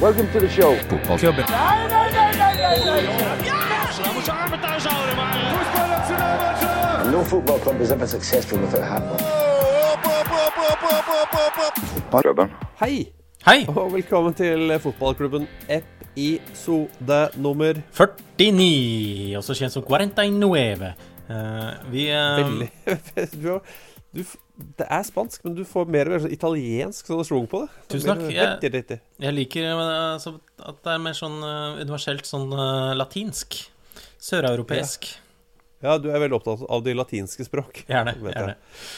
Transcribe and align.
Welcome 0.00 0.30
to 0.32 0.38
the 0.38 0.48
show. 0.48 0.76
Fotballklubben. 0.88 1.44
No 7.12 7.24
football 7.24 7.58
club 7.58 7.80
is 7.80 7.90
ever 7.90 8.06
successful 8.06 8.58
without 8.58 8.84
handball. 8.86 9.18
Hei, 12.78 13.10
Hei! 13.46 13.66
og 13.68 13.92
velkommen 13.92 14.34
til 14.34 14.78
fotballklubben 14.78 15.48
episode 15.68 17.28
nummer 17.36 17.82
49, 18.38 19.36
også 19.36 19.54
kjent 19.58 19.72
som 19.72 19.82
49. 19.82 20.94
Uh, 21.28 21.92
vi 21.92 22.06
uh... 22.14 22.38
Veldig 22.38 22.70
du, 24.14 24.22
Det 24.78 24.86
er 24.88 25.06
spansk, 25.06 25.44
men 25.44 25.54
du 25.58 25.64
får 25.68 25.88
mer 25.90 26.08
og 26.08 26.16
mer 26.16 26.24
sånn 26.24 26.34
italiensk 26.34 27.10
sånn 27.10 27.24
schwung 27.28 27.48
på 27.50 27.64
det. 27.64 27.84
Tusen 27.94 28.12
takk. 28.14 28.26
Jeg-. 28.32 29.00
Jeg 29.20 29.36
liker 29.36 29.70
eh, 29.70 29.84
altså, 30.16 30.38
at 30.58 30.82
det 30.84 30.94
er 30.94 31.06
mer 31.06 31.16
sånn 31.18 31.38
eh, 31.44 31.80
universelt 31.84 32.28
sånn 32.28 32.50
uh, 32.52 32.92
latinsk. 32.98 33.62
Søreuropeisk. 34.18 35.10
Ja, 35.78 35.94
du 36.02 36.08
er 36.10 36.18
veldig 36.18 36.34
opptatt 36.40 36.64
av 36.66 36.82
de 36.82 36.94
latinske 36.96 37.44
språk. 37.46 37.84
Gjerne. 37.90 38.16
gjerne. 38.18 38.54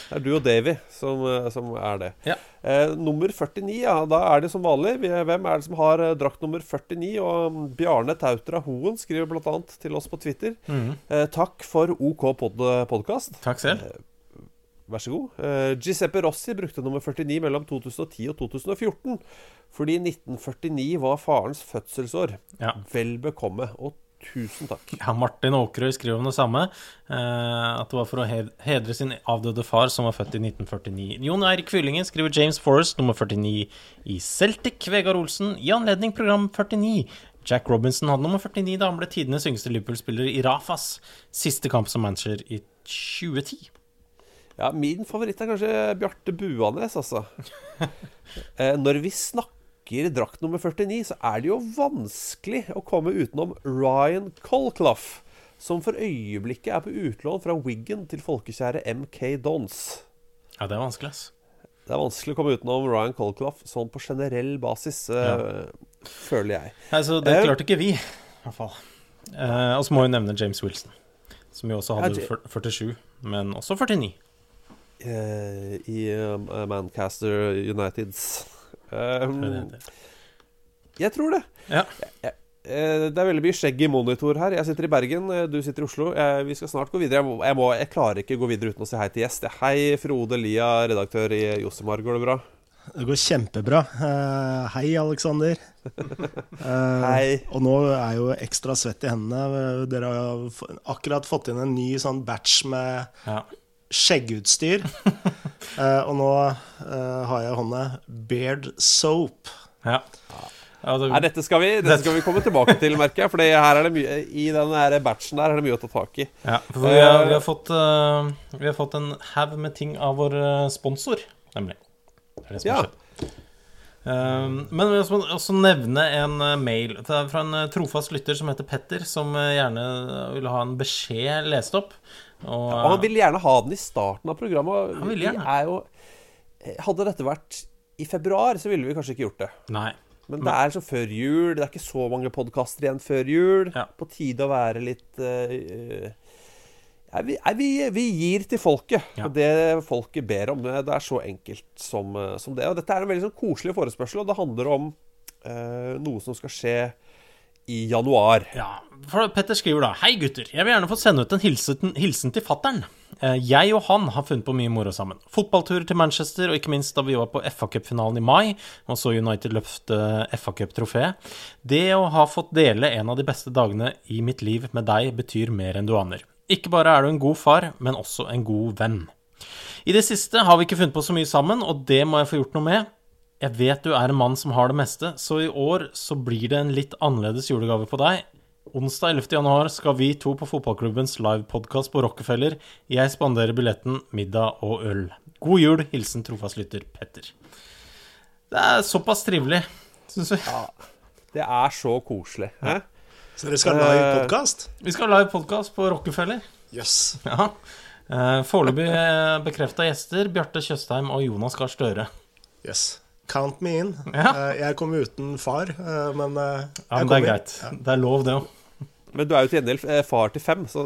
Det 0.09 0.17
er 0.17 0.23
du 0.25 0.31
og 0.33 0.41
Davy 0.45 0.75
som, 0.89 1.21
eh, 1.29 1.49
som 1.53 1.69
er 1.77 2.01
det. 2.01 2.11
Ja. 2.25 2.37
Eh, 2.61 2.95
nummer 2.97 3.29
49, 3.29 3.75
ja, 3.83 3.95
da 4.09 4.23
er 4.31 4.45
det 4.45 4.51
som 4.53 4.65
vanlig. 4.65 4.95
Hvem 5.03 5.45
er 5.45 5.61
det 5.61 5.67
som 5.67 5.77
har 5.77 6.01
eh, 6.01 6.15
drakt 6.17 6.41
nummer 6.41 6.63
49? 6.65 7.13
Og 7.21 7.57
mm, 7.57 7.67
Bjarne 7.77 8.17
Tautra 8.17 8.63
Hoen 8.65 8.97
skriver 9.01 9.29
bl.a. 9.29 9.57
til 9.81 9.97
oss 9.97 10.09
på 10.09 10.21
Twitter. 10.21 10.57
Mm. 10.65 10.95
Eh, 11.09 11.27
takk 11.33 11.61
for 11.67 11.93
OK 11.99 12.31
pod 12.41 12.65
podkast. 12.89 13.37
Takk 13.45 13.61
selv. 13.61 14.01
Vær 14.91 15.03
så 15.03 15.13
god. 15.15 15.39
Uh, 15.39 15.71
Giuseppe 15.79 16.21
Rossi 16.25 16.55
brukte 16.57 16.83
nummer 16.85 17.03
49 17.03 17.39
mellom 17.43 17.65
2010 17.69 18.29
og 18.33 18.37
2014. 18.43 19.19
Fordi 19.71 19.97
1949 20.01 21.01
var 21.01 21.19
farens 21.21 21.63
fødselsår. 21.63 22.37
Ja. 22.59 22.75
Vel 22.91 23.15
bekomme. 23.23 23.69
Og 23.79 23.95
tusen 24.21 24.69
takk. 24.69 24.93
Ja, 25.01 25.13
Martin 25.17 25.55
Åkerøy 25.57 25.93
skriver 25.95 26.19
om 26.19 26.27
det 26.27 26.35
samme. 26.37 26.67
Uh, 27.09 27.79
at 27.81 27.89
det 27.89 27.97
var 27.97 28.09
for 28.09 28.23
å 28.23 28.27
hedre 28.27 28.95
sin 28.97 29.15
avdøde 29.29 29.65
far, 29.65 29.89
som 29.93 30.07
var 30.07 30.15
født 30.17 30.37
i 30.37 30.43
1949. 30.51 31.19
Jon 31.25 31.47
Eirik 31.47 31.71
Fyllingen 31.73 32.07
skriver 32.07 32.33
James 32.35 32.59
Forrest, 32.61 32.99
nummer 32.99 33.17
49 33.17 33.65
i 34.05 34.19
Celtic. 34.21 34.89
Vegard 34.91 35.19
Olsen 35.19 35.55
i 35.57 35.73
anledning 35.75 36.13
program 36.15 36.49
49. 36.53 37.07
Jack 37.47 37.69
Robinson 37.71 38.11
hadde 38.11 38.25
nummer 38.27 38.41
49 38.41 38.77
da 38.77 38.91
han 38.91 38.99
ble 38.99 39.09
tidenes 39.09 39.47
yngste 39.49 39.71
Liverpool-spiller 39.73 40.29
i 40.29 40.43
Rafas 40.45 40.99
siste 41.33 41.71
kamp 41.73 41.89
som 41.89 42.03
manager 42.05 42.43
i 42.53 42.61
2010. 42.85 43.71
Ja, 44.61 44.69
Min 44.77 45.01
favoritt 45.09 45.39
er 45.41 45.49
kanskje 45.49 45.71
Bjarte 45.97 46.33
Buanes, 46.37 46.93
altså. 46.99 47.23
eh, 48.61 48.75
når 48.77 48.99
vi 49.01 49.09
snakker 49.09 50.11
drakt 50.13 50.43
nummer 50.43 50.61
49, 50.61 51.01
så 51.09 51.17
er 51.31 51.41
det 51.41 51.49
jo 51.49 51.57
vanskelig 51.75 52.67
å 52.77 52.83
komme 52.85 53.11
utenom 53.17 53.55
Ryan 53.65 54.29
Colclough, 54.45 55.07
som 55.61 55.81
for 55.83 55.97
øyeblikket 55.97 56.71
er 56.77 56.85
på 56.85 56.93
utlån 57.09 57.41
fra 57.43 57.57
Wiggen 57.65 58.05
til 58.11 58.21
folkekjære 58.23 58.85
MK 59.01 59.19
Dons. 59.43 59.81
Ja, 60.59 60.69
det 60.69 60.77
er 60.77 60.83
vanskelig, 60.85 61.09
ass. 61.11 61.25
Det 61.89 61.95
er 61.97 61.99
vanskelig 62.03 62.35
å 62.35 62.37
komme 62.37 62.53
utenom 62.55 62.85
Ryan 62.87 63.17
Colclough 63.17 63.65
sånn 63.67 63.89
på 63.91 63.99
generell 64.05 64.55
basis, 64.61 65.03
eh, 65.09 65.65
føler 66.05 66.55
jeg. 66.59 66.73
Altså, 66.93 67.17
det 67.25 67.35
Eh, 67.39 67.43
klarte 67.49 67.65
ikke 67.65 67.79
vi, 67.81 67.91
i 67.97 68.43
hvert 68.45 68.57
fall. 68.61 68.73
Uh, 69.33 69.77
og 69.77 69.83
så 69.85 69.93
må 69.93 70.05
vi 70.05 70.13
nevne 70.13 70.33
James 70.37 70.61
Wilson, 70.63 70.93
som 71.53 71.69
jo 71.73 71.77
også 71.81 71.97
hadde 71.99 72.21
Ja, 72.21 72.37
Ja- 72.37 72.49
47, 72.49 72.95
men 73.21 73.53
også 73.57 73.75
49. 73.77 74.13
Eh, 75.05 75.77
I 75.89 76.01
um, 76.33 76.45
Mancaster 76.71 77.55
Uniteds. 77.71 78.45
jeg 78.91 79.29
Um, 79.31 79.71
jeg 80.99 81.11
tror 81.15 81.31
det. 81.31 81.43
Ja. 81.71 81.85
Eh, 82.61 83.07
Det 83.09 83.17
er 83.17 83.25
veldig 83.29 83.41
mye 83.45 83.55
skjegg 83.55 83.79
i 83.81 83.87
monitor 83.89 84.37
her. 84.37 84.51
Jeg 84.57 84.67
sitter 84.67 84.85
i 84.85 84.91
Bergen, 84.91 85.29
eh, 85.33 85.45
du 85.49 85.61
sitter 85.63 85.81
i 85.81 85.87
Oslo. 85.87 86.09
Jeg, 86.13 86.45
Vi 86.45 86.57
skal 86.59 86.67
snart 86.73 86.91
gå 86.91 86.99
videre. 86.99 87.21
Jeg, 87.21 87.25
må, 87.25 87.37
jeg, 87.47 87.55
må, 87.57 87.69
jeg 87.73 87.89
klarer 87.89 88.19
ikke 88.21 88.37
gå 88.37 88.49
videre 88.51 88.73
uten 88.75 88.83
å 88.83 88.89
si 88.89 88.99
hei 88.99 89.07
til 89.09 89.23
gjest. 89.23 89.47
Hei, 89.61 89.77
Frode 89.97 90.37
Lia, 90.37 90.67
redaktør 90.91 91.31
i 91.33 91.61
Josemar. 91.63 92.03
Går 92.03 92.19
det 92.19 92.25
bra? 92.27 92.35
Det 92.91 93.07
går 93.07 93.19
kjempebra. 93.23 93.79
Eh, 94.09 94.67
hei, 94.75 94.87
Aleksander. 94.99 95.55
Eh, 96.61 97.01
Hei. 97.01 97.29
Og 97.55 97.63
nå 97.65 97.71
er 97.89 97.95
jeg 98.11 98.17
jo 98.19 98.25
ekstra 98.35 98.75
svett 98.77 99.01
i 99.07 99.09
hendene. 99.09 99.87
Dere 99.89 100.11
har 100.13 100.43
akkurat 100.93 101.25
fått 101.25 101.47
inn 101.49 101.57
en 101.63 101.71
ny 101.73 101.95
sånn 101.97 102.19
batch 102.27 102.59
med 102.69 103.07
Ja. 103.25 103.39
Skjeggutstyr. 103.93 104.85
uh, 105.77 106.01
og 106.09 106.15
nå 106.19 106.31
uh, 106.31 107.21
har 107.29 107.45
jeg 107.45 107.51
i 107.51 107.59
hånda 107.59 107.83
Beard 108.31 108.71
Soap. 108.81 109.51
ja. 109.85 110.01
ja 110.81 110.95
det, 110.97 111.11
Nei, 111.13 111.21
dette 111.27 111.43
skal, 111.45 111.61
vi, 111.63 111.73
dette 111.83 111.99
skal 112.01 112.17
vi 112.17 112.23
komme 112.25 112.41
tilbake 112.45 112.77
til, 112.81 112.97
merker 112.99 113.25
jeg. 113.25 113.33
For 113.33 113.43
her 113.45 113.81
er 113.81 113.87
det 113.87 113.93
mye, 113.97 114.17
i 114.31 114.47
den 114.55 115.05
batchen 115.05 115.41
der 115.41 115.53
er 115.53 115.59
det 115.61 115.67
mye 115.67 115.77
å 115.77 115.81
ta 115.83 115.91
tak 115.91 116.23
i. 116.23 116.27
ja, 116.47 116.57
for 116.71 116.87
vi, 116.87 116.95
har, 116.97 117.27
vi, 117.27 117.37
har 117.37 117.45
fått, 117.45 117.69
uh, 117.75 118.31
vi 118.57 118.67
har 118.69 118.77
fått 118.77 118.97
en 118.99 119.13
haug 119.35 119.55
med 119.61 119.77
ting 119.77 119.93
av 120.01 120.17
vår 120.21 120.39
eh, 120.41 120.65
sponsor, 120.73 121.21
nemlig. 121.57 121.77
Det 122.39 122.47
er 122.47 122.57
det 122.57 122.65
som 122.65 122.73
Ja. 122.73 122.81
Um, 124.01 124.63
men 124.73 124.89
vi 124.89 125.01
må 125.13 125.19
også 125.29 125.53
nevne 125.53 126.01
en 126.17 126.39
eh, 126.41 126.55
mail 126.57 126.95
Det 127.05 127.13
er 127.13 127.27
fra 127.29 127.43
en 127.45 127.53
eh, 127.53 127.67
trofast 127.69 128.09
lytter 128.09 128.33
som 128.33 128.49
heter 128.49 128.65
Petter, 128.65 129.03
som 129.05 129.35
eh, 129.37 129.51
gjerne 129.59 129.83
vil 130.33 130.47
ha 130.49 130.63
en 130.63 130.73
beskjed 130.79 131.45
lest 131.51 131.77
opp. 131.77 131.93
Og, 132.45 132.69
Og 132.69 132.87
han 132.95 133.01
vil 133.03 133.19
gjerne 133.19 133.41
ha 133.43 133.55
den 133.65 133.75
i 133.75 133.79
starten 133.79 134.31
av 134.33 134.39
programmet. 134.39 134.95
Han 134.99 135.11
vil 135.11 135.27
gjerne. 135.27 135.43
er 135.45 135.67
jo, 135.69 135.81
hadde 136.87 137.09
dette 137.11 137.27
vært 137.27 137.59
i 138.01 138.07
februar, 138.09 138.57
så 138.61 138.71
ville 138.71 138.87
vi 138.87 138.95
kanskje 138.97 139.15
ikke 139.15 139.27
gjort 139.27 139.43
det. 139.43 139.51
Nei. 139.75 139.91
Men 140.31 140.45
det 140.45 140.53
er 140.53 140.69
liksom 140.69 140.85
før 140.85 141.11
jul. 141.11 141.49
Det 141.57 141.63
er 141.63 141.69
ikke 141.69 141.83
så 141.83 142.07
mange 142.11 142.31
podkaster 142.33 142.87
igjen 142.87 143.01
før 143.03 143.31
jul. 143.33 143.71
Ja. 143.75 143.85
På 143.97 144.07
tide 144.09 144.45
å 144.45 144.51
være 144.51 144.83
litt 144.83 145.19
uh, 145.19 145.51
eh, 145.51 147.25
vi, 147.27 147.35
nei, 147.35 147.53
vi, 147.59 147.69
vi 147.91 148.05
gir 148.15 148.45
til 148.47 148.61
folket. 148.61 149.11
Ja. 149.19 149.27
Det 149.27 149.51
folket 149.83 150.27
ber 150.27 150.53
om. 150.53 150.63
Det, 150.63 150.85
er 150.87 151.03
så 151.03 151.19
enkelt 151.25 151.67
som, 151.75 152.15
eh, 152.15 152.37
som 152.39 152.55
det. 152.55 152.69
Og 152.71 152.77
dette 152.79 152.95
er 152.95 153.03
en 153.03 153.11
veldig 153.11 153.25
sånn 153.27 153.39
koselig 153.41 153.75
forespørsel, 153.75 154.23
og 154.23 154.29
det 154.29 154.37
handler 154.39 154.71
om 154.77 154.87
eh, 155.43 155.97
noe 155.99 156.23
som 156.23 156.37
skal 156.37 156.55
skje 156.55 156.77
i 157.69 157.83
januar. 157.91 158.47
Ja, 158.55 158.79
for 159.09 159.27
Petter 159.33 159.57
skriver 159.57 159.81
da 159.85 159.93
Hei 160.01 160.15
gutter, 160.21 160.47
jeg 160.51 160.65
vil 160.65 160.73
gjerne 160.73 160.89
få 160.89 160.97
sende 160.99 161.25
ut 161.25 161.35
en 161.35 161.43
hilsen, 161.43 161.93
hilsen 161.97 162.33
til 162.33 162.43
fattern. 162.45 162.83
Eh, 163.21 163.37
Jeg 163.45 163.73
og 163.75 163.83
han 163.85 164.07
har 164.15 164.25
funnet 164.25 164.45
på 164.47 164.55
mye 164.57 164.71
moro 164.73 164.91
sammen. 164.95 165.19
Fotballturer 165.29 165.85
til 165.87 165.97
Manchester, 165.99 166.49
og 166.49 166.57
ikke 166.57 166.71
minst 166.73 166.95
da 166.97 167.03
vi 167.05 167.17
var 167.19 167.29
på 167.33 167.41
FA 167.53 167.67
Cup-finalen 167.67 168.17
i 168.17 168.25
mai 168.25 168.55
og 168.87 168.97
så 168.97 169.13
United 169.13 169.53
løfte 169.53 169.99
FA 170.37 170.53
Cup-trofeet. 170.57 171.31
Det 171.61 171.83
å 171.97 172.07
ha 172.13 172.25
fått 172.29 172.53
dele 172.55 172.89
en 172.97 173.09
av 173.13 173.19
de 173.19 173.25
beste 173.27 173.53
dagene 173.53 173.93
i 174.09 174.21
mitt 174.25 174.41
liv 174.41 174.69
med 174.73 174.87
deg 174.89 175.13
betyr 175.17 175.53
mer 175.53 175.77
enn 175.77 175.89
du 175.89 175.95
aner. 175.99 176.25
Ikke 176.51 176.71
bare 176.73 176.97
er 176.97 177.05
du 177.05 177.11
en 177.13 177.21
god 177.21 177.37
far, 177.37 177.71
men 177.79 177.95
også 177.95 178.25
en 178.31 178.43
god 178.47 178.79
venn. 178.81 179.01
I 179.85 179.93
det 179.95 180.03
siste 180.05 180.41
har 180.45 180.57
vi 180.57 180.65
ikke 180.67 180.77
funnet 180.77 180.93
på 180.93 181.01
så 181.05 181.13
mye 181.15 181.29
sammen, 181.29 181.63
og 181.63 181.85
det 181.89 182.03
må 182.05 182.19
jeg 182.21 182.29
få 182.29 182.41
gjort 182.41 182.57
noe 182.57 182.65
med. 182.67 182.89
Jeg 183.41 183.55
vet 183.57 183.81
du 183.87 183.93
er 183.97 184.11
en 184.11 184.17
mann 184.19 184.35
som 184.37 184.53
har 184.53 184.69
det 184.69 184.77
meste, 184.77 185.13
så 185.17 185.39
i 185.41 185.47
år 185.49 185.87
så 185.97 186.13
blir 186.15 186.47
det 186.51 186.59
en 186.59 186.73
litt 186.75 186.93
annerledes 187.01 187.47
julegave 187.49 187.87
på 187.89 187.97
deg. 187.97 188.21
Onsdag 188.77 189.15
11. 189.17 189.31
januar 189.33 189.67
skal 189.73 189.95
vi 189.97 190.11
to 190.21 190.35
på 190.37 190.45
fotballklubbens 190.47 191.15
livepodkast 191.19 191.89
på 191.91 192.03
Rockefeller. 192.05 192.59
Jeg 192.93 193.09
spanderer 193.15 193.55
billetten, 193.57 193.97
middag 194.15 194.61
og 194.63 194.85
øl. 194.85 195.07
God 195.41 195.59
jul. 195.63 195.83
Hilsen 195.91 196.21
trofast 196.27 196.59
lytter 196.61 196.85
Petter. 196.93 197.31
Det 198.51 198.61
er 198.61 198.85
såpass 198.85 199.25
trivelig, 199.25 199.63
syns 200.11 200.35
vi. 200.35 200.39
Ja, 200.45 200.67
Det 201.33 201.41
er 201.41 201.69
så 201.73 201.97
koselig. 202.05 202.51
hæ? 202.61 202.77
Så 203.35 203.47
dere 203.49 203.57
skal 203.57 203.79
ha 203.81 203.89
live 203.89 204.07
podkast? 204.21 204.67
Vi 204.85 204.91
skal 204.93 205.09
ha 205.09 205.17
live 205.17 205.31
podkast 205.33 205.73
på 205.73 205.89
Rockefeller. 205.89 206.41
Jøss. 206.75 207.17
Ja. 207.25 207.49
Eh, 208.11 208.41
Foreløpig 208.45 208.85
bekrefta 209.45 209.85
gjester 209.87 210.27
Bjarte 210.29 210.61
Tjøstheim 210.61 211.09
og 211.09 211.23
Jonas 211.25 211.55
Gahr 211.57 211.71
Støre. 211.71 212.07
Yes. 212.67 213.00
Count 213.31 213.61
me 213.63 213.77
in. 213.79 213.93
Ja. 214.13 214.31
Eh, 214.51 214.59
Jeg 214.65 214.75
kom 214.79 214.91
uten 214.97 215.37
far, 215.39 215.69
eh, 215.71 216.11
men 216.19 216.35
jeg 216.35 216.67
Ja, 216.89 216.97
men 216.99 217.07
det 217.07 217.17
er 217.17 217.25
greit. 217.25 217.53
greit. 217.61 217.83
Det 217.85 217.93
er 217.95 218.01
lov, 218.01 218.25
det 218.27 218.33
òg. 218.35 218.47
Men 219.13 219.27
du 219.27 219.33
er 219.35 219.41
jo 219.43 219.51
til 219.51 219.59
gjengjeld 219.61 219.85
eh, 219.91 220.03
far 220.07 220.29
til 220.35 220.41
fem, 220.43 220.65
så, 220.71 220.83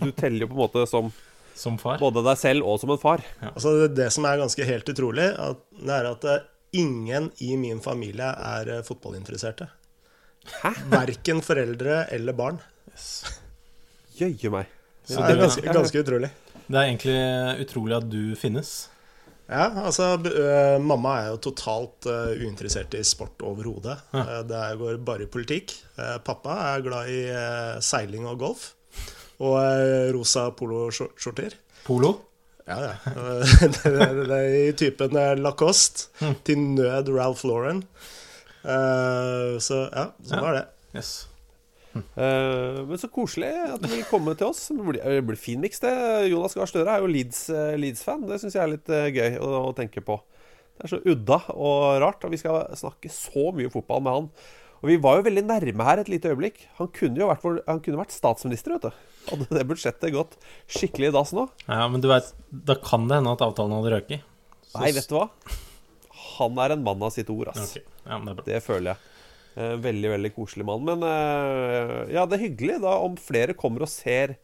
du 0.00 0.10
teller 0.12 0.44
jo 0.44 0.48
på 0.50 0.56
en 0.56 0.62
måte 0.64 0.86
som 0.88 1.12
Som 1.54 1.78
far. 1.78 1.98
både 2.02 2.22
deg 2.26 2.36
selv 2.40 2.66
og 2.66 2.80
som 2.80 2.90
en 2.90 2.98
far. 2.98 3.22
Altså, 3.54 3.72
det- 3.84 3.94
det 3.96 4.08
som 4.12 4.24
er 4.26 4.36
ganske 4.42 4.64
helt 4.66 4.84
utrolig, 4.90 5.28
at, 5.38 5.56
det 5.80 5.94
er 6.00 6.10
at 6.10 6.24
eh, 6.24 6.38
ingen 6.74 7.30
i 7.40 7.56
min 7.56 7.80
familie 7.80 8.26
er 8.36 8.68
eh, 8.78 8.82
fotballinteresserte. 8.82 9.68
Hæ? 10.62 10.72
Verken 10.90 11.40
foreldre 11.40 12.06
eller 12.12 12.32
barn. 12.36 12.58
Jøye 14.18 14.50
meg. 14.52 14.66
Så 15.04 15.20
det 15.20 15.34
er 15.36 15.40
ganske, 15.42 15.72
ganske 15.74 16.02
utrolig. 16.04 16.30
Det 16.68 16.76
er 16.80 16.86
egentlig 16.88 17.64
utrolig 17.66 17.96
at 17.96 18.06
du 18.10 18.34
finnes. 18.40 18.88
Ja, 19.44 19.66
altså 19.84 20.06
øh, 20.24 20.78
Mamma 20.80 21.18
er 21.20 21.26
jo 21.34 21.40
totalt 21.50 22.06
uh, 22.08 22.30
uinteressert 22.40 22.94
i 22.96 23.02
sport 23.04 23.42
overhodet. 23.44 23.98
Eh, 24.16 24.38
det 24.48 24.56
er- 24.56 24.78
går 24.80 24.96
bare 25.04 25.26
i 25.26 25.26
politikk. 25.28 25.74
Eh, 25.98 26.14
pappa 26.24 26.54
er 26.74 26.80
glad 26.86 27.10
i 27.12 27.18
seiling 27.84 28.24
og 28.30 28.38
golf. 28.40 28.70
Og 29.44 29.58
rosa 30.14 30.46
poloskjorter. 30.56 31.52
Polo? 31.84 32.14
Ja, 32.66 32.78
ja. 32.80 32.94
Det, 33.60 33.82
det, 33.84 34.08
det 34.30 34.38
er 34.38 34.54
i 34.62 34.72
typen 34.72 35.12
Lacoste. 35.12 35.42
Lacoste. 35.44 36.08
Til 36.48 36.58
nød 36.78 37.10
Ralph 37.12 37.44
Lauren. 37.44 37.82
Eh, 38.64 39.58
så 39.60 39.82
ja, 39.92 40.06
sånn 40.24 40.40
var 40.46 40.56
det. 40.56 40.64
Yes. 40.96 41.10
Eh, 41.94 42.80
men 42.88 42.98
så 43.00 43.08
koselig 43.12 43.50
at 43.74 43.82
du 43.82 43.88
vil 43.92 44.04
komme 44.10 44.34
til 44.38 44.48
oss. 44.50 44.66
Det 44.74 44.82
blir, 44.86 45.00
det 45.02 45.24
blir 45.28 45.38
fin 45.40 45.60
miks, 45.62 45.80
det. 45.84 45.92
Jonas 46.32 46.54
Gahr 46.58 46.70
Støre 46.70 46.96
er 46.96 47.04
jo 47.04 47.10
Leeds, 47.12 47.44
eh, 47.54 47.74
Leeds-fan. 47.80 48.26
Det 48.28 48.40
syns 48.42 48.56
jeg 48.58 48.62
er 48.64 48.72
litt 48.74 48.90
eh, 48.90 49.08
gøy 49.14 49.38
å, 49.38 49.50
å 49.70 49.72
tenke 49.78 50.02
på. 50.04 50.18
Det 50.74 50.88
er 50.88 50.92
så 50.96 50.98
udda 51.06 51.38
og 51.54 52.00
rart, 52.02 52.24
og 52.26 52.32
vi 52.34 52.40
skal 52.40 52.64
snakke 52.76 53.10
så 53.14 53.50
mye 53.54 53.70
fotball 53.70 54.02
med 54.02 54.16
han. 54.18 54.28
Og 54.84 54.90
vi 54.90 54.96
var 55.00 55.16
jo 55.20 55.24
veldig 55.28 55.44
nærme 55.48 55.84
her 55.86 56.02
et 56.02 56.10
lite 56.12 56.28
øyeblikk. 56.34 56.58
Han 56.80 56.90
kunne 56.92 57.22
jo 57.22 57.28
vært, 57.30 57.44
han 57.70 57.78
kunne 57.80 58.00
vært 58.02 58.12
statsminister, 58.12 58.74
vet 58.74 58.88
du. 58.90 59.04
Hadde 59.30 59.46
det 59.56 59.62
budsjettet 59.70 60.12
gått 60.12 60.34
skikkelig 60.68 61.08
i 61.08 61.14
dass 61.14 61.30
nå? 61.32 61.46
Ja, 61.70 61.86
men 61.88 62.02
du 62.04 62.10
vet, 62.10 62.34
da 62.52 62.74
kan 62.82 63.06
det 63.08 63.16
hende 63.22 63.32
at 63.38 63.44
avtalen 63.46 63.72
hadde 63.78 63.94
røket. 63.94 64.26
Så- 64.68 64.82
Nei, 64.82 64.90
vet 64.98 65.08
du 65.08 65.14
hva? 65.16 65.28
Han 66.34 66.58
er 66.58 66.74
en 66.74 66.82
mann 66.84 67.02
av 67.06 67.14
sitt 67.14 67.30
ord, 67.32 67.48
ass. 67.54 67.70
Okay. 67.70 67.86
Ja, 68.04 68.18
det. 68.26 68.44
Det 68.50 68.60
føler 68.66 68.92
jeg. 68.92 68.98
Eh, 69.56 69.76
veldig, 69.78 70.10
veldig 70.16 70.32
koselig 70.34 70.64
mann. 70.66 70.82
Men 70.88 71.02
eh, 71.06 72.12
ja, 72.16 72.24
det 72.26 72.38
er 72.40 72.46
hyggelig 72.48 72.80
da 72.82 72.96
om 73.04 73.14
flere 73.20 73.54
kommer 73.54 73.84
og 73.86 73.90
ser 73.92 74.36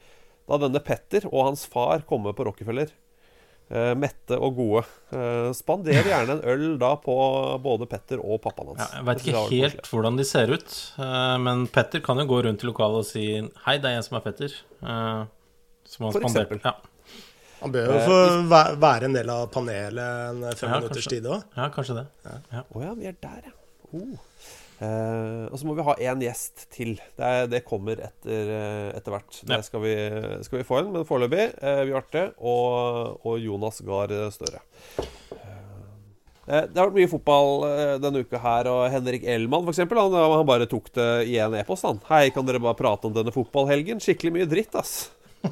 da 0.50 0.58
denne 0.58 0.80
Petter 0.82 1.26
og 1.30 1.48
hans 1.48 1.64
far 1.70 2.02
komme 2.06 2.32
på 2.34 2.46
Rockefeller. 2.46 2.92
Eh, 3.70 3.92
mette 3.94 4.34
og 4.38 4.56
gode. 4.58 4.84
Eh, 5.14 5.50
spander 5.54 6.02
gjerne 6.10 6.36
en 6.38 6.44
øl 6.52 6.64
da 6.78 6.92
på 6.98 7.14
både 7.62 7.86
Petter 7.90 8.22
og 8.22 8.40
pappaen 8.42 8.72
hans. 8.72 8.80
Ja, 8.82 9.00
jeg 9.00 9.06
veit 9.08 9.20
ikke 9.24 9.34
helt 9.48 9.76
koselig. 9.78 9.90
hvordan 9.92 10.16
de 10.18 10.26
ser 10.26 10.54
ut, 10.54 10.78
eh, 10.98 11.36
men 11.42 11.66
Petter 11.74 12.02
kan 12.06 12.18
jo 12.22 12.26
gå 12.30 12.40
rundt 12.46 12.62
i 12.62 12.70
lokalet 12.70 13.02
og 13.02 13.06
si 13.10 13.26
'Hei, 13.42 13.76
det 13.78 13.90
er 13.92 13.98
jeg 13.98 14.06
som 14.08 14.16
er 14.18 14.24
Petter'. 14.26 14.56
eh, 14.82 15.26
Som 15.90 16.04
han 16.06 16.12
For 16.14 16.20
spanderte. 16.22 16.54
eksempel. 16.54 16.60
Ja. 16.64 16.74
Han 17.62 17.72
bør 17.74 17.86
jo 17.90 17.98
få 18.06 18.18
være 18.80 19.04
en 19.04 19.12
del 19.12 19.28
av 19.30 19.50
panelet 19.50 19.98
en 19.98 20.42
fem 20.56 20.70
Ja, 20.70 20.78
minutters 20.78 21.06
kanskje. 21.06 21.10
tid 21.10 21.24
òg. 21.26 21.42
ja, 21.56 21.68
kanskje 21.68 21.94
det. 21.98 22.06
Å 22.74 22.82
ja, 22.82 22.94
vi 22.94 23.06
er 23.10 23.16
der, 23.20 23.42
ja. 23.44 23.52
Oh. 23.92 24.18
Eh, 24.80 25.44
og 25.50 25.60
så 25.60 25.68
må 25.68 25.76
vi 25.76 25.84
ha 25.84 25.96
én 26.10 26.24
gjest 26.24 26.66
til. 26.72 26.94
Det, 27.18 27.24
er, 27.26 27.48
det 27.52 27.64
kommer 27.68 28.00
etter, 28.00 28.52
eh, 28.56 28.88
etter 28.96 29.16
hvert. 29.16 29.42
Ja. 29.44 29.58
Det 29.58 29.68
skal 29.68 29.84
vi, 29.84 29.94
skal 30.46 30.62
vi 30.62 30.66
få 30.68 30.80
inn. 30.80 30.92
Men 30.94 31.08
foreløpig 31.08 31.50
uh, 31.60 31.84
Bjarte 31.88 32.30
og, 32.38 33.20
og 33.28 33.40
Jonas 33.42 33.82
Gahr 33.86 34.14
Støre. 34.32 34.64
Eh, 36.50 36.66
det 36.66 36.80
har 36.80 36.88
vært 36.88 36.98
mye 36.98 37.10
fotball 37.10 37.64
eh, 37.68 37.94
denne 38.02 38.24
uka 38.24 38.40
her, 38.42 38.70
og 38.72 38.82
Henrik 38.90 39.26
Elman 39.28 39.68
eksempel, 39.70 40.00
han, 40.02 40.16
han 40.34 40.48
bare 40.48 40.68
tok 40.70 40.90
det 40.96 41.08
i 41.30 41.38
en 41.42 41.54
e-post. 41.60 41.86
han. 41.86 42.02
Hei, 42.10 42.28
kan 42.34 42.48
dere 42.48 42.62
bare 42.62 42.78
prate 42.78 43.06
om 43.06 43.14
denne 43.14 43.34
fotballhelgen? 43.34 44.02
Skikkelig 44.02 44.34
mye 44.34 44.50
dritt, 44.50 44.74
ass. 44.78 45.12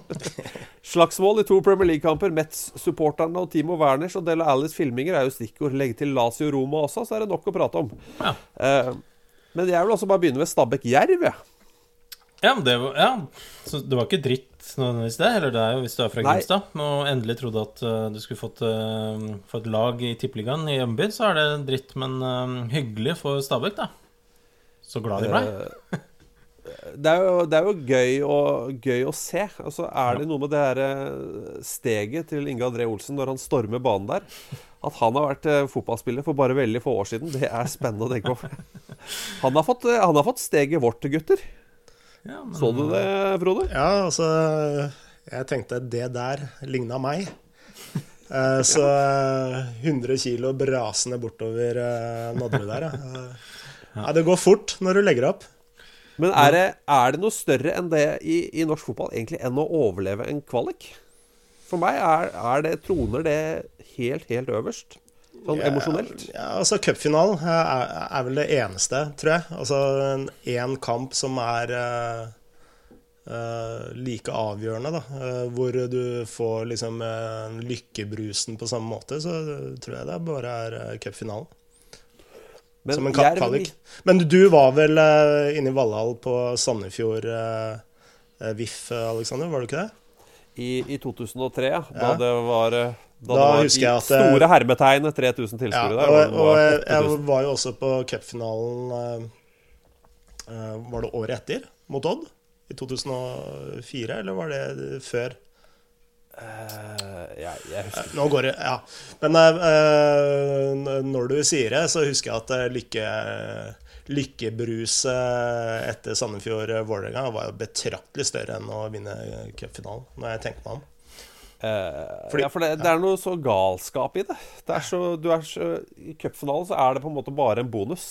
Slagsmål 0.90 1.42
i 1.42 1.46
to 1.48 1.60
Premier 1.64 1.92
League-kamper. 1.92 2.34
Metz-supporterne 2.34 3.44
og 3.44 3.52
Timo 3.52 3.78
Werners 3.80 4.18
og 4.18 4.26
Della 4.26 4.48
Alice 4.50 4.76
filminger 4.76 5.16
er 5.16 5.28
jo 5.28 5.36
stikkord. 5.36 5.76
Legg 5.78 5.94
til 6.00 6.12
Lazio 6.16 6.50
Roma 6.52 6.82
også, 6.88 7.06
så 7.06 7.16
er 7.16 7.24
det 7.24 7.30
nok 7.30 7.46
å 7.46 7.54
prate 7.54 7.84
om. 7.84 7.92
Ja. 8.18 8.34
Eh, 8.58 8.90
men 9.58 9.70
jeg 9.70 9.84
vil 9.84 9.94
også 9.94 10.08
bare 10.08 10.22
begynne 10.22 10.40
med 10.40 10.50
Stabæk 10.50 10.86
Jerv. 10.86 11.24
jeg. 11.26 11.34
Ja, 12.38 12.52
men 12.54 12.62
det 12.62 12.76
var, 12.78 12.94
ja, 12.94 13.10
så 13.66 13.80
det 13.82 13.96
var 13.98 14.06
ikke 14.06 14.22
dritt 14.22 14.68
nødvendigvis 14.78 15.18
det. 15.18 15.30
Eller 15.40 15.54
det 15.54 15.62
er 15.62 15.72
jo 15.74 15.80
hvis 15.82 15.96
du 15.98 16.02
er 16.04 16.12
fra. 16.12 16.24
Grimstad 16.26 16.82
og 16.84 17.08
endelig 17.10 17.38
trodde 17.40 17.64
at 17.66 17.82
uh, 17.82 17.94
du 18.14 18.20
skulle 18.22 18.40
fått, 18.40 18.62
uh, 18.62 19.40
få 19.50 19.62
et 19.62 19.70
lag 19.74 20.04
i 20.06 20.12
Tippeligaen 20.20 20.68
i 20.70 20.78
hjembyen, 20.78 21.14
så 21.14 21.30
er 21.30 21.40
det 21.40 21.48
dritt, 21.72 21.96
men 21.98 22.20
uh, 22.22 22.60
hyggelig 22.70 23.18
for 23.22 23.42
Stabæk, 23.42 23.80
da. 23.80 23.88
Så 24.86 25.02
glad 25.04 25.26
de 25.26 25.32
blei. 25.32 25.42
Det, 26.94 27.10
er 27.10 27.22
jo, 27.24 27.34
det 27.48 27.58
er 27.58 27.66
jo 27.66 27.74
gøy 27.88 28.14
å, 28.24 28.38
gøy 28.86 29.06
å 29.08 29.12
se. 29.16 29.42
Altså, 29.64 29.88
er 29.88 30.20
det 30.20 30.28
noe 30.30 30.40
med 30.42 30.52
det 30.52 30.62
her 30.62 30.80
steget 31.64 32.30
til 32.30 32.48
Inge 32.48 32.66
André 32.68 32.86
Olsen 32.88 33.18
når 33.18 33.34
han 33.34 33.40
stormer 33.40 33.82
banen 33.82 34.08
der. 34.08 34.26
At 34.84 34.94
han 35.00 35.16
har 35.18 35.24
vært 35.32 35.46
eh, 35.50 35.64
fotballspiller 35.72 36.22
for 36.26 36.36
bare 36.38 36.54
veldig 36.54 36.80
få 36.84 36.92
år 37.00 37.08
siden, 37.10 37.32
det 37.34 37.48
er 37.50 37.66
spennende 37.70 38.06
å 38.06 38.12
tenke 38.12 38.34
på. 38.38 38.50
Han 39.42 39.56
har 39.58 39.64
fått, 39.66 39.84
eh, 39.90 39.98
han 40.02 40.14
har 40.18 40.24
fått 40.26 40.38
steget 40.42 40.80
vårt, 40.82 41.02
gutter. 41.10 41.40
Ja, 42.26 42.42
men- 42.44 42.54
Så 42.58 42.70
du 42.76 42.84
det, 42.90 43.02
Frode? 43.42 43.68
Ja, 43.72 43.88
altså 44.06 44.26
Jeg 45.30 45.46
tenkte 45.50 45.78
det 45.90 46.08
der 46.14 46.48
ligna 46.66 46.98
meg. 47.02 47.28
Eh, 48.28 48.60
Så 48.60 48.82
eh, 48.84 49.70
100 49.88 50.18
kilo 50.20 50.50
brasende 50.52 51.16
bortover 51.22 51.78
eh, 51.80 52.34
Nadderud 52.36 52.68
der, 52.68 52.84
ja. 52.84 53.22
Ja, 54.02 54.10
det 54.12 54.26
går 54.26 54.36
fort 54.36 54.74
når 54.84 54.98
du 54.98 55.00
legger 55.06 55.24
opp. 55.30 55.46
Men 56.20 56.34
er 56.36 56.52
det, 56.52 56.64
er 56.92 57.14
det 57.16 57.22
noe 57.22 57.32
større 57.32 57.72
enn 57.78 57.88
det 57.88 58.02
i, 58.20 58.36
i 58.60 58.66
norsk 58.68 58.90
fotball 58.90 59.14
egentlig 59.16 59.40
enn 59.40 59.56
å 59.56 59.64
overleve 59.80 60.26
en 60.28 60.42
kvalik? 60.44 60.90
For 61.68 61.80
meg 61.80 61.98
er, 62.00 62.32
er 62.32 62.64
det, 62.64 62.78
troner 62.86 63.26
det 63.26 63.40
helt, 63.96 64.24
helt 64.30 64.48
øverst. 64.48 64.98
Sånn 65.44 65.62
emosjonelt. 65.64 66.26
Ja, 66.32 66.58
altså 66.58 66.80
Cupfinalen 66.82 67.38
er, 67.44 67.92
er 68.08 68.24
vel 68.26 68.40
det 68.40 68.48
eneste, 68.58 69.04
tror 69.20 69.34
jeg. 69.36 69.46
Altså 69.60 69.78
én 70.48 70.74
kamp 70.84 71.14
som 71.16 71.38
er 71.40 71.72
uh, 71.72 72.24
uh, 73.30 73.84
like 73.96 74.32
avgjørende, 74.34 74.92
da. 74.98 75.02
Uh, 75.12 75.44
hvor 75.54 75.76
du 75.92 76.02
får 76.28 76.66
liksom 76.72 77.00
eh, 77.04 77.60
lykkebrusen 77.68 78.58
på 78.60 78.68
samme 78.68 78.90
måte. 78.90 79.20
Så 79.24 79.36
tror 79.84 80.00
jeg 80.00 80.10
det 80.10 80.18
bare 80.26 80.58
er 80.66 80.78
uh, 80.82 80.98
cupfinalen. 81.04 81.48
Som 82.88 83.06
en 83.06 83.12
kvalik. 83.12 83.72
Men 84.08 84.22
du 84.28 84.48
var 84.48 84.72
vel 84.72 84.96
inne 85.58 85.68
i 85.68 85.76
Valhall 85.76 86.14
på 86.22 86.34
Sandefjord 86.56 87.26
eh, 87.28 87.80
eh, 88.40 88.54
VIF, 88.56 88.92
Aleksander, 88.92 89.10
Alexander? 89.18 89.50
Var 89.52 89.60
du 89.60 89.68
ikke 89.68 89.82
det? 89.82 89.90
I, 90.58 90.70
I 90.90 90.98
2003, 90.98 91.68
ja. 91.70 91.82
Da 91.94 92.12
det 92.18 92.30
var 92.48 92.74
eh, 92.74 92.94
Da, 93.18 93.34
Da 93.34 93.34
det 93.34 93.42
var 93.42 93.64
jeg 93.64 93.72
det- 93.82 94.02
store 94.06 94.48
hermetegn 94.50 95.08
3000 95.14 95.64
Ja, 95.72 95.84
der. 95.90 96.08
og, 96.08 96.34
og 96.38 96.52
jeg, 96.58 96.80
jeg 96.86 97.18
var 97.28 97.42
jo 97.46 97.52
også 97.56 97.72
på 97.78 97.92
cupfinalen 98.10 98.92
eh, 98.98 99.26
eh, 100.50 100.74
Var 100.92 101.06
det 101.06 101.10
året 101.14 101.34
etter, 101.40 101.66
mot 101.88 102.04
Odd? 102.06 102.26
I 102.70 102.74
2004, 102.76 104.18
eller 104.20 104.34
var 104.36 104.50
det 104.52 104.98
før? 105.02 105.32
Uh, 106.38 107.24
ja, 107.40 107.50
jeg 107.72 107.86
husker 107.88 108.12
Nå 108.14 108.28
går 108.30 108.44
det 108.46 108.52
Ja. 108.60 108.76
Men 109.24 109.38
eh, 109.40 109.56
eh, 109.72 111.00
når 111.02 111.32
du 111.32 111.38
sier 111.48 111.72
det, 111.74 111.80
så 111.90 112.04
husker 112.06 112.30
jeg 112.30 112.42
at 112.44 112.52
eh, 112.54 112.66
lykke, 112.76 113.06
lykkebruset 114.08 115.88
etter 115.88 116.16
Sandefjord-Vålerenga 116.18 117.26
var 117.34 117.50
jo 117.50 117.58
betraktelig 117.60 118.28
større 118.30 118.56
enn 118.58 118.70
å 118.72 118.86
vinne 118.92 119.14
cupfinalen, 119.58 120.06
når 120.16 120.34
jeg 120.34 120.44
tenker 120.46 120.64
meg 120.64 120.78
om. 120.78 120.86
Eh, 121.58 122.30
Fordi- 122.30 122.44
ja, 122.44 122.48
for 122.48 122.62
det, 122.62 122.72
det 122.82 122.90
er 122.90 123.00
noe 123.02 123.18
så 123.18 123.34
galskap 123.42 124.16
i 124.16 124.26
det. 124.28 124.36
det 124.66 124.76
er 124.76 124.84
så, 124.86 125.20
du 125.20 125.30
er 125.34 125.40
så, 125.42 125.70
I 125.98 126.14
cupfinalen 126.14 126.68
så 126.68 126.78
er 126.78 126.94
det 126.94 127.02
på 127.02 127.10
en 127.10 127.18
måte 127.18 127.34
bare 127.34 127.64
en 127.64 127.70
bonus. 127.70 128.04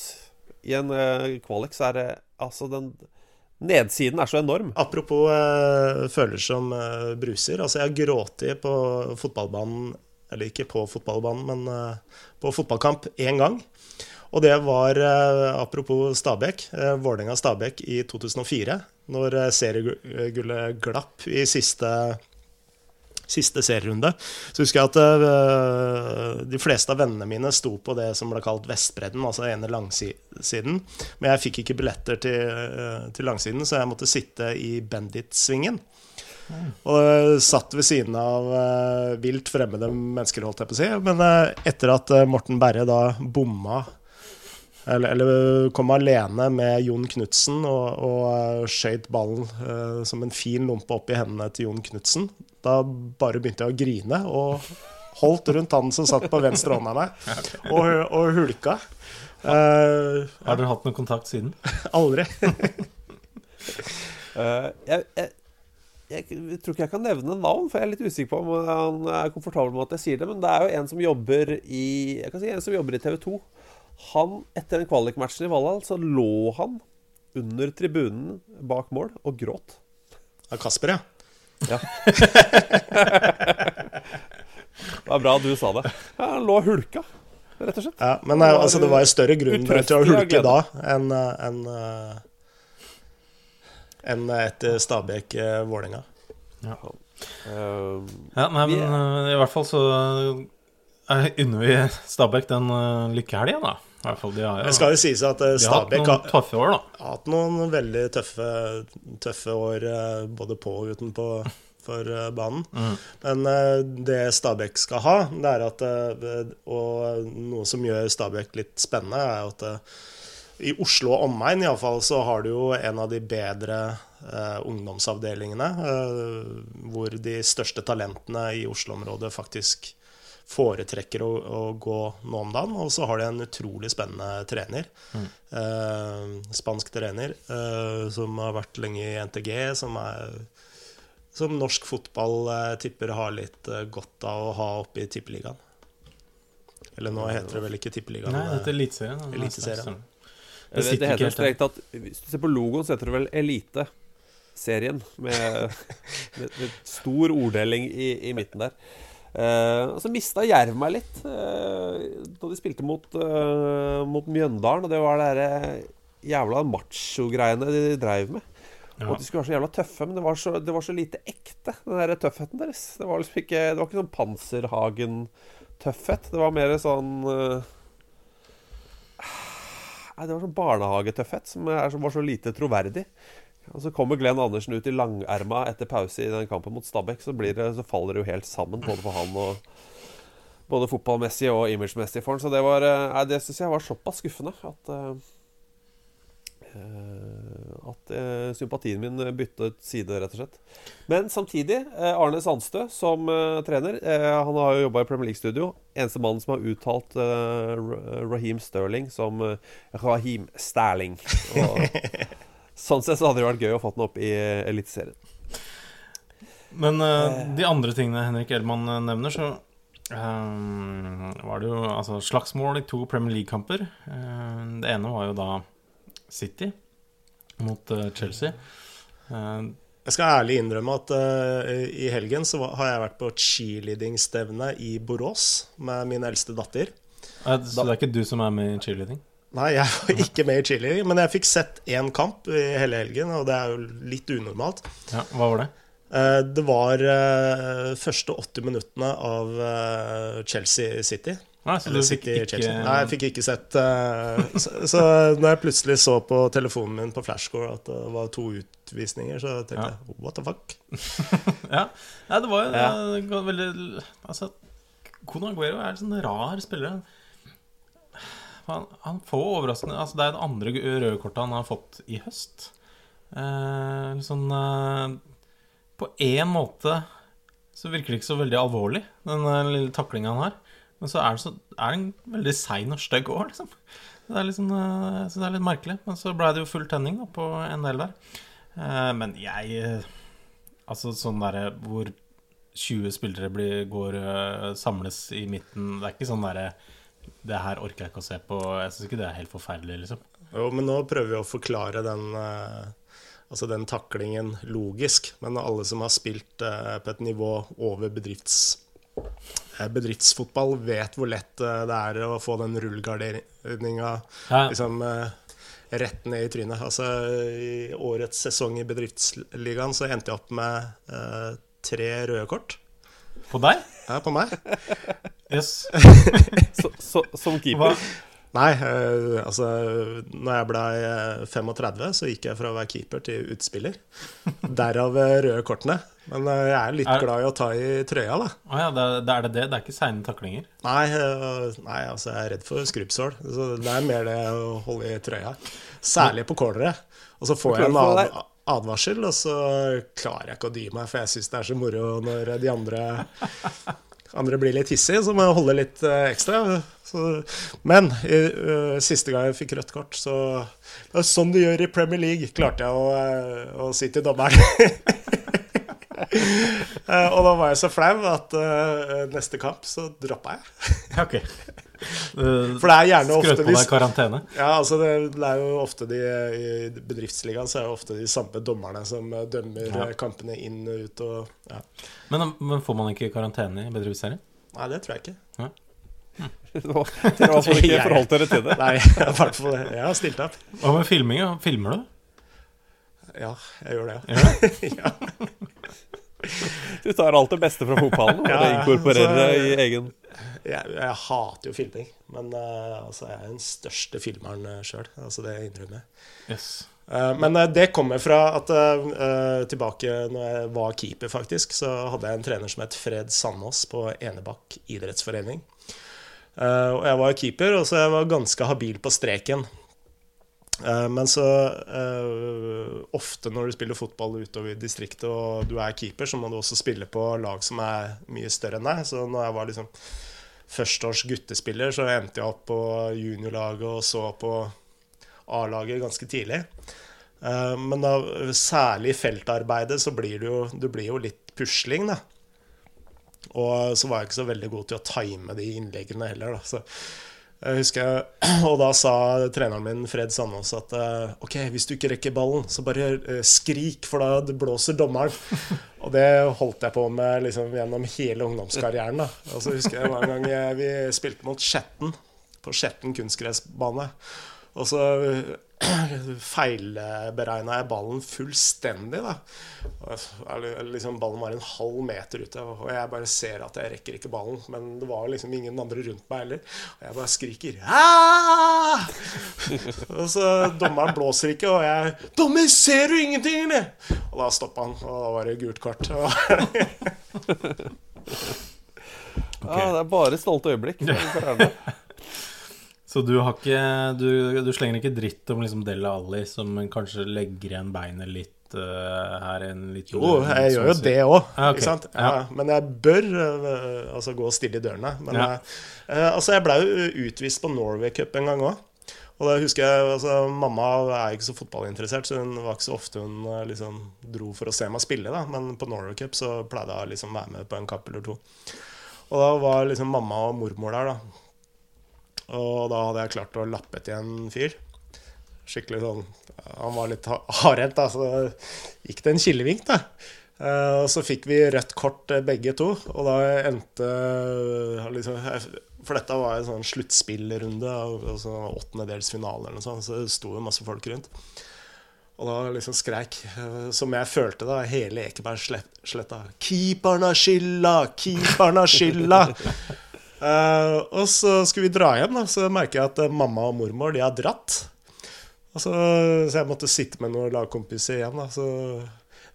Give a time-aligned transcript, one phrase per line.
[0.68, 2.10] I en uh, kvalik så er det
[2.44, 2.92] altså den
[3.58, 4.70] Nedsiden er så enorm.
[4.77, 7.58] Apropos eh, føler som eh, bruser.
[7.58, 8.74] Altså, jeg har grått på
[9.18, 9.96] fotballbanen,
[10.30, 13.58] eller ikke på fotballbanen, men eh, på fotballkamp én gang.
[14.38, 18.82] Og det var, eh, apropos Stabæk, uh, Vålerenga-Stabæk i 2004.
[19.08, 21.89] når eh, seriegullet glapp i siste,
[23.24, 24.12] siste serierunde,
[24.51, 28.41] så husker jeg at eh, de fleste av vennene mine sto på det som ble
[28.44, 30.82] kalt Vestbredden, altså ene langsiden.
[31.22, 35.79] Men jeg fikk ikke billetter til, eh, til langsiden, så jeg måtte sitte i Bendit-svingen.
[36.88, 40.89] Og eh, satt ved siden av eh, vilt fremmede mennesker, holdt jeg på å si.
[41.03, 43.84] Men eh, etter at eh, Morten Berre da bomma
[44.88, 50.67] eller, eller kom alene med Jon Knutsen og, og skøyt ballen eh, som en fin
[50.70, 52.29] lompe opp i hendene til Jon Knutsen.
[52.63, 54.70] Da bare begynte jeg å grine og
[55.22, 57.27] holdt rundt han som satt på venstre hånd av meg,
[57.74, 58.77] og, og hulka.
[59.44, 61.51] Eh, Har dere hatt noen kontakt siden?
[61.98, 62.25] aldri.
[64.38, 65.29] uh, jeg, jeg,
[66.08, 66.24] jeg
[66.63, 69.34] tror ikke jeg kan nevne navn, for jeg er litt usikker på om han er
[69.36, 70.29] komfortabel med at jeg sier det.
[70.29, 71.86] Men det er jo en som jobber i
[72.22, 73.39] Jeg kan si en som jobber i TV 2.
[74.13, 76.80] Han, etter den kvalikmatchen i Valhall, så lå han
[77.38, 78.39] under tribunen
[78.70, 79.77] bak mål og gråt.
[80.54, 81.00] Av Kasper, ja.
[81.70, 81.80] Ja.
[84.86, 85.92] det var bra du sa det.
[86.22, 87.01] Han lå og hulka,
[87.58, 87.98] rett og slett.
[87.98, 90.58] ja men eh, altså, det var jo større grunn til å hulke da
[90.94, 91.58] enn en,
[94.13, 96.04] en eh, etter Stabæk-Vålerenga.
[96.66, 96.77] Eh,
[98.38, 99.82] Ja, nei, men uh, i hvert fall så
[101.10, 101.77] eh, unner vi
[102.12, 103.74] Stabæk den uh, lykkehelga, da.
[104.01, 104.74] Fall, de har ja.
[104.75, 106.82] Skal jo sies at Stabæk har hatt noen tøffe år, da.
[107.12, 108.50] hatt noen veldig tøffe,
[109.24, 111.30] tøffe år eh, både på og utenpå
[111.88, 112.66] for banen.
[112.72, 112.98] banen.
[113.24, 118.56] Men eh, det Stabæk skal ha, det er at eh, Og noe som gjør Stabæk
[118.60, 120.00] litt spennende, er at eh,
[120.68, 123.77] i Oslo og omegn iallfall så har du jo en av de bedre
[124.25, 126.50] eh, ungdomsavdelingene, eh,
[126.94, 129.92] hvor de største talentene i Oslo-området faktisk
[130.48, 132.75] foretrekker å, å gå nå om dagen.
[132.80, 134.88] Og så har de en utrolig spennende trener.
[135.16, 140.39] Eh, spansk trener eh, som har vært lenge i NTG, som er
[141.38, 145.60] som norsk fotball eh, tipper har litt eh, godt av å ha oppe i tippeligaen.
[146.98, 148.34] Eller nå heter det vel ikke tippeligaen.
[148.34, 149.25] Nei, det dette er Eliteserien.
[149.38, 150.00] Eliteserien.
[150.72, 153.27] Det Det, det heter strengt tatt Hvis du ser på logoen, så heter det vel
[153.44, 155.04] Elite-serien.
[155.22, 155.77] Med,
[156.39, 158.74] med, med stor orddeling i, i midten der.
[159.34, 161.98] Eh, og så mista Jerv meg litt uh,
[162.39, 164.86] da de spilte mot, uh, mot Mjøndalen.
[164.88, 165.50] Og det var det
[166.27, 168.43] jævla macho-greiene de dreiv med.
[168.98, 170.93] Og at de skulle være så jævla tøffe, men det var så, det var så
[170.98, 172.81] lite ekte, den der tøffheten deres.
[172.98, 176.24] Det var liksom ikke Det var ikke sånn Panserhagen-tøffhet.
[176.34, 177.12] Det var mer sånn
[180.17, 183.05] Nei, Det var sånn barnehagetøffhet som, er, som var så lite troverdig.
[183.74, 187.21] Og Så kommer Glenn Andersen ut i langerma etter pause i den kampen mot Stabæk.
[187.24, 189.62] Så, det, så faller det jo helt sammen, både for han og
[190.67, 192.43] Både fotballmessig og imagemessig for han.
[192.43, 195.13] Så det var eh, det syns jeg var såpass skuffende at eh,
[196.75, 198.12] eh, At
[198.57, 200.57] sympatien min byttet side, rett og slett.
[201.07, 203.31] Men samtidig, Arne Sandstø som
[203.63, 204.01] trener
[204.43, 205.69] Han har jo jobba i Premier League-studio.
[205.95, 207.15] Eneste mannen som har uttalt
[208.27, 209.39] Raheem Sterling som
[210.03, 211.15] Raheem Sterling.
[211.63, 211.79] Og,
[212.77, 214.31] sånn sett så hadde det vært gøy å få den opp i
[214.69, 215.17] Eliteserien.
[216.77, 219.48] Men uh, de andre tingene Henrik Elman eh, nevner, så
[220.13, 223.88] um, var det jo altså, slagsmål i to Premier League-kamper.
[224.05, 225.50] Uh, det ene var jo da
[226.29, 226.69] City
[227.63, 228.51] mot uh, Chelsea.
[229.31, 229.62] Eh,
[230.07, 231.12] Jeg skal ærlig innrømme at
[231.91, 236.93] i helgen så har jeg vært på cheerleading-stevne i Borås med min eldste datter.
[237.43, 239.19] så det er ikke du som er med i cheerleading?
[239.56, 243.00] Nei, jeg var ikke med i cheerleading, men jeg fikk sett én kamp i hele
[243.06, 243.77] helgen, og det er jo
[244.12, 244.82] litt unormalt.
[245.13, 245.68] Ja, hva var det?
[246.20, 251.38] Eh, Det var eh, første 80 minuttene av eh, Chelsea City.
[251.68, 255.00] Nei, så du fikk ikke Nei, jeg fikk ikke sett så, så
[255.36, 259.58] når jeg plutselig så på telefonen min på flashscore at det var to utvisninger, så
[259.68, 259.98] tenkte Ja.
[259.98, 260.77] jeg what the fuck?
[261.75, 261.89] Ja,
[262.30, 263.42] Nei, det var jo Ja.
[263.50, 263.68] veldig
[264.32, 264.48] Altså,
[265.27, 267.01] Con Aguero er en sånn rar spiller.
[268.67, 272.21] Han, han får overraskende Altså, det er det andre røde kortet han har fått i
[272.24, 272.69] høst.
[273.36, 275.17] Eh, sånn eh,
[276.00, 277.01] På én måte
[277.77, 280.55] så virker det ikke så veldig alvorlig, den eh, lille taklinga han har.
[280.97, 283.69] Men så er det, så, er det en veldig sein og stygg òg, liksom.
[284.27, 285.97] Det er litt sånn, eh, så det er litt merkelig.
[286.07, 288.15] Men så blei det jo full tenning da, på en del der.
[288.75, 290.13] Eh, men jeg eh,
[290.88, 292.07] Altså sånn derre hvor
[292.79, 294.15] 20 spillere blir, går
[294.79, 296.69] samles i midten Det er ikke sånn derre
[297.48, 298.58] Det her orker jeg ikke å se på.
[298.82, 300.24] Jeg syns ikke det er helt forferdelig, liksom.
[300.54, 303.13] Jo, men nå prøver vi å forklare den, eh,
[303.51, 305.32] altså den taklingen logisk.
[305.44, 308.58] Men alle som har spilt eh, på et nivå over bedrifts,
[309.18, 314.12] eh, bedriftsfotball, vet hvor lett det er å få den rullegarderinga
[314.51, 314.68] Ja.
[314.72, 315.00] liksom,
[315.89, 316.82] rett ned i trynet.
[316.84, 317.06] Altså,
[317.48, 321.56] I årets sesong i bedriftsligaen så endte jeg opp med eh,
[321.88, 322.75] tre røde kort.
[323.48, 323.80] På deg?
[324.10, 324.51] Ja, på meg.
[325.54, 325.88] Yes.
[326.77, 327.94] Så, så, som keeper.
[327.96, 328.24] Hva?
[328.58, 329.66] Nei, eh, altså
[330.32, 333.98] Når jeg ble eh, 35, så gikk jeg fra å være keeper til utspiller.
[334.63, 335.98] Derav eh, røde kortene.
[336.32, 338.48] Men jeg er litt Er- glad i å ta i trøya, da.
[338.72, 339.66] Å ja, det er, det det det?
[339.77, 340.66] Er ikke seine taklinger?
[340.88, 341.06] Nei,
[341.86, 343.38] nei, altså jeg er redd for skrubbsår.
[343.46, 345.54] Så det er mer det å holde i trøya.
[346.04, 346.96] Særlig på cornere.
[347.39, 349.54] Og så får jeg en ad advarsel, og så
[350.20, 352.72] klarer jeg ikke å dy meg, for jeg syns det er så moro når de
[352.74, 353.04] andre
[354.36, 356.81] andre blir litt hissige, så må jeg holde litt eh, ekstra.
[357.07, 357.24] Så,
[357.88, 360.34] men eh, siste gang jeg fikk rødt kort, så
[361.13, 364.25] Det er sånn du gjør i Premier League, klarte jeg å, uh, å si til
[364.25, 364.60] dommeren.
[367.07, 368.55] uh, og da var jeg så flau at
[369.31, 370.98] neste kamp så droppa jeg.
[371.15, 371.39] Ja, ok.
[371.39, 374.39] Uh, For det er gjerne ofte Skrøt på de- deg karantene?
[374.58, 378.27] Ja, altså det, det er jo ofte de I bedriftsligaen så er det ofte de
[378.32, 380.08] samme dommerne som eh, dømmer Ja.
[380.10, 381.82] eh, kampene inn og ut og ja.
[382.34, 384.39] Men, men får man ikke karantene i bedriftsserien?
[384.77, 385.38] Nei, det tror jeg ikke.
[386.77, 388.75] Dere har ikke forholdt dere til det.
[388.77, 389.74] Nei, i hvert fall.
[389.89, 390.58] Jeg har stilt opp.
[390.84, 391.42] Hva med filming?
[391.63, 392.06] Filmer du?
[393.38, 393.51] Ja,
[393.86, 394.92] jeg gjør det.
[394.94, 395.13] ja.
[395.18, 395.48] du?
[397.04, 400.12] Du tar alt det beste fra fotballen og Ja, inkorporerer det i egen
[400.67, 405.07] Jeg, jeg hater jo filming, men uh, altså, jeg er den største filmeren uh, sjøl.
[405.24, 406.27] Altså, det innrømmer jeg.
[406.51, 406.67] Yes.
[407.07, 411.71] Uh, Men uh, det kommer fra at eh, eh, tilbake når jeg var keeper, faktisk,
[411.77, 415.63] så hadde jeg en trener som het Fred Sandås på Enebakk idrettsforening.
[416.59, 419.63] Eh, Og jeg var keeper, og så jeg var ganske habil på streken.
[420.83, 421.47] Eh, Men så
[422.03, 426.51] eh, ofte når du spiller fotball utover i distriktet og du er keeper, så må
[426.51, 429.05] du også spille på lag som er mye større enn deg.
[429.07, 429.93] Så når jeg var liksom
[430.67, 432.79] førsteårs guttespiller, så endte jeg opp på
[433.17, 434.53] juniorlaget og så på
[435.57, 436.63] A-laget ganske tidlig.
[437.41, 438.15] Eh, Men da,
[438.51, 442.19] særlig i feltarbeidet så blir du jo, du blir jo litt pusling, da.
[443.57, 446.62] Og så var jeg ikke så veldig god til å time de innleggene heller, da.
[446.67, 446.83] Så
[447.57, 448.27] jeg husker,
[448.69, 449.13] Og da sa
[449.53, 453.41] treneren min, Fred Sandås, at eh, OK, hvis du ikke rekker ballen, så bare eh,
[453.46, 455.33] skrik, for da blåser dommeren.
[456.05, 456.27] Og det
[456.59, 459.24] holdt jeg på med liksom, gjennom hele ungdomskarrieren.
[459.24, 459.29] da.
[459.55, 462.13] Og så husker jeg en gang jeg, vi spilte mot Skjetten,
[462.61, 464.11] på Skjetten kunstgressbane.
[464.77, 465.01] Og så
[466.42, 469.35] feilberegna jeg ballen fullstendig, da.
[470.87, 474.31] Liksom Ballen var en halv meter ute, og jeg bare ser at jeg rekker ikke
[474.33, 474.59] ballen.
[474.74, 476.63] Men det var liksom ingen andre rundt meg heller.
[476.98, 479.05] Og jeg bare skriker «Ah!»
[480.18, 480.48] Og så
[480.79, 483.92] Dommeren blåser ikke, og jeg 'Dommer, ser du ingenting, eller?'
[484.31, 486.09] Og da stoppa han, og da var det gult kort.
[486.09, 486.85] okay.
[489.68, 491.01] Ja, det er bare stolte øyeblikk.
[493.07, 493.79] Så du har ikke
[494.20, 494.29] Du,
[494.65, 499.37] du slenger ikke dritt om liksom Della Alli, som kanskje legger igjen beinet litt uh,
[499.43, 501.77] her en litt Jo, jeg gjør jo det òg, ah, okay.
[501.77, 502.09] ikke sant?
[502.11, 502.27] Ja.
[502.27, 505.13] Ja, men jeg bør uh, altså gå stille i dørene.
[505.24, 505.48] Men Ja.
[505.53, 505.61] jeg,
[506.09, 508.83] eh, altså, jeg ble jo utvist på Norway Cup en gang òg.
[509.37, 512.96] Og da husker jeg, altså Mamma er ikke så fotballinteressert, så hun var ikke så
[512.98, 514.00] ofte hun liksom
[514.33, 515.29] dro for å se meg spille.
[515.31, 518.09] da Men på Norway Cup så pleide jeg å liksom være med på en kapp
[518.09, 518.39] eller to.
[519.27, 521.43] Og da var liksom mamma og mormor der, da.
[522.55, 524.75] Og da hadde jeg klart å lappe til en fyr.
[525.68, 526.22] Skikkelig sånn
[526.79, 528.27] Han var litt ha- hardhendt, da, så
[529.07, 529.98] gikk det en kilevink, da.
[530.57, 533.36] Eh, og så fikk vi rødt kort eh, begge to, og da
[533.68, 535.38] endte eh, liksom,
[536.07, 537.92] For dette var en sånn sluttspillrunde,
[538.31, 541.27] altså åttendedelsfinale eller noe sånt, så det sto jo masse folk rundt.
[542.38, 543.33] Og da liksom skreik,
[543.98, 547.94] som jeg følte da, hele Ekebergsletta Keeperen har skylda!
[548.14, 549.40] Keeperen har skylda!
[550.37, 553.77] Eh, og så skulle vi dra hjem, da, så merker jeg at uh, mamma og
[553.79, 554.83] mormor de har dratt.
[555.77, 558.37] Så, så jeg måtte sitte med noen lagkompiser igjen.
[558.41, 558.65] Da, så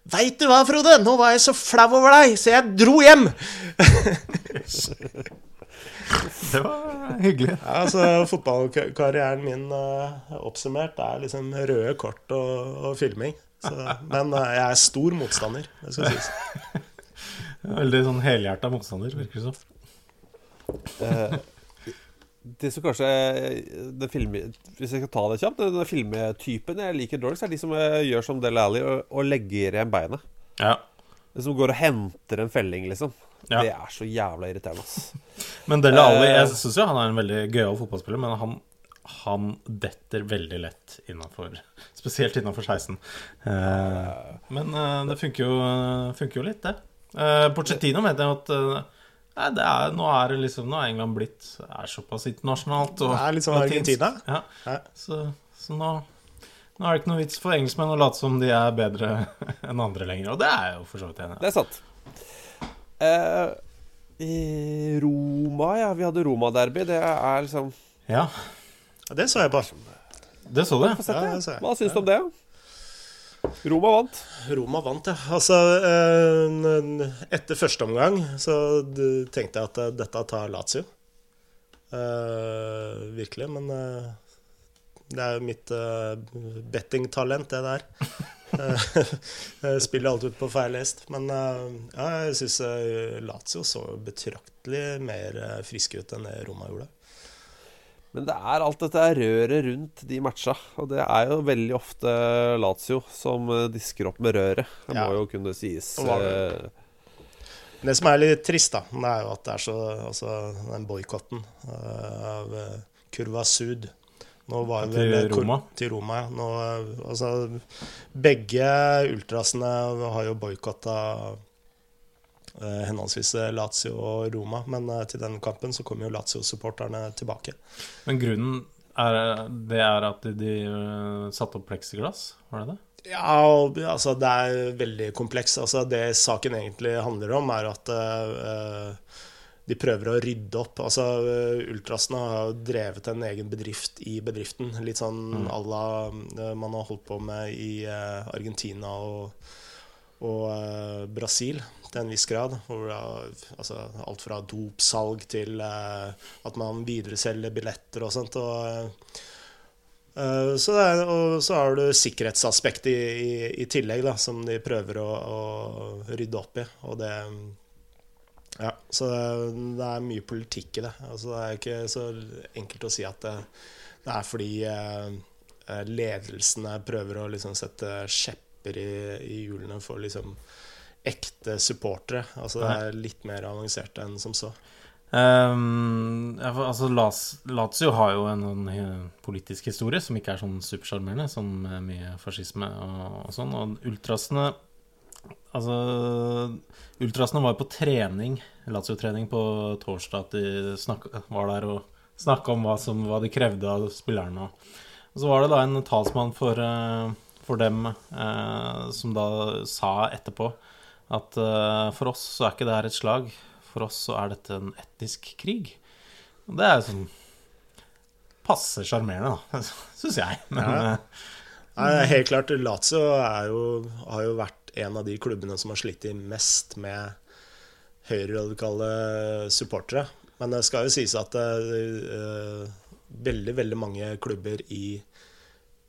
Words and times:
Veit 0.03 0.35
du 0.39 0.49
hva, 0.49 0.65
Frode? 0.67 0.97
Nå 0.99 1.15
var 1.19 1.31
jeg 1.31 1.45
så 1.45 1.53
flau 1.55 1.87
over 1.99 2.11
deg, 2.11 2.35
så 2.39 2.57
jeg 2.57 2.75
dro 2.79 2.99
hjem! 3.03 3.29
Det 6.53 6.59
var 6.61 7.15
hyggelig. 7.23 7.55
Ja, 7.55 7.83
altså, 7.83 8.01
Fotballkarrieren 8.29 9.41
min 9.43 9.65
uh, 9.71 10.35
oppsummert 10.43 10.99
er 11.01 11.23
liksom 11.23 11.49
røde 11.55 11.95
kort 11.99 12.35
og, 12.35 12.75
og 12.89 12.97
filming. 12.99 13.33
Så, 13.63 13.73
men 14.11 14.35
uh, 14.35 14.43
jeg 14.53 14.65
er 14.67 14.79
stor 14.79 15.15
motstander, 15.17 15.69
det 15.81 15.95
skal 15.95 16.11
sies. 16.11 16.27
Veldig 17.79 18.03
sånn 18.09 18.21
helhjerta 18.23 18.69
motstander, 18.73 19.15
virker 19.17 19.39
det 19.39 19.45
som. 19.47 19.72
Eh, 21.01 21.35
Det 22.59 22.71
som 22.75 22.83
kanskje 22.83 23.07
den 23.95 24.09
film, 24.11 24.33
Hvis 24.77 24.91
jeg 24.91 24.99
skal 25.03 25.11
ta 25.13 25.21
det 25.31 25.37
kjapt 25.39 25.61
Den 25.63 25.85
filmtypen 25.87 26.81
jeg 26.83 26.95
liker 26.97 27.21
dårligst, 27.23 27.45
er 27.47 27.53
de 27.53 27.59
som 27.61 27.71
eh, 27.77 28.01
gjør 28.09 28.25
som 28.27 28.41
Del 28.43 28.57
Alli 28.59 28.81
og, 28.83 29.05
og 29.09 29.23
legger 29.29 29.77
igjen 29.77 29.91
beinet. 29.93 30.19
Ja. 30.59 30.73
De 31.33 31.41
som 31.45 31.55
går 31.57 31.71
og 31.71 31.79
henter 31.79 32.43
en 32.43 32.51
felling, 32.51 32.89
liksom. 32.91 33.13
Ja. 33.49 33.61
Det 33.63 33.71
er 33.71 33.87
så 33.95 34.05
jævla 34.07 34.49
irriterende, 34.51 34.83
ass. 34.83 35.13
Men 35.71 35.81
Del 35.81 35.97
Alli, 35.97 36.27
Eh. 36.27 36.35
jeg 36.41 36.51
syns 36.59 36.77
jo 36.81 36.85
han 36.91 36.99
er 36.99 37.09
en 37.13 37.17
veldig 37.21 37.39
gøyal 37.55 37.79
fotballspiller, 37.79 38.19
men 38.21 38.35
han, 38.43 38.53
han 39.23 39.47
detter 39.67 40.27
veldig 40.29 40.59
lett 40.67 40.99
innafor 41.11 41.55
Spesielt 41.95 42.35
innafor 42.39 42.63
16. 42.67 42.99
Eh, 43.47 44.37
men 44.53 44.75
det 45.09 45.17
funker 45.19 45.47
jo, 45.47 45.57
funker 46.19 46.41
jo 46.41 46.45
litt, 46.51 46.61
det. 46.67 46.75
Porcettino 47.55 48.01
mente 48.03 48.25
jeg 48.25 48.37
at 48.37 48.53
nei, 49.37 49.49
det 49.57 49.63
er, 49.65 49.93
nå 49.97 50.05
er 50.13 50.33
det 50.33 50.39
liksom 50.43 50.67
Nå 50.69 50.77
er 50.81 50.91
England 50.93 51.15
blitt 51.17 51.47
er 51.65 51.87
såpass 51.89 52.27
internasjonalt. 52.29 53.01
Og 53.01 53.13
Det 53.15 53.19
er 53.27 53.37
litt 53.37 53.45
sånn. 53.47 53.61
Argentina. 53.61 54.09
Ja. 54.27 54.41
Ja. 54.67 54.77
Så, 54.97 55.19
så 55.57 55.77
nå 55.79 55.91
Nå 56.79 56.87
er 56.89 56.95
det 56.95 57.01
ikke 57.03 57.11
noe 57.11 57.19
vits 57.21 57.37
for 57.41 57.53
engelskmenn 57.53 57.91
å 57.93 57.97
late 58.01 58.17
som 58.17 58.39
de 58.41 58.47
er 58.49 58.71
bedre 58.73 59.11
enn 59.69 59.81
andre 59.83 60.07
lenger, 60.09 60.31
og 60.33 60.39
det 60.41 60.47
er 60.49 60.63
jeg 60.71 60.79
jo 60.79 60.85
for 60.89 61.03
så 61.03 61.09
vidt 61.11 61.19
enig 61.21 61.35
i. 61.35 61.41
Det 61.43 61.51
er 61.51 61.53
sant. 61.53 61.75
Eh, 63.03 63.51
i 64.25 64.37
Roma, 65.03 65.67
ja. 65.77 65.91
Vi 65.97 66.05
hadde 66.07 66.23
Roma-derby. 66.25 66.85
Det 66.89 66.97
er 66.97 67.45
liksom 67.45 67.69
Ja, 68.09 68.25
det 69.13 69.29
så 69.29 69.43
jeg 69.45 69.51
bare. 69.53 69.77
det 70.49 70.65
så 70.67 70.79
du. 70.81 70.87
Ja. 70.89 71.59
Hva 71.61 71.75
syns 71.77 71.93
du 71.93 71.99
om 72.01 72.09
det? 72.09 72.17
Roma 73.63 73.91
vant. 73.91 74.19
Roma 74.49 74.81
vant, 74.81 75.07
ja. 75.07 75.15
Altså, 75.35 75.57
eh, 75.87 77.05
etter 77.33 77.59
første 77.59 77.87
omgang 77.87 78.19
så 78.41 78.55
tenkte 79.33 79.61
jeg 79.61 79.69
at 79.69 79.79
eh, 79.83 79.95
dette 80.01 80.23
tar 80.29 80.51
Lazio. 80.53 80.83
Uh, 81.93 83.03
virkelig. 83.13 83.47
Men 83.53 83.69
uh, 83.69 84.07
det 85.13 85.21
er 85.21 85.35
jo 85.37 85.43
mitt 85.45 85.73
uh, 85.75 86.15
bettingtalent, 86.73 87.51
det 87.53 87.61
der. 87.67 87.85
Jeg 88.53 89.83
spiller 89.87 90.11
alltid 90.13 90.33
ut 90.33 90.39
på 90.41 90.49
feil 90.53 90.79
hest. 90.79 91.05
Men 91.13 91.29
ja, 91.29 92.09
jeg 92.25 92.35
syns 92.41 92.59
Lazio 93.25 93.63
så 93.65 93.85
betraktelig 93.97 94.83
mer 95.05 95.39
friske 95.65 96.01
ut 96.01 96.13
enn 96.17 96.27
det 96.29 96.35
Roma 96.49 96.69
gjorde. 96.69 96.89
Men 98.13 98.27
det 98.27 98.33
er 98.35 98.61
alt 98.61 98.77
dette 98.83 99.03
røret 99.17 99.63
rundt 99.65 100.03
de 100.09 100.19
matcha. 100.21 100.53
Og 100.77 100.89
det 100.91 100.99
er 101.01 101.31
jo 101.31 101.39
veldig 101.47 101.73
ofte 101.73 102.11
Lazio 102.61 102.99
som 103.09 103.49
eh, 103.49 103.67
disker 103.73 104.11
opp 104.11 104.19
med 104.21 104.35
røret. 104.37 104.69
Det 104.87 104.95
Ja. 104.95 105.07
må 105.09 105.15
jo 105.17 105.25
kunne 105.31 105.53
sies. 105.57 105.95
Det- 105.97 106.71
Eh, 107.83 107.93
som 107.93 108.07
er 108.07 108.17
litt 108.21 108.43
trist, 108.47 108.71
da, 108.71 108.79
det 108.93 109.03
er 109.09 109.23
jo 109.25 109.31
at 109.33 109.43
det 109.43 109.53
er 109.53 109.57
så 109.57 109.73
Altså, 110.07 110.29
den 110.71 110.85
boikotten 110.87 111.41
eh, 111.67 112.29
av 112.37 112.53
Curva 112.53 112.81
Kurva 113.11 113.43
Sud 113.45 113.89
Nå 114.47 114.65
var 114.67 114.87
Til 114.87 115.29
Roma? 115.31 115.57
Til 115.75 115.89
Roma, 115.89 116.21
ja. 116.21 116.29
Nå, 116.29 116.47
altså, 117.07 117.61
begge 118.13 118.69
ultrasene 119.13 119.69
har 120.13 120.23
jo 120.27 120.33
boikotta 120.35 120.95
henholdsvis 122.61 123.33
Lazio 123.55 123.95
og 123.97 124.35
Roma, 124.35 124.61
men 124.69 124.89
eh, 124.93 125.03
til 125.09 125.23
den 125.23 125.39
kampen 125.43 125.73
så 125.73 125.85
kom 125.87 126.03
jo 126.03 126.11
Lazio-supporterne 126.13 127.07
tilbake. 127.17 127.55
Men 128.05 128.21
grunnen 128.21 128.63
er, 128.99 129.47
det 129.49 129.81
er 129.81 130.09
at 130.11 130.25
de, 130.27 130.33
de 130.37 131.31
satte 131.33 131.59
opp 131.59 131.67
pleksiglass, 131.71 132.33
var 132.51 132.63
det 132.63 132.75
det? 132.75 132.79
Ja, 133.11 133.35
altså 133.91 134.13
det 134.15 134.29
er 134.29 134.75
veldig 134.79 135.09
kompleks. 135.17 135.57
Altså 135.59 135.81
Det 135.83 136.13
saken 136.15 136.53
egentlig 136.55 136.93
handler 137.03 137.33
om, 137.35 137.49
er 137.51 137.67
at 137.73 137.89
uh, 137.91 139.17
de 139.65 139.77
prøver 139.79 140.09
å 140.11 140.19
rydde 140.23 140.59
opp. 140.59 140.81
Altså 140.83 141.03
eh, 141.23 141.71
Ultrasene 141.71 142.19
har 142.19 142.47
jo 142.49 142.55
drevet 142.67 143.09
en 143.11 143.25
egen 143.29 143.51
bedrift 143.51 144.01
i 144.09 144.17
bedriften. 144.25 144.73
Litt 144.83 144.99
sånn 144.99 145.47
à 145.47 145.59
la 145.63 145.85
eh, 146.11 146.55
man 146.59 146.75
har 146.75 146.87
holdt 146.89 147.05
på 147.07 147.19
med 147.23 147.53
i 147.55 147.85
eh, 147.87 148.33
Argentina 148.35 148.91
og, 148.99 149.53
og 150.23 150.47
eh, 150.53 151.03
Brasil 151.11 151.61
til 151.89 152.01
en 152.01 152.11
viss 152.13 152.25
grad. 152.29 152.55
Hvor 152.67 152.89
altså, 152.93 153.83
alt 154.07 154.23
fra 154.23 154.39
dopsalg 154.41 155.27
til 155.35 155.61
eh, 155.61 156.31
at 156.49 156.59
man 156.59 156.81
videreselger 156.87 157.53
billetter 157.53 158.07
og 158.07 158.15
sånt. 158.15 158.39
Og, 158.41 158.67
eh, 158.67 159.21
Eh, 160.15 160.55
Så, 160.57 160.75
er, 160.77 161.03
og 161.09 161.43
så 161.43 161.57
har 161.57 161.75
du 161.75 161.87
sikkerhetsaspektet 161.93 162.91
i, 162.91 162.95
i, 163.23 163.35
i 163.63 163.65
tillegg, 163.65 164.03
da, 164.05 164.15
som 164.21 164.43
de 164.45 164.59
prøver 164.63 164.99
å, 165.01 165.09
å 165.09 165.39
rydde 166.13 166.39
opp 166.39 166.61
i. 166.61 166.65
Og 166.89 166.99
det 167.01 167.13
Ja, 168.61 168.69
så 168.93 169.07
det, 169.09 169.85
er 169.87 170.03
mye 170.05 170.21
politikk 170.21 170.77
i 170.77 170.85
det. 170.85 170.93
Altså, 171.09 171.31
det 171.31 171.39
er 171.41 171.55
ikke 171.57 171.77
så 171.89 172.03
enkelt 172.61 172.85
å 172.85 172.91
si 172.93 173.05
at 173.07 173.23
det, 173.25 173.37
det 174.03 174.11
er 174.13 174.27
fordi 174.29 174.51
eh, 174.69 175.15
eh, 175.65 175.85
ledelsene 175.89 176.75
prøver 176.85 177.23
å 177.23 177.31
liksom 177.33 177.57
sette 177.57 178.03
skjepper 178.63 178.77
i, 178.77 179.17
i 179.21 179.43
hjulene 179.45 179.79
for 179.81 179.99
liksom 179.99 180.35
ekte 181.03 181.59
supportere. 181.59 182.23
Altså 182.39 182.61
det 182.61 182.71
er 182.71 182.93
litt 182.95 183.23
mer 183.25 183.43
avansert 183.43 183.97
enn 183.99 184.17
som 184.19 184.33
så. 184.33 184.53
Um, 185.11 186.39
ja, 186.41 186.49
for, 186.55 186.65
altså, 186.65 187.39
Lazio 187.45 187.91
har 187.93 188.13
jo 188.15 188.23
en, 188.25 188.41
sånn, 188.41 188.69
eh, 188.71 189.01
politisk 189.21 189.67
historie 189.69 190.01
som 190.01 190.17
ikke 190.17 190.33
er 190.33 190.39
sånn 190.41 190.55
supersjarmerende, 190.63 191.27
sånn 191.29 191.51
med 191.67 191.83
mye 191.85 192.15
fascisme 192.17 192.65
og, 192.65 193.19
og 193.27 193.33
sånn. 193.35 193.53
Og 193.53 193.89
ultrasene 193.89 194.53
Altså 195.53 195.73
Ultrasene 196.99 197.39
var 197.43 197.53
jo 197.53 197.59
på 197.61 197.67
trening, 197.71 198.39
Lazio-trening, 198.73 199.27
på 199.29 199.41
torsdag. 199.83 200.25
At 200.25 200.33
de 200.33 200.73
snakk, 200.81 201.05
var 201.29 201.51
der 201.51 201.67
og 201.69 201.85
snakka 202.19 202.55
om 202.55 202.65
hva, 202.65 202.73
som, 202.81 203.05
hva 203.05 203.19
de 203.21 203.29
krevde 203.31 203.69
av 203.69 203.85
spillerne. 203.93 204.49
Og 205.13 205.21
så 205.21 205.29
var 205.29 205.43
det 205.43 205.51
da 205.53 205.61
en 205.61 205.83
talsmann 205.85 206.33
for, 206.35 206.57
eh, 206.57 207.13
for 207.43 207.59
dem 207.59 207.85
eh, 207.91 208.83
som 208.95 209.13
da 209.15 209.25
sa 209.69 210.09
etterpå 210.15 210.51
at 211.13 211.35
eh, 211.37 211.89
for 211.97 212.13
oss 212.13 212.21
så 212.37 212.47
er 212.47 212.55
ikke 212.55 212.67
det 212.69 212.77
her 212.77 212.87
et 212.89 212.95
slag. 212.95 213.27
For 213.73 213.85
oss 213.87 213.97
så 214.07 214.15
er 214.21 214.31
dette 214.33 214.55
en 214.55 214.71
etnisk 214.79 215.33
krig. 215.41 215.75
Det 216.47 216.65
er 216.67 216.79
jo 216.79 216.87
sånn 216.89 217.05
passe 218.43 218.83
sjarmerende, 218.87 219.37
da, 219.51 219.61
syns 219.99 220.19
jeg. 220.19 220.39
Men 220.53 220.63
Ja. 220.67 220.81
eh, 220.93 221.23
Nei, 221.73 221.91
helt 222.05 222.27
klart, 222.29 222.51
Lazio 222.61 222.99
jo, 223.49 223.61
har 224.05 224.25
jo 224.27 224.33
vært 224.37 224.73
en 224.77 224.97
av 224.99 225.07
de 225.07 225.15
klubbene 225.17 225.55
som 225.57 225.71
har 225.73 225.79
slitt 225.81 226.05
mest 226.13 226.75
med 226.77 227.15
høyreradikale 228.11 228.89
supportere. 229.53 230.03
Men 230.37 230.53
det 230.53 230.59
skal 230.67 230.85
jo 230.85 230.93
sies 230.93 231.15
at 231.17 231.33
uh, 231.33 232.67
veldig, 233.25 233.55
veldig 233.57 233.79
mange 233.79 234.11
klubber 234.21 234.61
i 234.73 234.99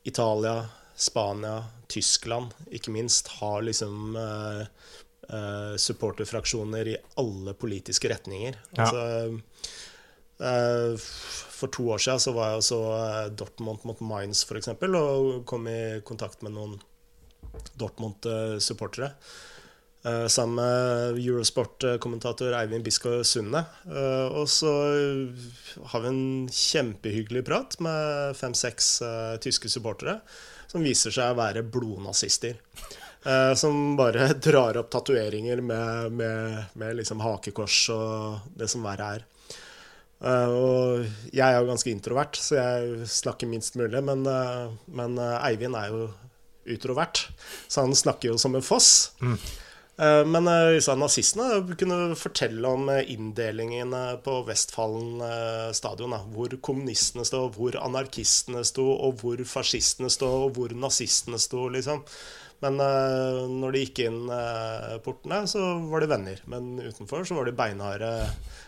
Italia, 0.08 0.54
Spania, 0.96 1.64
Tyskland 1.90 2.54
ikke 2.70 2.92
minst, 2.94 3.28
har 3.40 3.62
liksom 3.66 4.16
uh, 4.16 4.60
eh, 5.28 5.76
supporterfraksjoner 5.76 6.90
i 6.92 6.96
alle 7.20 7.54
politiske 7.58 8.10
retninger. 8.12 8.58
Ja. 8.76 8.86
Altså, 8.86 9.40
uh, 10.38 11.08
For 11.54 11.72
to 11.72 11.88
år 11.94 12.02
siden 12.02 12.20
så 12.20 12.34
var 12.36 12.52
jeg 12.52 12.62
også 12.62 12.78
Dortmund 13.38 13.86
mot 13.88 14.00
Mainz 14.04 14.44
f.eks. 14.44 14.68
og 14.74 15.44
kom 15.48 15.68
i 15.70 16.00
kontakt 16.06 16.42
med 16.42 16.54
noen 16.56 16.78
Dortmund-supportere. 17.78 19.14
Sammen 20.28 20.58
med 20.58 21.20
Eurosport-kommentator 21.22 22.52
Eivind 22.58 22.84
Biskår 22.84 23.22
Sunde. 23.24 23.62
Og 24.36 24.50
så 24.52 24.72
har 25.92 26.02
vi 26.02 26.10
en 26.10 26.50
kjempehyggelig 26.52 27.44
prat 27.46 27.78
med 27.86 28.34
fem-seks 28.36 28.90
tyske 29.46 29.70
supportere 29.72 30.18
som 30.74 30.84
viser 30.84 31.14
seg 31.14 31.32
å 31.32 31.38
være 31.38 31.62
blodnazister. 31.62 32.58
Eh, 33.24 33.52
som 33.56 33.94
bare 33.96 34.32
drar 34.48 34.80
opp 34.80 34.90
tatoveringer 34.92 35.62
med, 35.64 36.18
med, 36.18 36.74
med 36.74 36.98
liksom 36.98 37.22
hakekors 37.24 37.78
og 37.94 38.50
det 38.58 38.68
som 38.72 38.84
verre 38.84 39.14
er. 39.18 39.30
Uh, 40.24 40.48
og 40.48 41.32
jeg 41.34 41.44
er 41.44 41.58
jo 41.58 41.66
ganske 41.68 41.90
introvert, 41.92 42.38
så 42.40 42.56
jeg 42.56 43.08
snakker 43.12 43.50
minst 43.50 43.76
mulig. 43.76 44.00
Men, 44.06 44.22
uh, 44.24 44.72
men 44.88 45.18
eh, 45.20 45.48
Eivind 45.50 45.76
er 45.76 45.90
jo 45.92 46.06
utrovert, 46.64 47.26
så 47.68 47.84
han 47.84 47.92
snakker 47.96 48.30
jo 48.30 48.38
som 48.40 48.54
en 48.56 48.64
foss. 48.64 49.12
Eh, 49.20 49.50
Men 49.96 50.48
eh, 50.50 50.94
nazistene 50.98 51.60
kunne 51.78 52.16
fortelle 52.18 52.66
om 52.66 52.88
eh, 52.90 53.12
inndelingene 53.14 54.16
på 54.24 54.40
Vestfallen 54.48 55.20
eh, 55.22 55.68
stadion. 55.76 56.16
Hvor 56.34 56.56
kommunistene 56.66 57.26
sto, 57.28 57.44
hvor 57.54 57.78
anarkistene 57.78 58.64
sto, 58.66 58.88
og 58.90 59.22
hvor 59.22 59.44
fascistene 59.46 60.10
sto, 60.10 60.30
og 60.46 60.58
hvor 60.58 60.74
nazistene 60.74 61.38
sto. 61.38 61.68
Liksom. 61.70 62.02
Men 62.64 62.82
eh, 62.82 63.44
når 63.50 63.76
de 63.76 63.84
gikk 63.84 64.02
inn 64.08 64.24
eh, 64.34 64.96
portene, 65.04 65.44
så 65.50 65.62
var 65.86 66.02
de 66.02 66.10
venner. 66.10 66.42
Men 66.50 66.74
utenfor 66.82 67.22
så 67.28 67.38
var 67.38 67.46
de 67.46 67.54
beinharde 67.62 68.10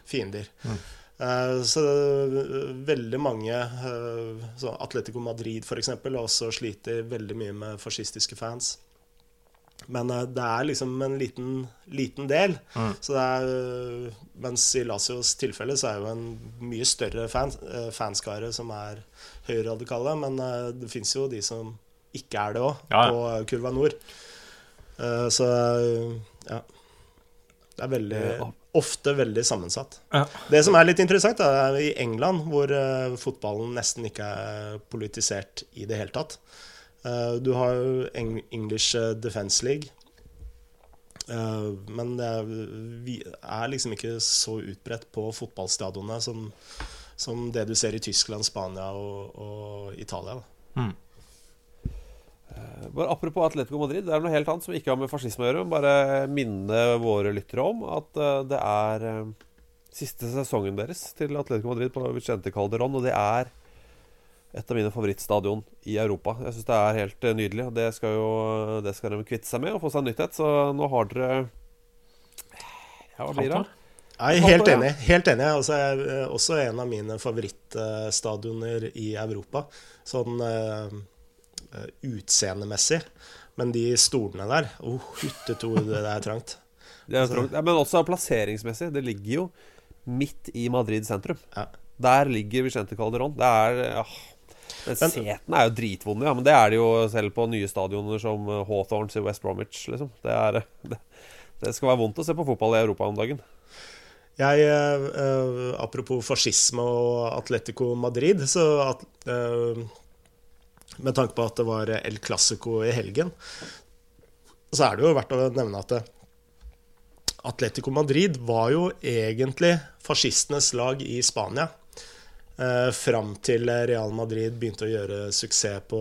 fiender. 0.06 0.46
Mm. 0.62 0.78
Så 1.64 1.80
eh, 1.80 2.72
veldig 2.86 3.18
mange 3.18 3.54
eh, 3.56 4.48
så 4.60 4.74
Atletico 4.84 5.18
Madrid 5.24 5.64
f.eks. 5.64 5.94
har 5.96 6.18
også 6.20 6.50
sliter 6.52 7.06
veldig 7.08 7.42
mye 7.42 7.54
med 7.64 7.80
fascistiske 7.82 8.36
fans. 8.38 8.76
Men 9.92 10.11
eh, 10.11 10.27
det 10.35 10.42
er 10.44 10.68
liksom 10.70 10.94
en 11.03 11.16
liten, 11.20 11.51
liten 11.94 12.29
del. 12.31 12.57
Så 13.01 13.14
det 13.14 13.25
er, 13.25 13.49
eh, 13.55 14.20
mens 14.42 14.66
i 14.79 14.85
Lazios 14.87 15.35
tilfelle 15.40 15.77
så 15.79 15.92
er 15.92 16.03
jo 16.03 16.12
en 16.12 16.27
mye 16.66 16.87
større 16.88 17.27
fan, 17.33 17.55
eh, 17.70 17.90
fanskare 17.94 18.53
som 18.55 18.72
er 18.75 19.03
høyreradikale. 19.49 20.16
Men 20.25 20.40
det 20.81 20.90
fins 20.92 21.14
jo 21.16 21.29
de 21.31 21.42
som 21.44 21.75
ikke 22.16 22.49
er 22.49 22.57
det 22.57 22.64
òg, 22.64 22.87
Ja, 22.90 23.09
på 23.12 23.51
Kurva 23.51 23.75
Nord. 23.75 23.99
Så 24.96 25.44
ja. 26.49 26.62
Det 27.77 27.85
er 27.85 27.90
veldig, 27.92 28.20
ofte 28.81 29.12
veldig 29.12 29.42
sammensatt. 29.44 29.99
ja. 30.14 30.22
Det 30.49 30.62
som 30.64 30.79
er 30.79 30.87
litt 30.88 31.03
interessant, 31.03 31.42
er 31.44 31.77
i 31.77 31.90
England, 32.01 32.46
hvor 32.49 32.72
fotballen 33.20 33.75
nesten 33.77 34.09
ikke 34.09 34.25
er 34.25 34.79
politisert 34.88 35.66
i 35.77 35.85
det 35.85 36.01
hele 36.01 36.14
tatt. 36.16 36.38
Eh, 37.07 37.35
du 37.40 37.53
har 37.53 38.11
English 38.51 38.97
eh, 38.97 39.11
Defence 39.11 39.64
League. 39.64 39.90
Eh, 41.31 41.71
men 41.88 42.16
det 42.19 42.27
er, 42.27 42.53
vi 43.07 43.16
er 43.27 43.71
liksom 43.71 43.95
ikke 43.95 44.16
så 44.25 44.59
utbredt 44.73 45.09
på 45.14 45.29
fotballstadionene 45.35 46.19
som, 46.23 46.51
som 47.19 47.49
det 47.55 47.66
du 47.71 47.75
ser 47.79 47.97
i 47.97 48.03
Tyskland, 48.03 48.47
Spania 48.47 48.90
og, 48.95 49.35
og 49.38 49.99
Italia. 50.01 50.38
Da. 50.40 50.87
bare 52.92 53.11
Apropos 53.12 53.47
Atletico 53.47 53.81
Madrid, 53.81 54.07
det 54.07 54.14
er 54.14 54.23
noe 54.23 54.35
helt 54.35 54.49
annet 54.51 54.66
som 54.66 54.75
ikke 54.77 54.92
har 54.92 54.99
med 55.01 55.12
fascisme 55.12 55.45
å 55.45 55.51
gjøre. 55.51 55.66
Bare 55.71 55.95
minne 56.31 56.87
våre 57.03 57.35
lyttere 57.35 57.64
om 57.64 57.85
at 57.99 58.11
det 58.51 58.61
er 58.61 59.07
siste 59.97 60.29
sesongen 60.29 60.77
deres 60.77 61.01
til 61.16 61.38
Atletico 61.38 61.73
Madrid 61.73 61.95
på 61.95 62.03
Vicente 62.16 62.53
Calderón. 62.53 62.99
Og 62.99 63.07
det 63.07 63.14
er 63.16 63.53
et 64.57 64.71
av 64.71 64.79
mine 64.79 64.90
favorittstadion 64.92 65.62
i 65.85 65.99
Europa. 66.01 66.37
Jeg 66.47 66.57
syns 66.57 66.69
det 66.69 66.77
er 66.81 67.01
helt 67.01 67.27
uh, 67.29 67.33
nydelig. 67.37 67.64
Og 67.69 67.75
det 67.77 67.88
skal 67.97 68.14
jo 68.16 68.29
det 68.85 68.95
skal 68.97 69.12
de 69.12 69.27
kvitte 69.29 69.49
seg 69.49 69.62
med 69.64 69.77
og 69.77 69.83
få 69.85 69.92
seg 69.92 70.07
nyttighet. 70.07 70.38
Så 70.38 70.53
nå 70.77 70.88
har 70.92 71.11
dere 71.12 71.33
Ja, 73.16 73.27
hva 73.27 73.33
blir 73.37 73.53
det? 73.53 73.64
Jeg 74.16 74.38
er 74.40 74.47
helt 74.49 74.69
enig. 74.73 74.90
helt 75.05 75.27
enig 75.29 75.45
altså, 75.45 75.77
jeg, 75.77 76.21
Også 76.33 76.57
en 76.57 76.79
av 76.81 76.88
mine 76.88 77.19
favorittstadioner 77.21 78.88
i 78.97 79.11
Europa. 79.21 79.66
Sånn 80.09 80.40
uh, 80.40 80.95
utseendemessig. 82.07 83.03
Men 83.61 83.73
de 83.73 83.90
stolene 84.01 84.49
der 84.49 84.71
oh, 84.85 85.12
Hytteto, 85.21 85.75
det 85.90 86.01
er 86.01 86.25
trangt. 86.25 86.59
Det 87.07 87.21
er 87.21 87.29
trangt. 87.31 87.53
Ja, 87.53 87.61
men 87.61 87.77
også 87.77 88.05
plasseringsmessig. 88.09 88.88
Det 88.95 89.05
ligger 89.05 89.33
jo 89.35 89.51
midt 90.07 90.49
i 90.55 90.69
Madrid 90.73 91.05
sentrum. 91.05 91.38
Ja. 91.53 91.69
Der 91.97 92.29
ligger 92.29 92.66
Vicente 92.66 92.97
Calderón. 92.97 93.37
Det 93.37 93.47
er 93.47 94.09
ja, 94.87 94.94
Setene 94.94 95.59
er 95.59 95.68
jo 95.68 95.75
dritvonde, 95.81 96.27
ja, 96.29 96.35
men 96.37 96.46
det 96.46 96.55
er 96.55 96.72
det 96.72 96.79
jo 96.79 96.88
selv 97.12 97.35
på 97.37 97.49
nye 97.51 97.68
stadioner 97.70 98.22
som 98.22 98.49
Hawthorns 98.68 99.18
i 99.18 99.25
West 99.25 99.42
Bromwich. 99.42 99.85
Liksom. 99.92 100.11
Det, 100.22 100.33
er, 100.33 100.61
det, 100.90 101.01
det, 101.62 101.75
skal 101.77 101.92
være 101.92 102.01
vondt 102.05 102.22
å 102.22 102.27
se 102.27 102.37
på 102.37 102.46
fotball 102.46 102.77
i 102.77 102.83
Europa 102.85 103.11
om 103.11 103.18
dagen. 103.18 103.42
Jeg, 104.37 104.66
eh, 104.68 105.61
Apropos 105.81 106.20
fascisme 106.27 106.85
og 106.85 107.31
Atletico 107.31 107.94
Madrid, 107.96 108.42
så 108.51 108.66
at, 108.85 109.07
eh, 109.33 109.81
med 111.01 111.16
tanke 111.16 111.37
på 111.37 111.46
at 111.49 111.57
det 111.57 111.66
var 111.68 111.94
El 111.96 112.20
Clásico 112.20 112.83
i 112.85 112.92
helgen, 112.94 113.33
så 114.77 114.90
er 114.90 114.99
det 114.99 115.07
jo 115.07 115.16
verdt 115.16 115.33
å 115.33 115.49
nevne 115.57 115.81
at 115.81 115.96
Atletico 117.46 117.92
Madrid 117.94 118.37
var 118.42 118.70
jo 118.75 118.87
egentlig 119.01 119.77
fascistenes 120.03 120.72
lag 120.77 121.03
i 121.03 121.20
Spania. 121.25 121.68
Eh, 122.57 122.90
fram 122.97 123.35
til 123.45 123.69
Real 123.69 124.14
Madrid 124.16 124.55
begynte 124.57 124.87
å 124.87 124.92
gjøre 124.92 125.19
suksess 125.35 125.83
på 125.90 126.01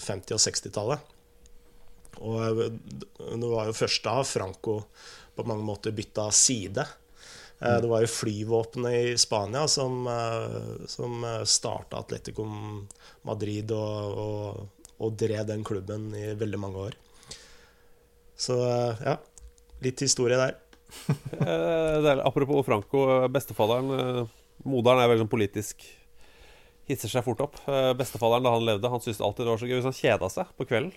50- 0.00 0.36
og 0.36 0.40
60-tallet. 0.40 1.14
Og 2.24 2.62
det 3.38 3.50
var 3.50 3.68
jo 3.68 3.76
først 3.76 4.06
da 4.06 4.16
Franco 4.26 4.80
på 5.36 5.44
mange 5.46 5.66
måter 5.66 5.94
bytta 5.94 6.30
side. 6.34 6.86
Eh, 7.60 7.80
det 7.82 7.90
var 7.90 8.02
jo 8.02 8.10
flyvåpenet 8.10 9.12
i 9.12 9.18
Spania 9.18 9.66
som, 9.68 10.06
eh, 10.06 10.86
som 10.86 11.26
starta 11.44 12.02
Atletico 12.02 12.46
Madrid 13.26 13.72
og, 13.74 14.18
og, 14.24 14.88
og, 14.98 15.12
drev 15.18 15.46
den 15.46 15.64
klubben 15.66 16.10
i 16.14 16.32
veldig 16.38 16.62
mange 16.62 16.88
år. 16.88 16.98
Så 18.38 18.58
eh, 18.62 19.04
ja, 19.04 19.18
litt 19.84 20.06
historie 20.06 20.38
der. 20.38 20.56
er, 21.44 22.24
apropos 22.24 22.64
Franco, 22.64 23.04
bestefaderen 23.28 24.28
Moderen 24.66 25.02
er 25.02 25.10
veldig 25.10 25.26
sånn 25.26 25.30
politisk 25.30 25.86
Hisser 26.88 27.10
seg 27.12 27.24
fort 27.26 27.42
opp. 27.44 27.58
Bestefaderen 27.98 28.46
da 28.46 28.54
han 28.54 28.64
levde, 28.64 28.88
han 28.88 29.02
syntes 29.04 29.20
alltid 29.20 29.44
det 29.44 29.52
var 29.52 29.60
så 29.60 29.66
gøy 29.68 29.76
hvis 29.76 29.88
han 29.90 29.98
kjeda 29.98 30.30
seg 30.32 30.52
på 30.56 30.66
kvelden. 30.70 30.94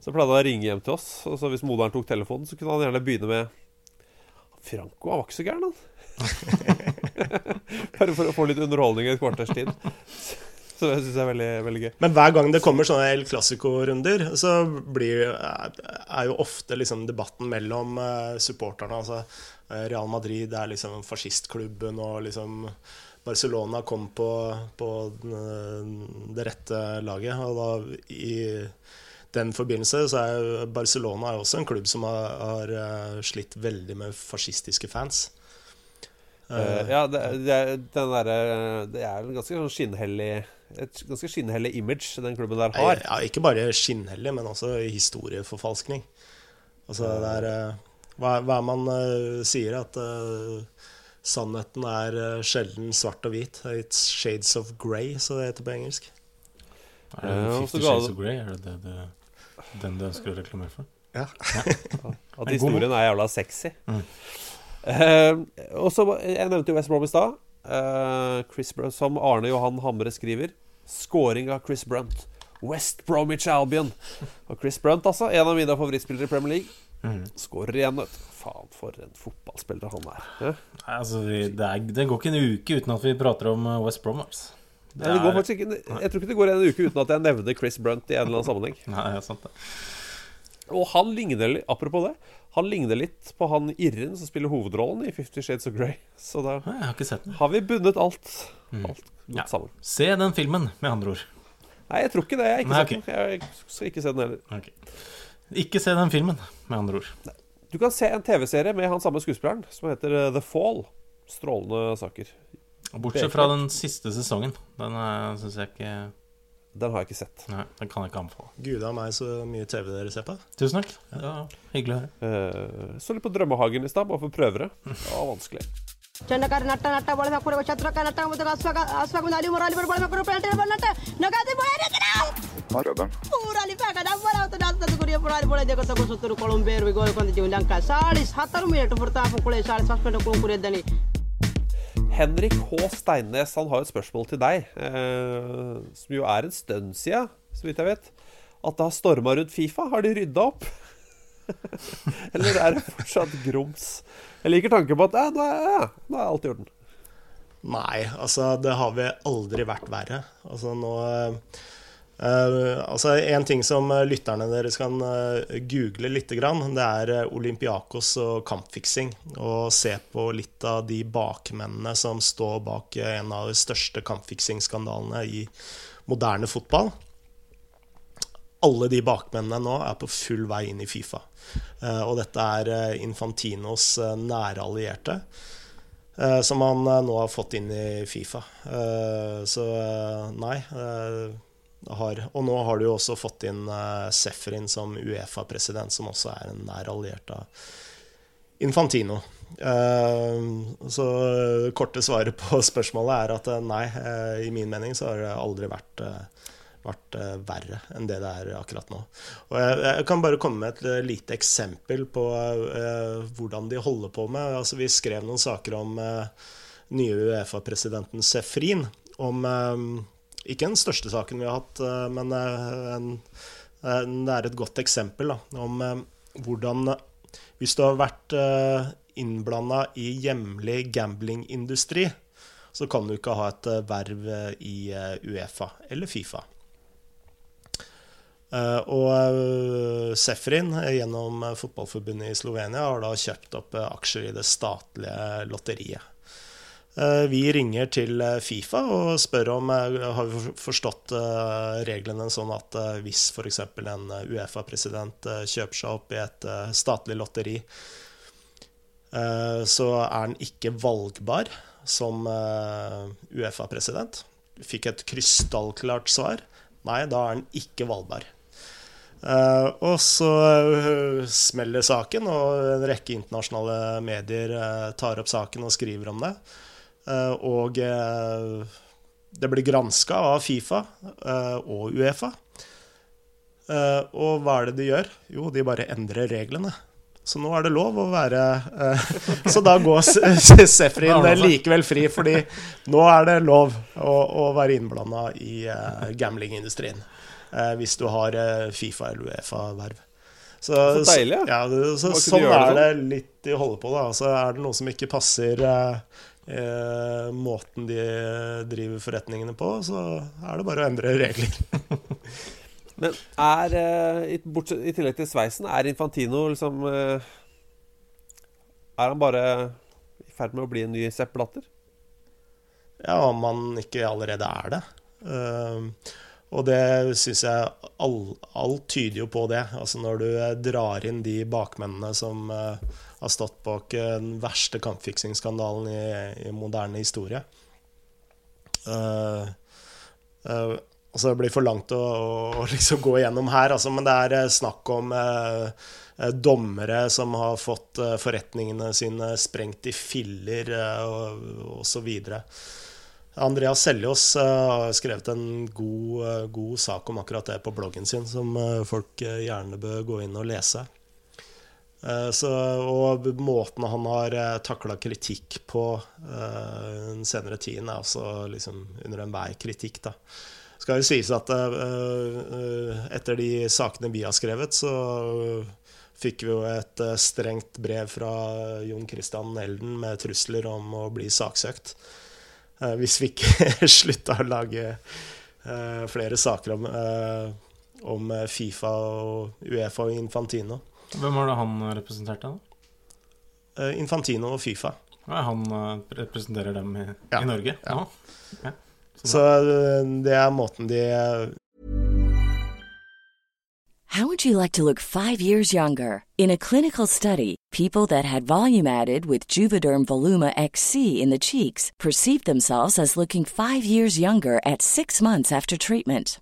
Så 0.00 0.08
pleide 0.08 0.30
han 0.30 0.38
å 0.38 0.46
ringe 0.46 0.64
hjem 0.64 0.80
til 0.80 0.94
oss. 0.94 1.08
Og 1.28 1.36
så 1.36 1.50
hvis 1.52 1.64
moderen 1.68 1.92
tok 1.92 2.06
telefonen, 2.08 2.48
så 2.48 2.56
kunne 2.56 2.78
han 2.78 2.86
gjerne 2.86 3.02
begynne 3.04 3.28
med 3.28 3.58
Franco 4.62 5.10
han 5.10 5.20
var 5.20 5.26
ikke 5.26 5.36
så 5.36 5.44
gæren, 5.44 5.66
han. 5.66 5.74
Bare 7.98 8.14
for 8.14 8.30
å 8.30 8.34
få 8.36 8.46
litt 8.46 8.62
underholdning 8.62 9.08
i 9.08 9.12
et 9.12 9.20
kvarters 9.20 9.50
tid. 9.52 9.68
Så 10.82 10.88
det 10.90 11.04
syns 11.04 11.14
jeg 11.14 11.22
er 11.22 11.28
veldig, 11.28 11.50
veldig, 11.62 11.80
gøy. 11.84 11.90
Men 12.02 12.14
hver 12.16 12.32
gang 12.34 12.48
det 12.50 12.60
kommer 12.64 12.86
sånne 12.88 13.10
El 13.12 13.20
Clásico-runder, 13.28 14.24
så 14.40 14.56
blir, 14.66 15.28
er 15.30 16.26
jo 16.26 16.40
ofte 16.42 16.74
liksom 16.74 17.04
debatten 17.06 17.46
mellom 17.52 18.00
uh, 18.02 18.40
supporterne 18.42 18.98
Altså 18.98 19.20
uh, 19.22 19.84
Real 19.86 20.10
Madrid 20.10 20.50
er 20.58 20.72
liksom 20.72 21.04
fascistklubben, 21.06 22.00
og 22.02 22.24
liksom 22.26 22.66
Barcelona 23.22 23.84
kom 23.86 24.08
på, 24.10 24.26
på 24.74 24.88
det 26.34 26.46
rette 26.48 26.80
laget. 27.06 27.38
Og 27.46 27.60
da 27.60 27.68
i 28.10 28.34
den 29.38 29.52
forbindelse 29.54 30.00
så 30.10 30.24
er 30.24 30.72
Barcelona 30.74 31.30
er 31.30 31.44
også 31.44 31.60
en 31.60 31.68
klubb 31.68 31.86
som 31.86 32.02
har, 32.08 32.34
har 32.42 32.72
eh, 32.80 33.20
slitt 33.22 33.54
veldig 33.62 33.96
med 34.02 34.18
fascistiske 34.18 34.90
fans. 34.90 35.28
Uh, 36.52 36.82
ja, 36.90 37.06
det, 37.08 37.20
det, 37.46 37.58
den 37.94 38.10
der, 38.12 38.32
det 38.92 39.04
er 39.06 39.22
en 39.22 39.32
ganske 39.38 39.54
sånn 39.56 39.70
skinnhellig 39.72 40.42
et 40.80 41.02
ganske 41.08 41.28
skinnhellig 41.30 41.74
image 41.78 42.22
den 42.24 42.36
klubben 42.38 42.60
der 42.60 42.72
har. 42.76 43.02
Ja, 43.04 43.20
Ikke 43.26 43.42
bare 43.44 43.68
skinnhellig, 43.76 44.34
men 44.34 44.48
også 44.48 44.74
historieforfalskning. 44.82 46.04
Altså, 46.88 47.10
det 47.22 47.34
er 47.38 47.76
hva, 48.20 48.38
hva 48.44 48.58
man 48.64 48.88
uh, 48.88 49.42
sier, 49.46 49.78
at 49.78 49.96
uh, 49.96 50.88
sannheten 51.22 51.86
er 51.88 52.42
sjelden 52.46 52.92
svart 52.96 53.24
og 53.28 53.36
hvit. 53.36 53.62
It's 53.72 54.08
shades 54.10 54.56
of 54.56 54.74
grey, 54.82 55.16
så 55.22 55.38
det 55.38 55.52
heter 55.52 55.68
på 55.68 55.76
engelsk. 55.76 56.10
Er 57.20 57.28
det 57.28 57.60
Fifty 57.60 57.82
Shades 57.84 58.08
of 58.08 58.16
Grey? 58.16 58.36
Er 58.40 58.56
det 58.56 58.64
det, 58.64 58.78
det 58.84 59.82
den 59.82 59.98
du 60.00 60.06
ønsker 60.08 60.32
å 60.32 60.36
reklamere 60.38 60.72
for? 60.72 60.88
Ja. 61.16 61.26
ja. 61.28 61.62
At 62.40 62.50
historien 62.52 62.92
er 62.92 63.08
jævla 63.10 63.28
sexy. 63.28 63.72
Mm. 63.86 64.02
Uh, 64.82 65.42
og 65.78 65.92
så, 65.94 66.06
Jeg 66.24 66.48
nevnte 66.50 66.72
jo 66.72 66.78
West 66.78 66.90
Brom 66.90 67.04
i 67.04 67.10
stad. 67.10 67.36
Uh, 67.62 68.90
som 68.90 69.18
Arne 69.18 69.48
Johan 69.48 69.78
Hamre 69.84 70.10
skriver. 70.10 70.54
Scoring 70.86 71.50
av 71.52 71.62
Chris 71.66 71.86
Brunt. 71.86 72.26
West 72.62 73.06
Bromwich 73.06 73.46
Albion. 73.46 73.92
Og 74.46 74.60
Chris 74.60 74.82
Brunt, 74.82 75.06
altså. 75.06 75.30
En 75.30 75.48
av 75.48 75.56
mine 75.58 75.76
favorittspillere 75.76 76.28
i 76.28 76.30
Premier 76.30 76.54
League. 76.56 76.80
Mm. 77.02 77.24
Skårer 77.34 77.76
igjen, 77.76 77.96
vet 77.98 78.18
Faen, 78.30 78.68
for 78.70 78.94
en 79.02 79.10
fotballspiller 79.18 79.90
han 79.90 80.04
er. 80.12 80.26
Ja? 80.38 80.52
Nei, 80.84 80.98
altså, 80.98 81.22
det, 81.26 81.66
er, 81.66 81.80
det, 81.82 82.04
går 82.06 82.20
ikke 82.20 82.30
en 82.30 82.52
uke 82.52 82.76
uten 82.78 82.94
at 82.94 83.06
vi 83.06 83.14
prater 83.18 83.50
om 83.50 83.66
eh, 83.66 83.80
West 83.82 84.02
Brom. 84.04 84.20
Altså. 84.22 84.54
Det, 84.92 85.00
Nei, 85.02 85.16
det 85.16 85.24
går 85.24 85.34
faktisk 85.38 85.56
ikke, 85.56 85.80
jeg 85.88 86.12
tror 86.12 86.20
ikke 86.20 86.30
det 86.30 86.38
går 86.38 86.52
en 86.52 86.62
uke 86.68 86.86
uten 86.86 87.02
at 87.02 87.12
jeg 87.14 87.24
nevner 87.24 87.58
Chris 87.58 87.80
Brunt 87.82 88.12
i 88.12 88.18
en 88.18 88.26
eller 88.26 88.38
annen 88.38 88.48
sammenheng. 88.50 88.78
Nei, 88.92 89.06
det 89.08 89.18
er 89.22 89.26
sant 89.26 89.46
det 89.46 89.52
Og 90.76 90.84
han 90.92 91.14
ligner 91.16 91.58
apropos 91.72 92.06
det 92.06 92.14
Han 92.54 92.68
ligner 92.68 92.98
litt 92.98 93.32
på 93.38 93.46
han 93.48 93.70
Irren 93.80 94.16
som 94.16 94.28
spiller 94.28 94.52
hovedrollen 94.52 95.06
i 95.08 95.12
Fifty 95.12 95.40
Shades 95.42 95.66
of 95.66 95.76
Grey. 95.76 95.94
Så 96.20 96.42
da 96.44 96.58
har, 96.64 97.48
vi 97.48 97.62
bundet 97.64 97.96
alt, 97.96 98.32
mm. 98.70 98.84
alt 98.86 99.06
mm. 99.26 99.36
ja. 99.38 99.46
sammen. 99.48 99.70
Se 99.80 100.10
den 100.20 100.34
filmen, 100.36 100.68
med 100.80 100.90
andre 100.90 101.14
ord. 101.14 101.22
Nei, 101.88 102.02
jeg 102.04 102.12
tror 102.12 102.26
ikke 102.26 102.40
det. 102.40 102.50
Jeg, 102.50 102.66
ikke 102.66 102.74
Nei, 102.74 102.82
okay. 102.84 103.00
jeg 103.08 103.40
skal 103.72 103.88
ikke 103.88 104.04
se 104.04 104.12
den 104.12 104.24
heller. 104.24 104.42
Okay. 104.58 104.96
Ikke 105.64 105.80
se 105.80 105.96
den 105.96 106.12
filmen, 106.12 106.44
med 106.68 106.78
andre 106.78 107.00
ord. 107.00 107.08
Nei. 107.28 107.38
Du 107.72 107.78
kan 107.80 107.92
se 107.94 108.08
en 108.12 108.24
TV-serie 108.24 108.76
med 108.76 108.90
han 108.92 109.00
samme 109.00 109.20
skuespilleren 109.24 109.64
som 109.72 109.88
heter 109.88 110.12
uh, 110.12 110.26
The 110.34 110.44
Fall. 110.44 110.84
Strålende 111.32 111.96
saker. 111.96 112.28
Bortsett 112.92 113.32
fra 113.32 113.46
den 113.48 113.70
siste 113.72 114.12
sesongen. 114.12 114.52
Den 114.76 114.92
uh, 114.92 115.32
syns 115.40 115.56
jeg 115.56 115.72
ikke 115.72 115.92
Den 116.72 116.92
har 116.92 117.02
jeg 117.02 117.10
ikke 117.10 117.18
sett. 117.18 117.46
Nei, 117.52 117.64
Den 117.78 117.90
kan 117.92 118.04
jeg 118.04 118.12
ikke 118.12 118.22
anbefale. 118.22 118.52
Gud 118.64 118.84
a 118.88 118.92
meg, 118.96 119.12
så 119.16 119.30
mye 119.48 119.68
TV 119.68 119.90
dere 119.92 120.12
ser 120.14 120.24
på. 120.26 120.36
Tusen 120.56 120.80
takk. 120.80 120.94
Ja, 121.12 121.34
hyggelig 121.74 121.96
å 121.96 122.02
høre. 122.02 122.12
Uh, 122.22 123.00
så 123.02 123.16
litt 123.16 123.24
på 123.24 123.32
Drømmehagen 123.34 123.84
i 123.84 123.92
stad, 123.92 124.08
bare 124.08 124.22
for 124.22 124.32
å 124.32 124.36
prøve 124.36 124.64
det. 124.64 124.70
Det 124.88 125.10
var 125.10 125.28
vanskelig. 125.34 125.66
Henrik 142.12 142.52
H. 142.68 142.76
Steinnes 142.92 143.54
han 143.56 143.70
har 143.72 143.82
et 143.82 143.88
spørsmål 143.88 144.26
til 144.28 144.40
deg, 144.42 144.66
eh, 144.76 145.78
som 145.96 146.12
jo 146.12 146.26
er 146.28 146.44
en 146.44 146.52
stund 146.52 146.92
siden, 146.98 147.30
så 147.56 147.64
vidt 147.64 147.80
jeg 147.80 147.88
vet. 147.88 148.10
At 148.62 148.76
det 148.76 148.84
har 148.84 148.94
storma 148.94 149.34
rundt 149.38 149.54
Fifa. 149.54 149.88
Har 149.90 150.04
de 150.04 150.12
rydda 150.20 150.44
opp? 150.52 150.66
Eller 152.36 152.60
er 152.60 152.76
det 152.76 152.84
fortsatt 152.84 153.32
grums? 153.46 153.86
Jeg 154.44 154.52
liker 154.52 154.74
tanken 154.74 154.98
på 155.00 155.08
at 155.08 155.16
ja, 155.18 155.24
nå, 155.32 155.48
er, 155.48 155.88
nå 156.12 156.20
er 156.20 156.28
alt 156.28 156.46
i 156.46 156.52
orden. 156.52 156.68
Nei, 157.72 157.98
altså 158.18 158.52
det 158.60 158.76
har 158.76 158.94
vi 158.98 159.08
aldri 159.32 159.66
vært 159.66 159.88
verre. 159.90 160.22
Altså 160.44 160.76
nå 160.76 160.94
Uh, 162.18 162.78
altså 162.86 163.16
En 163.18 163.44
ting 163.44 163.64
som 163.64 163.90
uh, 163.90 164.04
lytterne 164.06 164.46
deres 164.46 164.76
kan 164.78 164.94
uh, 165.02 165.42
google 165.66 166.10
litt, 166.12 166.30
det 166.30 166.84
er 166.84 167.32
Olympiakos 167.34 168.14
og 168.22 168.44
kampfiksing. 168.46 169.10
Og 169.38 169.72
se 169.74 169.96
på 170.12 170.28
litt 170.36 170.64
av 170.64 170.84
de 170.86 171.02
bakmennene 171.04 171.96
som 171.98 172.20
står 172.22 172.60
bak 172.62 173.00
en 173.02 173.32
av 173.32 173.50
de 173.50 173.56
største 173.58 174.04
kampfiksingsskandalene 174.06 175.24
i 175.24 175.46
moderne 176.06 176.46
fotball. 176.46 176.92
Alle 178.62 178.86
de 178.86 179.02
bakmennene 179.02 179.58
nå 179.58 179.80
er 179.82 179.98
på 179.98 180.06
full 180.06 180.46
vei 180.46 180.68
inn 180.70 180.82
i 180.84 180.86
Fifa. 180.86 181.18
og 182.06 182.12
dette 182.14 182.38
er 182.38 182.94
Infantinos 182.94 183.96
nære 183.98 184.62
allierte. 184.62 185.16
som 186.46 186.62
han 186.62 186.84
nå 186.84 187.16
har 187.18 187.28
fått 187.28 187.54
inn 187.58 187.70
i 187.74 188.06
Fifa. 188.06 188.44
så 189.42 189.66
nei 190.38 190.60
har, 191.90 192.24
og 192.32 192.44
nå 192.44 192.56
har 192.64 192.78
du 192.78 192.86
jo 192.86 192.96
også 192.96 193.16
fått 193.18 193.46
inn 193.48 193.64
uh, 193.68 194.10
Sefrin 194.14 194.68
som 194.70 194.94
Uefa-president, 194.98 195.92
som 195.92 196.10
også 196.10 196.32
er 196.34 196.52
en 196.52 196.64
nær 196.68 196.90
alliert 196.92 197.32
av 197.34 197.64
Infantino. 198.62 199.18
Uh, 199.58 200.86
så 200.88 201.06
korte 201.74 202.02
svaret 202.04 202.38
på 202.38 202.62
spørsmålet 202.70 203.14
er 203.16 203.36
at 203.36 203.52
nei, 203.66 203.84
i 204.46 204.50
min 204.54 204.70
mening 204.70 204.96
så 204.98 205.10
har 205.10 205.24
det 205.26 205.36
aldri 205.36 205.70
vært 205.72 206.06
vært 206.82 207.14
verre 207.46 207.76
enn 207.94 208.08
det 208.10 208.16
det 208.18 208.30
er 208.40 208.48
akkurat 208.58 208.88
nå. 208.90 208.96
Og 209.52 209.54
jeg, 209.54 210.02
kan 210.08 210.22
bare 210.24 210.38
komme 210.42 210.64
med 210.64 210.80
et 210.80 211.04
lite 211.06 211.36
eksempel 211.36 212.08
på 212.10 212.24
hvordan 213.38 213.68
de 213.70 213.78
holder 213.78 214.10
på 214.10 214.24
med 214.26 214.56
altså, 214.58 214.80
Vi 214.80 214.88
skrev 214.90 215.22
noen 215.22 215.38
saker 215.38 215.76
om 215.78 215.94
nye 216.98 217.28
Uefa-presidenten 217.28 218.26
Sefrin. 218.26 218.82
Om 219.22 219.46
ikke 220.44 220.68
den 220.68 220.78
største 220.78 221.12
saken 221.12 221.42
vi 221.42 221.46
har 221.48 221.60
hatt, 221.60 221.82
men 222.10 222.32
en, 222.34 223.08
en, 223.86 224.14
det 224.26 224.34
er 224.34 224.48
et 224.48 224.58
godt 224.58 224.80
eksempel 224.82 225.34
da, 225.34 225.38
om 225.62 225.82
hvordan 226.42 226.94
Hvis 227.60 227.76
du 227.78 227.82
har 227.84 228.00
vært 228.00 228.34
innblanda 229.14 229.84
i 229.94 230.08
hjemlig 230.24 230.90
gamblingindustri, 230.94 232.08
så 232.72 232.88
kan 232.90 233.06
du 233.06 233.14
ikke 233.14 233.36
ha 233.38 233.52
et 233.52 233.68
verv 233.86 234.26
i 234.58 234.90
Uefa 235.22 235.70
eller 235.88 236.10
Fifa. 236.10 236.42
Eh, 238.52 238.80
og 238.92 239.08
eh, 239.16 240.14
Sefrin 240.18 240.74
gjennom 240.92 241.44
fotballforbundet 241.56 242.34
i 242.34 242.36
Slovenia 242.36 242.84
har 242.84 243.00
da 243.00 243.14
kjøpt 243.16 243.56
opp 243.56 243.78
eh, 243.78 243.86
aksjer 243.86 244.28
i 244.28 244.34
det 244.36 244.44
statlige 244.44 245.46
lotteriet. 245.48 246.11
Vi 247.32 247.40
ringer 247.56 247.86
til 247.88 248.20
Fifa 248.44 248.82
og 248.92 249.14
spør 249.20 249.48
om 249.54 249.70
har 249.72 250.26
vi 250.28 250.52
forstått 250.60 251.14
reglene 251.88 252.26
sånn 252.28 252.52
at 252.52 252.76
hvis 253.00 253.30
f.eks. 253.32 253.62
en 253.80 254.12
Uefa-president 254.28 255.28
kjøper 255.48 255.78
seg 255.78 255.88
opp 255.88 256.12
i 256.12 256.20
et 256.20 256.46
statlig 256.76 257.16
lotteri, 257.16 257.54
så 259.08 259.88
er 260.02 260.12
han 260.18 260.36
ikke 260.44 260.74
valgbar 260.84 261.48
som 261.88 262.28
Uefa-president. 262.28 264.20
Fikk 264.60 264.90
et 264.92 265.06
krystallklart 265.08 266.12
svar. 266.12 266.44
Nei, 266.86 267.04
da 267.08 267.24
er 267.24 267.36
han 267.36 267.44
ikke 267.56 267.88
valgbar. 267.88 268.28
Uh, 269.22 269.70
og 269.86 270.00
så 270.02 270.26
uh, 270.26 271.22
smeller 271.30 271.84
saken, 271.86 272.26
og 272.26 272.72
en 272.72 272.86
rekke 272.90 273.14
internasjonale 273.14 274.00
medier 274.02 274.54
uh, 274.56 274.88
tar 274.98 275.20
opp 275.22 275.30
saken 275.30 275.68
og 275.68 275.74
skriver 275.74 276.10
om 276.10 276.24
det. 276.24 276.32
Og 277.02 277.78
det 279.32 279.48
blir 279.50 279.64
granska 279.66 280.20
av 280.32 280.44
Fifa 280.44 280.84
og 281.64 281.96
Uefa. 281.98 282.28
og 284.12 284.44
hva 284.44 284.54
er 284.60 284.70
det 284.70 284.76
de 284.78 284.86
gjør? 284.92 285.10
Jo, 285.34 285.48
de 285.50 285.64
bare 285.66 285.88
endrer 285.90 286.30
reglene. 286.30 286.70
Så 287.24 287.38
nå 287.42 287.50
er 287.54 287.66
det 287.66 287.72
lov 287.74 287.98
å 288.02 288.08
være 288.10 288.40
Så 289.54 289.60
da 289.62 289.76
går 289.82 290.02
Sefrin 290.66 291.26
likevel 291.38 291.84
fri, 291.86 292.08
fordi 292.10 292.36
nå 292.90 293.02
er 293.10 293.28
det 293.28 293.36
lov 293.46 293.74
å, 293.94 294.14
å 294.46 294.46
være 294.56 294.78
innblanda 294.78 295.28
i 295.42 295.64
gamblingindustrien 296.18 297.02
eh, 297.52 297.74
hvis 297.78 297.96
du 297.96 298.08
har 298.10 298.36
eh, 298.36 298.70
Fifa 298.74 299.12
eller 299.12 299.30
Uefa-verv. 299.30 300.00
Så, 300.62 300.74
så 300.74 301.16
deilig, 301.16 301.40
ja. 301.48 301.64
så, 301.98 302.12
sånn 302.22 302.44
er 302.46 302.76
det 302.76 302.90
litt 303.00 303.30
de 303.42 303.56
holder 303.58 303.80
på. 303.82 303.90
da. 303.90 304.04
Så 304.14 304.28
er 304.30 304.54
det 304.54 304.62
noe 304.62 304.76
som 304.78 304.90
ikke 304.92 305.10
passer 305.10 305.62
eh, 305.66 306.20
eh, 306.46 307.28
måten 307.34 307.86
de 307.88 308.02
driver 308.70 309.02
forretningene 309.02 309.54
på, 309.58 309.74
så 309.86 310.02
er 310.22 310.58
det 310.58 310.66
bare 310.68 310.84
å 310.84 310.90
endre 310.90 311.14
regler. 311.20 311.54
Men 313.02 313.14
er, 313.40 313.76
eh, 313.78 314.40
bortsett, 314.44 314.82
i 314.86 314.94
tillegg 314.94 315.16
til 315.18 315.28
sveisen, 315.30 315.66
er 315.66 315.88
Infantino 315.90 316.44
liksom 316.52 316.84
eh, 316.86 317.30
Er 319.00 319.14
han 319.14 319.18
bare 319.18 319.44
i 320.22 320.34
ferd 320.36 320.54
med 320.54 320.66
å 320.66 320.70
bli 320.70 320.84
en 320.86 320.92
ny 320.94 321.08
Sepp 321.10 321.32
Blatter? 321.34 321.64
Ja, 323.02 323.18
om 323.26 323.42
han 323.42 323.80
ikke 323.80 324.04
allerede 324.06 324.46
er 324.46 324.74
det. 324.76 324.82
Uh, 325.22 325.88
og 326.52 326.66
det 326.66 327.14
syns 327.18 327.44
jeg 327.46 327.68
Alt 328.02 328.46
all 328.58 328.76
tyder 328.90 329.22
jo 329.22 329.28
på 329.30 329.46
det. 329.50 329.62
Altså 329.78 330.00
når 330.02 330.20
du 330.20 330.28
eh, 330.30 330.54
drar 330.58 331.04
inn 331.06 331.22
de 331.24 331.40
bakmennene 331.48 332.12
som 332.18 332.50
uh, 332.50 332.78
har 333.22 333.32
stått 333.32 333.62
bak 333.66 333.94
uh, 333.94 334.14
den 334.18 334.36
verste 334.42 334.80
kampfiksingsskandalen 334.82 335.88
i, 335.88 336.04
i, 336.48 336.52
moderne 336.52 337.00
historie. 337.02 337.42
Uh, 338.82 339.46
altså 340.44 341.28
det 341.28 341.38
blir 341.38 341.54
for 341.54 341.64
langt 341.64 341.94
å, 341.94 342.02
å, 342.58 342.68
liksom 342.74 343.00
gå 343.04 343.18
igjennom 343.20 343.50
her, 343.54 343.76
altså, 343.76 343.94
men 343.94 344.06
det 344.06 344.18
er 344.26 344.52
snakk 344.52 344.90
om 344.90 345.14
dommere 346.34 347.06
som 347.10 347.32
har 347.38 347.56
fått 347.58 347.98
forretningene 348.20 348.90
sine 348.94 349.32
sprengt 349.40 349.88
i 349.88 349.94
filler 349.96 350.68
så 351.88 352.02
videre. 352.04 352.42
Andreas 353.34 353.80
Seljås 353.80 354.36
uh, 354.36 354.42
har 354.42 354.92
skrevet 354.92 355.28
en 355.28 355.66
god, 355.66 356.26
uh, 356.26 356.46
god, 356.46 356.80
sak 356.80 357.10
om 357.10 357.18
akkurat 357.18 357.46
det 357.46 357.58
på 357.58 357.70
bloggen 357.70 358.06
sin, 358.06 358.26
som 358.28 358.56
uh, 358.56 358.84
folk 358.84 359.20
gjerne 359.22 359.78
bør 359.80 360.02
gå 360.02 360.20
inn 360.26 360.36
og 360.36 360.46
lese. 360.50 360.84
Så, 362.02 362.48
og 362.82 363.28
måten 363.38 363.84
han 363.86 364.06
har 364.10 364.34
uh, 364.34 364.56
takla 364.66 364.96
kritikk 364.98 365.60
på 365.70 365.84
den 366.18 367.20
senere 367.22 367.60
tiden, 367.62 367.86
er 367.86 368.02
også 368.02 368.48
liksom 368.50 368.80
under 369.04 369.22
enhver 369.22 369.54
kritikk. 369.54 370.00
da. 370.08 370.10
Skal 370.82 370.98
jo 370.98 371.06
sies 371.06 371.30
at 371.30 371.52
etter 373.14 373.38
de 373.38 373.50
sakene 373.70 374.10
vi 374.10 374.24
har 374.26 374.34
skrevet, 374.34 374.74
så 374.74 374.90
fikk 376.18 376.42
vi 376.42 376.50
jo 376.50 376.58
et 376.66 377.04
strengt 377.22 377.78
brev 377.78 378.10
fra 378.10 378.32
Jon 378.82 379.06
Christian 379.06 379.54
Elden 379.62 379.94
med 380.02 380.18
trusler 380.24 380.66
om 380.72 380.90
å 381.04 381.06
bli 381.14 381.30
saksøkt. 381.30 381.94
Uh, 382.82 382.96
hvis 382.98 383.20
vi 383.22 383.30
ikke 383.30 383.86
slutta 384.00 384.40
å 384.42 384.48
lage 384.48 384.88
eh, 384.90 386.04
flere 386.10 386.36
saker 386.36 386.74
om, 386.74 386.86
eh, 386.86 387.52
om, 388.10 388.32
Fifa 388.50 388.90
og 388.90 389.68
Uefa 389.68 390.08
og 390.08 390.16
Infantino. 390.16 390.80
Hvem 391.20 391.34
var 391.34 391.50
det 391.50 391.56
han 391.58 391.74
representerte, 391.98 392.52
da? 392.52 393.90
Infantino 393.96 394.52
og 394.52 394.60
Fifa. 394.60 394.92
Ja, 395.26 395.42
han 395.46 395.64
representerer 396.12 396.74
dem 396.76 396.96
i, 396.96 397.04
ja. 397.30 397.40
i 397.40 397.48
Norge? 397.48 397.76
Ja. 397.86 398.04
ja. 398.62 398.72
Så 399.22 399.42
det 400.24 400.34
er 400.34 400.50
måten 400.50 400.88
de 400.90 401.02
How 404.12 404.26
would 404.26 404.44
you 404.44 404.58
like 404.58 404.72
to 404.72 404.84
look 404.84 405.00
five 405.00 405.40
years 405.40 405.72
younger? 405.72 406.26
In 406.36 406.50
a 406.50 406.58
clinical 406.58 407.06
study, 407.06 407.56
people 407.70 408.04
that 408.08 408.26
had 408.26 408.46
volume 408.46 408.86
added 408.86 409.24
with 409.24 409.48
Juvederm 409.48 410.04
Voluma 410.04 410.52
XC 410.54 411.22
in 411.22 411.30
the 411.30 411.38
cheeks 411.38 411.90
perceived 411.98 412.44
themselves 412.44 412.98
as 412.98 413.16
looking 413.16 413.46
five 413.46 413.86
years 413.86 414.18
younger 414.18 414.60
at 414.66 414.82
six 414.82 415.22
months 415.22 415.50
after 415.50 415.78
treatment. 415.78 416.41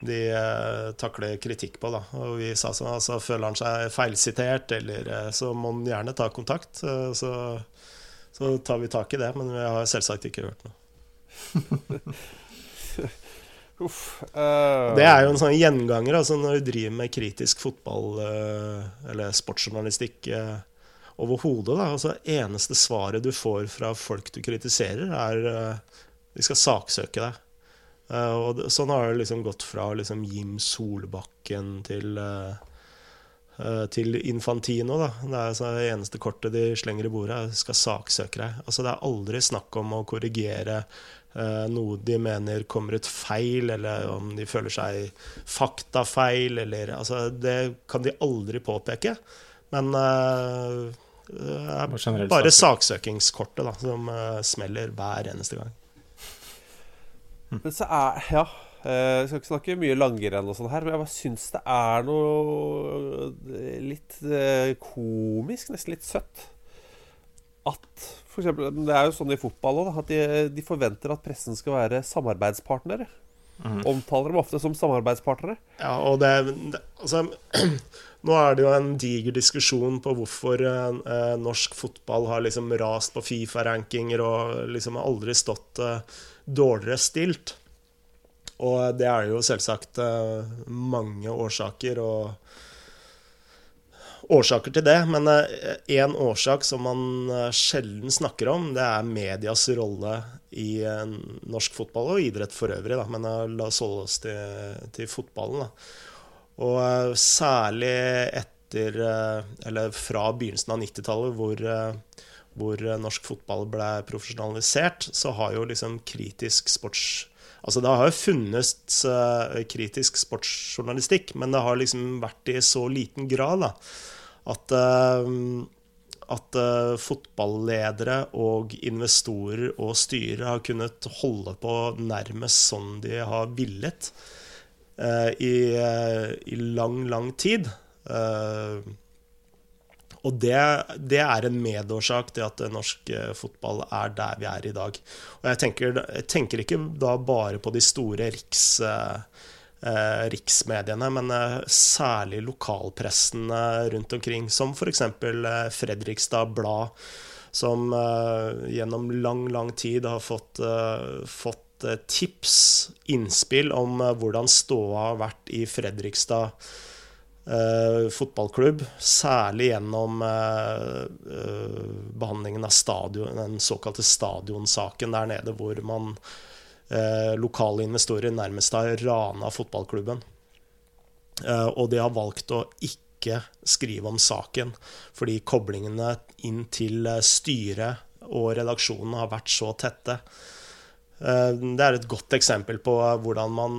De 0.00 0.18
uh, 0.32 0.92
takler 0.96 1.36
kritikk 1.36 1.76
på, 1.80 1.90
da. 1.92 2.00
Og 2.16 2.38
vi 2.40 2.54
sa 2.56 2.72
sånn, 2.72 2.94
altså 2.94 3.18
føler 3.20 3.50
han 3.50 3.58
seg 3.58 3.90
feilsitert, 3.92 4.72
eller 4.78 5.10
uh, 5.12 5.28
så 5.34 5.52
må 5.52 5.74
han 5.74 5.82
gjerne 5.90 6.14
ta 6.16 6.30
kontakt. 6.32 6.80
Uh, 6.80 7.12
så, 7.16 7.32
så 8.32 8.54
tar 8.64 8.80
vi 8.80 8.88
tak 8.92 9.12
i 9.12 9.20
det, 9.20 9.34
men 9.36 9.52
vi 9.52 9.66
har 9.66 9.90
selvsagt 9.90 10.24
ikke 10.30 10.46
hørt 10.48 10.64
noe. 10.64 10.74
Uff, 13.80 14.00
uh... 14.36 14.92
Det 14.96 15.04
er 15.04 15.22
jo 15.24 15.30
en 15.32 15.40
sånn 15.40 15.54
gjenganger 15.56 16.18
altså 16.18 16.36
når 16.36 16.58
du 16.58 16.66
driver 16.66 16.96
med 16.98 17.12
kritisk 17.14 17.62
fotball 17.62 18.18
uh, 18.20 18.82
eller 19.08 19.32
sportsjournalistikk 19.36 20.28
uh, 20.36 20.58
overhodet. 21.20 21.76
Altså, 21.80 22.16
eneste 22.24 22.76
svaret 22.76 23.24
du 23.24 23.32
får 23.36 23.68
fra 23.72 23.92
folk 23.96 24.32
du 24.32 24.40
kritiserer, 24.44 25.12
er 25.12 25.80
de 26.32 26.44
skal 26.44 26.56
saksøke 26.56 27.20
deg. 27.20 27.40
Og 28.10 28.56
det, 28.58 28.70
sånn 28.74 28.90
har 28.90 29.12
det 29.12 29.20
liksom 29.20 29.44
gått 29.46 29.62
fra 29.62 29.92
liksom, 29.94 30.24
Jim 30.26 30.58
Solbakken 30.58 31.78
til 31.86 32.18
til 33.92 34.16
Infantino. 34.16 34.94
Da. 34.96 35.08
Det 35.20 35.36
er 35.36 35.56
så, 35.58 35.66
det 35.76 35.90
eneste 35.90 36.16
kortet 36.22 36.54
de 36.54 36.62
slenger 36.80 37.04
i 37.04 37.10
bordet, 37.12 37.36
er 37.36 37.58
skal 37.58 37.76
saksøke 37.76 38.40
deg. 38.40 38.62
Altså, 38.64 38.86
det 38.86 38.94
er 38.94 39.02
aldri 39.04 39.42
snakk 39.44 39.76
om 39.76 39.92
å 39.98 40.04
korrigere 40.08 40.78
Uh, 41.30 41.68
noe 41.70 41.94
de 42.02 42.16
mener 42.18 42.64
kommer 42.66 42.96
ut 42.98 43.06
feil, 43.06 43.70
eller 43.70 44.08
om 44.10 44.32
de 44.34 44.46
føler 44.50 44.72
seg 44.74 45.20
faktafeil, 45.46 46.58
eller 46.64 46.90
altså, 46.96 47.28
Det 47.30 47.86
kan 47.90 48.02
de 48.02 48.16
aldri 48.18 48.58
påpeke. 48.66 49.14
Men 49.70 49.94
uh, 49.94 50.90
det 51.30 51.60
er 51.76 52.26
bare 52.30 52.50
saksøkingskortet 52.50 53.62
da, 53.62 53.76
som 53.78 54.10
uh, 54.10 54.40
smeller 54.42 54.90
hver 54.96 55.30
eneste 55.30 55.60
gang. 55.60 55.70
Men 57.50 57.74
så 57.74 57.86
er 57.86 58.26
Ja. 58.30 58.48
Jeg 58.80 59.26
skal 59.28 59.40
ikke 59.40 59.50
snakke 59.50 59.74
mye 59.76 59.96
langrenn 59.98 60.46
og 60.48 60.56
sånn 60.56 60.70
her, 60.72 60.80
men 60.80 60.94
jeg 60.94 61.00
bare 61.02 61.12
syns 61.12 61.50
det 61.52 61.60
er 61.68 62.06
noe 62.08 63.26
litt 63.84 64.14
komisk, 64.80 65.68
nesten 65.68 65.92
litt 65.92 66.06
søtt, 66.06 66.46
at 67.68 68.06
for 68.30 68.40
eksempel, 68.40 68.70
Det 68.86 68.94
er 68.94 69.08
jo 69.08 69.16
sånn 69.16 69.34
i 69.34 69.40
fotball 69.40 69.82
òg, 69.82 69.96
at 70.00 70.10
de, 70.10 70.20
de, 70.54 70.64
forventer 70.64 71.12
at 71.12 71.24
pressen 71.24 71.58
skal 71.58 71.76
være 71.76 72.04
samarbeidspartnere. 72.06 73.08
Mm. 73.60 73.82
Omtaler 73.90 74.32
dem 74.32 74.40
ofte 74.40 74.60
som 74.62 74.76
samarbeidspartnere. 74.76 75.58
Ja, 75.82 75.98
og 76.00 76.22
det, 76.22 76.30
det 76.72 76.80
altså, 77.02 77.26
Nå 78.24 78.34
er 78.36 78.56
det 78.56 78.64
jo 78.64 78.72
en 78.72 78.90
diger 79.00 79.32
diskusjon 79.32 79.96
på 80.04 80.12
hvorfor 80.16 80.60
eh, 80.60 81.36
norsk 81.40 81.76
fotball 81.76 82.26
har 82.28 82.42
liksom 82.44 82.68
rast 82.80 83.14
på 83.14 83.22
Fifa-rankinger 83.24 84.20
og 84.20 84.58
liksom 84.74 84.98
aldri 85.00 85.32
stått 85.36 85.80
eh, 85.80 86.18
dårligere 86.56 87.00
stilt. 87.00 87.54
Og 88.60 88.98
det 89.00 89.08
er 89.08 89.30
jo 89.30 89.40
selvsagt 89.44 90.00
eh, 90.02 90.50
mange 90.68 91.32
årsaker. 91.32 92.00
og 92.04 92.34
årsaker 94.30 94.70
til 94.70 94.84
det, 94.86 94.98
men 95.10 95.26
én 95.26 96.12
uh, 96.12 96.20
årsak 96.28 96.62
som 96.62 96.84
man 96.86 97.00
uh, 97.32 97.48
sjelden 97.50 98.12
snakker 98.14 98.46
om, 98.52 98.68
det 98.76 98.84
er 98.84 99.08
medias 99.08 99.64
rolle 99.74 100.20
i 100.54 100.84
norsk 101.50 101.74
fotball 101.74 102.12
og 102.14 102.22
idrett 102.28 102.54
for 102.54 102.70
øvrig. 102.74 102.94
Da. 102.98 103.06
Men 103.10 103.26
la 103.56 103.66
oss 103.66 103.80
holde 103.82 104.04
oss 104.06 104.16
til, 104.22 104.78
til 104.94 105.10
fotballen. 105.10 105.64
Da. 105.64 105.90
Og 106.66 107.18
særlig 107.18 107.94
etter 108.42 108.98
Eller 109.66 109.94
fra 109.94 110.28
begynnelsen 110.38 110.74
av 110.74 110.82
90-tallet, 110.82 111.38
hvor, 111.38 111.62
hvor 112.58 112.80
norsk 113.00 113.26
fotball 113.28 113.66
ble 113.70 113.90
profesjonalisert, 114.08 115.10
så 115.14 115.34
har 115.38 115.54
jo 115.54 115.66
liksom 115.70 116.00
kritisk 116.08 116.72
sports 116.72 117.30
Altså, 117.60 117.82
det 117.84 117.90
har 117.92 118.08
jo 118.08 118.16
funnes 118.16 118.70
uh, 119.04 119.58
kritisk 119.68 120.16
sportsjournalistikk, 120.16 121.34
men 121.36 121.52
det 121.52 121.60
har 121.60 121.76
liksom 121.76 122.22
vært 122.22 122.48
i 122.48 122.56
så 122.64 122.86
liten 122.88 123.28
grad 123.28 123.60
da, 123.66 123.70
at, 124.48 124.72
uh, 124.72 125.28
at 126.32 126.56
uh, 126.56 126.94
fotballedere 127.00 128.22
og 128.40 128.72
investorer 128.80 129.74
og 129.76 129.92
styre 130.00 130.48
har 130.48 130.64
kunnet 130.64 131.10
holde 131.20 131.56
på 131.60 131.76
nærmest 132.00 132.70
sånn 132.72 132.94
de 133.04 133.20
har 133.20 133.52
villet 133.56 134.12
i, 135.00 135.52
i, 135.72 136.56
lang, 136.76 137.06
lang 137.08 137.30
tid. 137.40 137.70
Og 140.28 140.36
det, 140.42 140.58
det, 140.98 141.22
er 141.22 141.46
en 141.46 141.56
medårsak 141.62 142.34
til 142.36 142.44
at 142.44 142.60
norsk 142.72 143.12
fotball 143.38 143.84
er 143.86 144.12
der 144.16 144.42
vi 144.42 144.48
er 144.50 144.68
i 144.68 144.74
dag. 144.76 144.98
Og 145.40 145.48
jeg 145.48 145.60
tenker, 145.62 146.02
jeg 146.18 146.26
tenker 146.28 146.64
ikke 146.64 146.80
da 147.00 147.14
bare 147.16 147.62
på 147.62 147.72
de 147.72 147.80
store 147.84 148.28
riks, 148.34 148.64
eh, 148.84 150.20
riksmediene, 150.34 151.08
men 151.16 151.32
eh, 151.32 151.56
særlig 151.72 152.42
lokalpressen 152.44 153.48
rundt 153.94 154.18
omkring, 154.18 154.50
som 154.52 154.76
f.eks. 154.76 155.06
Eh, 155.08 155.66
Fredrikstad 155.72 156.52
Blad, 156.58 156.92
som 157.50 157.92
eh, 157.92 158.74
gjennom 158.74 159.10
lang, 159.10 159.48
lang 159.48 159.72
tid 159.72 160.06
har 160.06 160.20
fått, 160.20 160.58
eh, 160.58 161.26
fått 161.26 161.84
eh, 161.84 161.98
tips, 162.06 162.90
innspill 163.04 163.72
om 163.72 163.98
hvordan 163.98 164.48
ståa 164.48 165.08
har 165.08 165.20
vært 165.24 165.52
i 165.54 165.64
Fredrikstad 165.66 166.54
fotballklubb, 168.12 168.84
særlig 168.98 169.72
gjennom 169.72 170.22
uh, 170.22 171.02
uh, 171.26 171.88
behandlingen 172.14 172.64
av 172.64 172.70
stadion, 172.74 173.36
den 173.36 173.56
såkalte 173.60 174.04
stadionsaken 174.06 175.16
der 175.16 175.26
nede, 175.34 175.56
hvor 175.58 175.80
man 175.82 176.14
lokale 177.38 177.84
investorer 177.86 178.32
nærmest 178.34 178.74
har 178.74 178.96
rana 178.98 179.46
fotballklubben. 179.54 180.24
og 181.76 181.90
de 181.92 182.00
har 182.02 182.10
valgt 182.10 182.50
å 182.50 182.64
ikke 182.82 183.36
skrive 183.62 184.10
om 184.10 184.18
saken, 184.18 184.72
fordi 185.14 185.36
koblingene 185.46 186.16
inn 186.48 186.64
til 186.66 187.06
styret 187.22 188.26
og 188.34 188.56
redaksjonen 188.58 189.14
har 189.20 189.30
vært 189.30 189.52
så 189.54 189.70
tette. 189.78 190.18
det 191.20 191.86
er 191.86 192.00
et 192.00 192.10
godt 192.10 192.34
eksempel 192.40 192.82
på 192.82 192.96
hvordan 193.22 193.54
man 193.54 193.78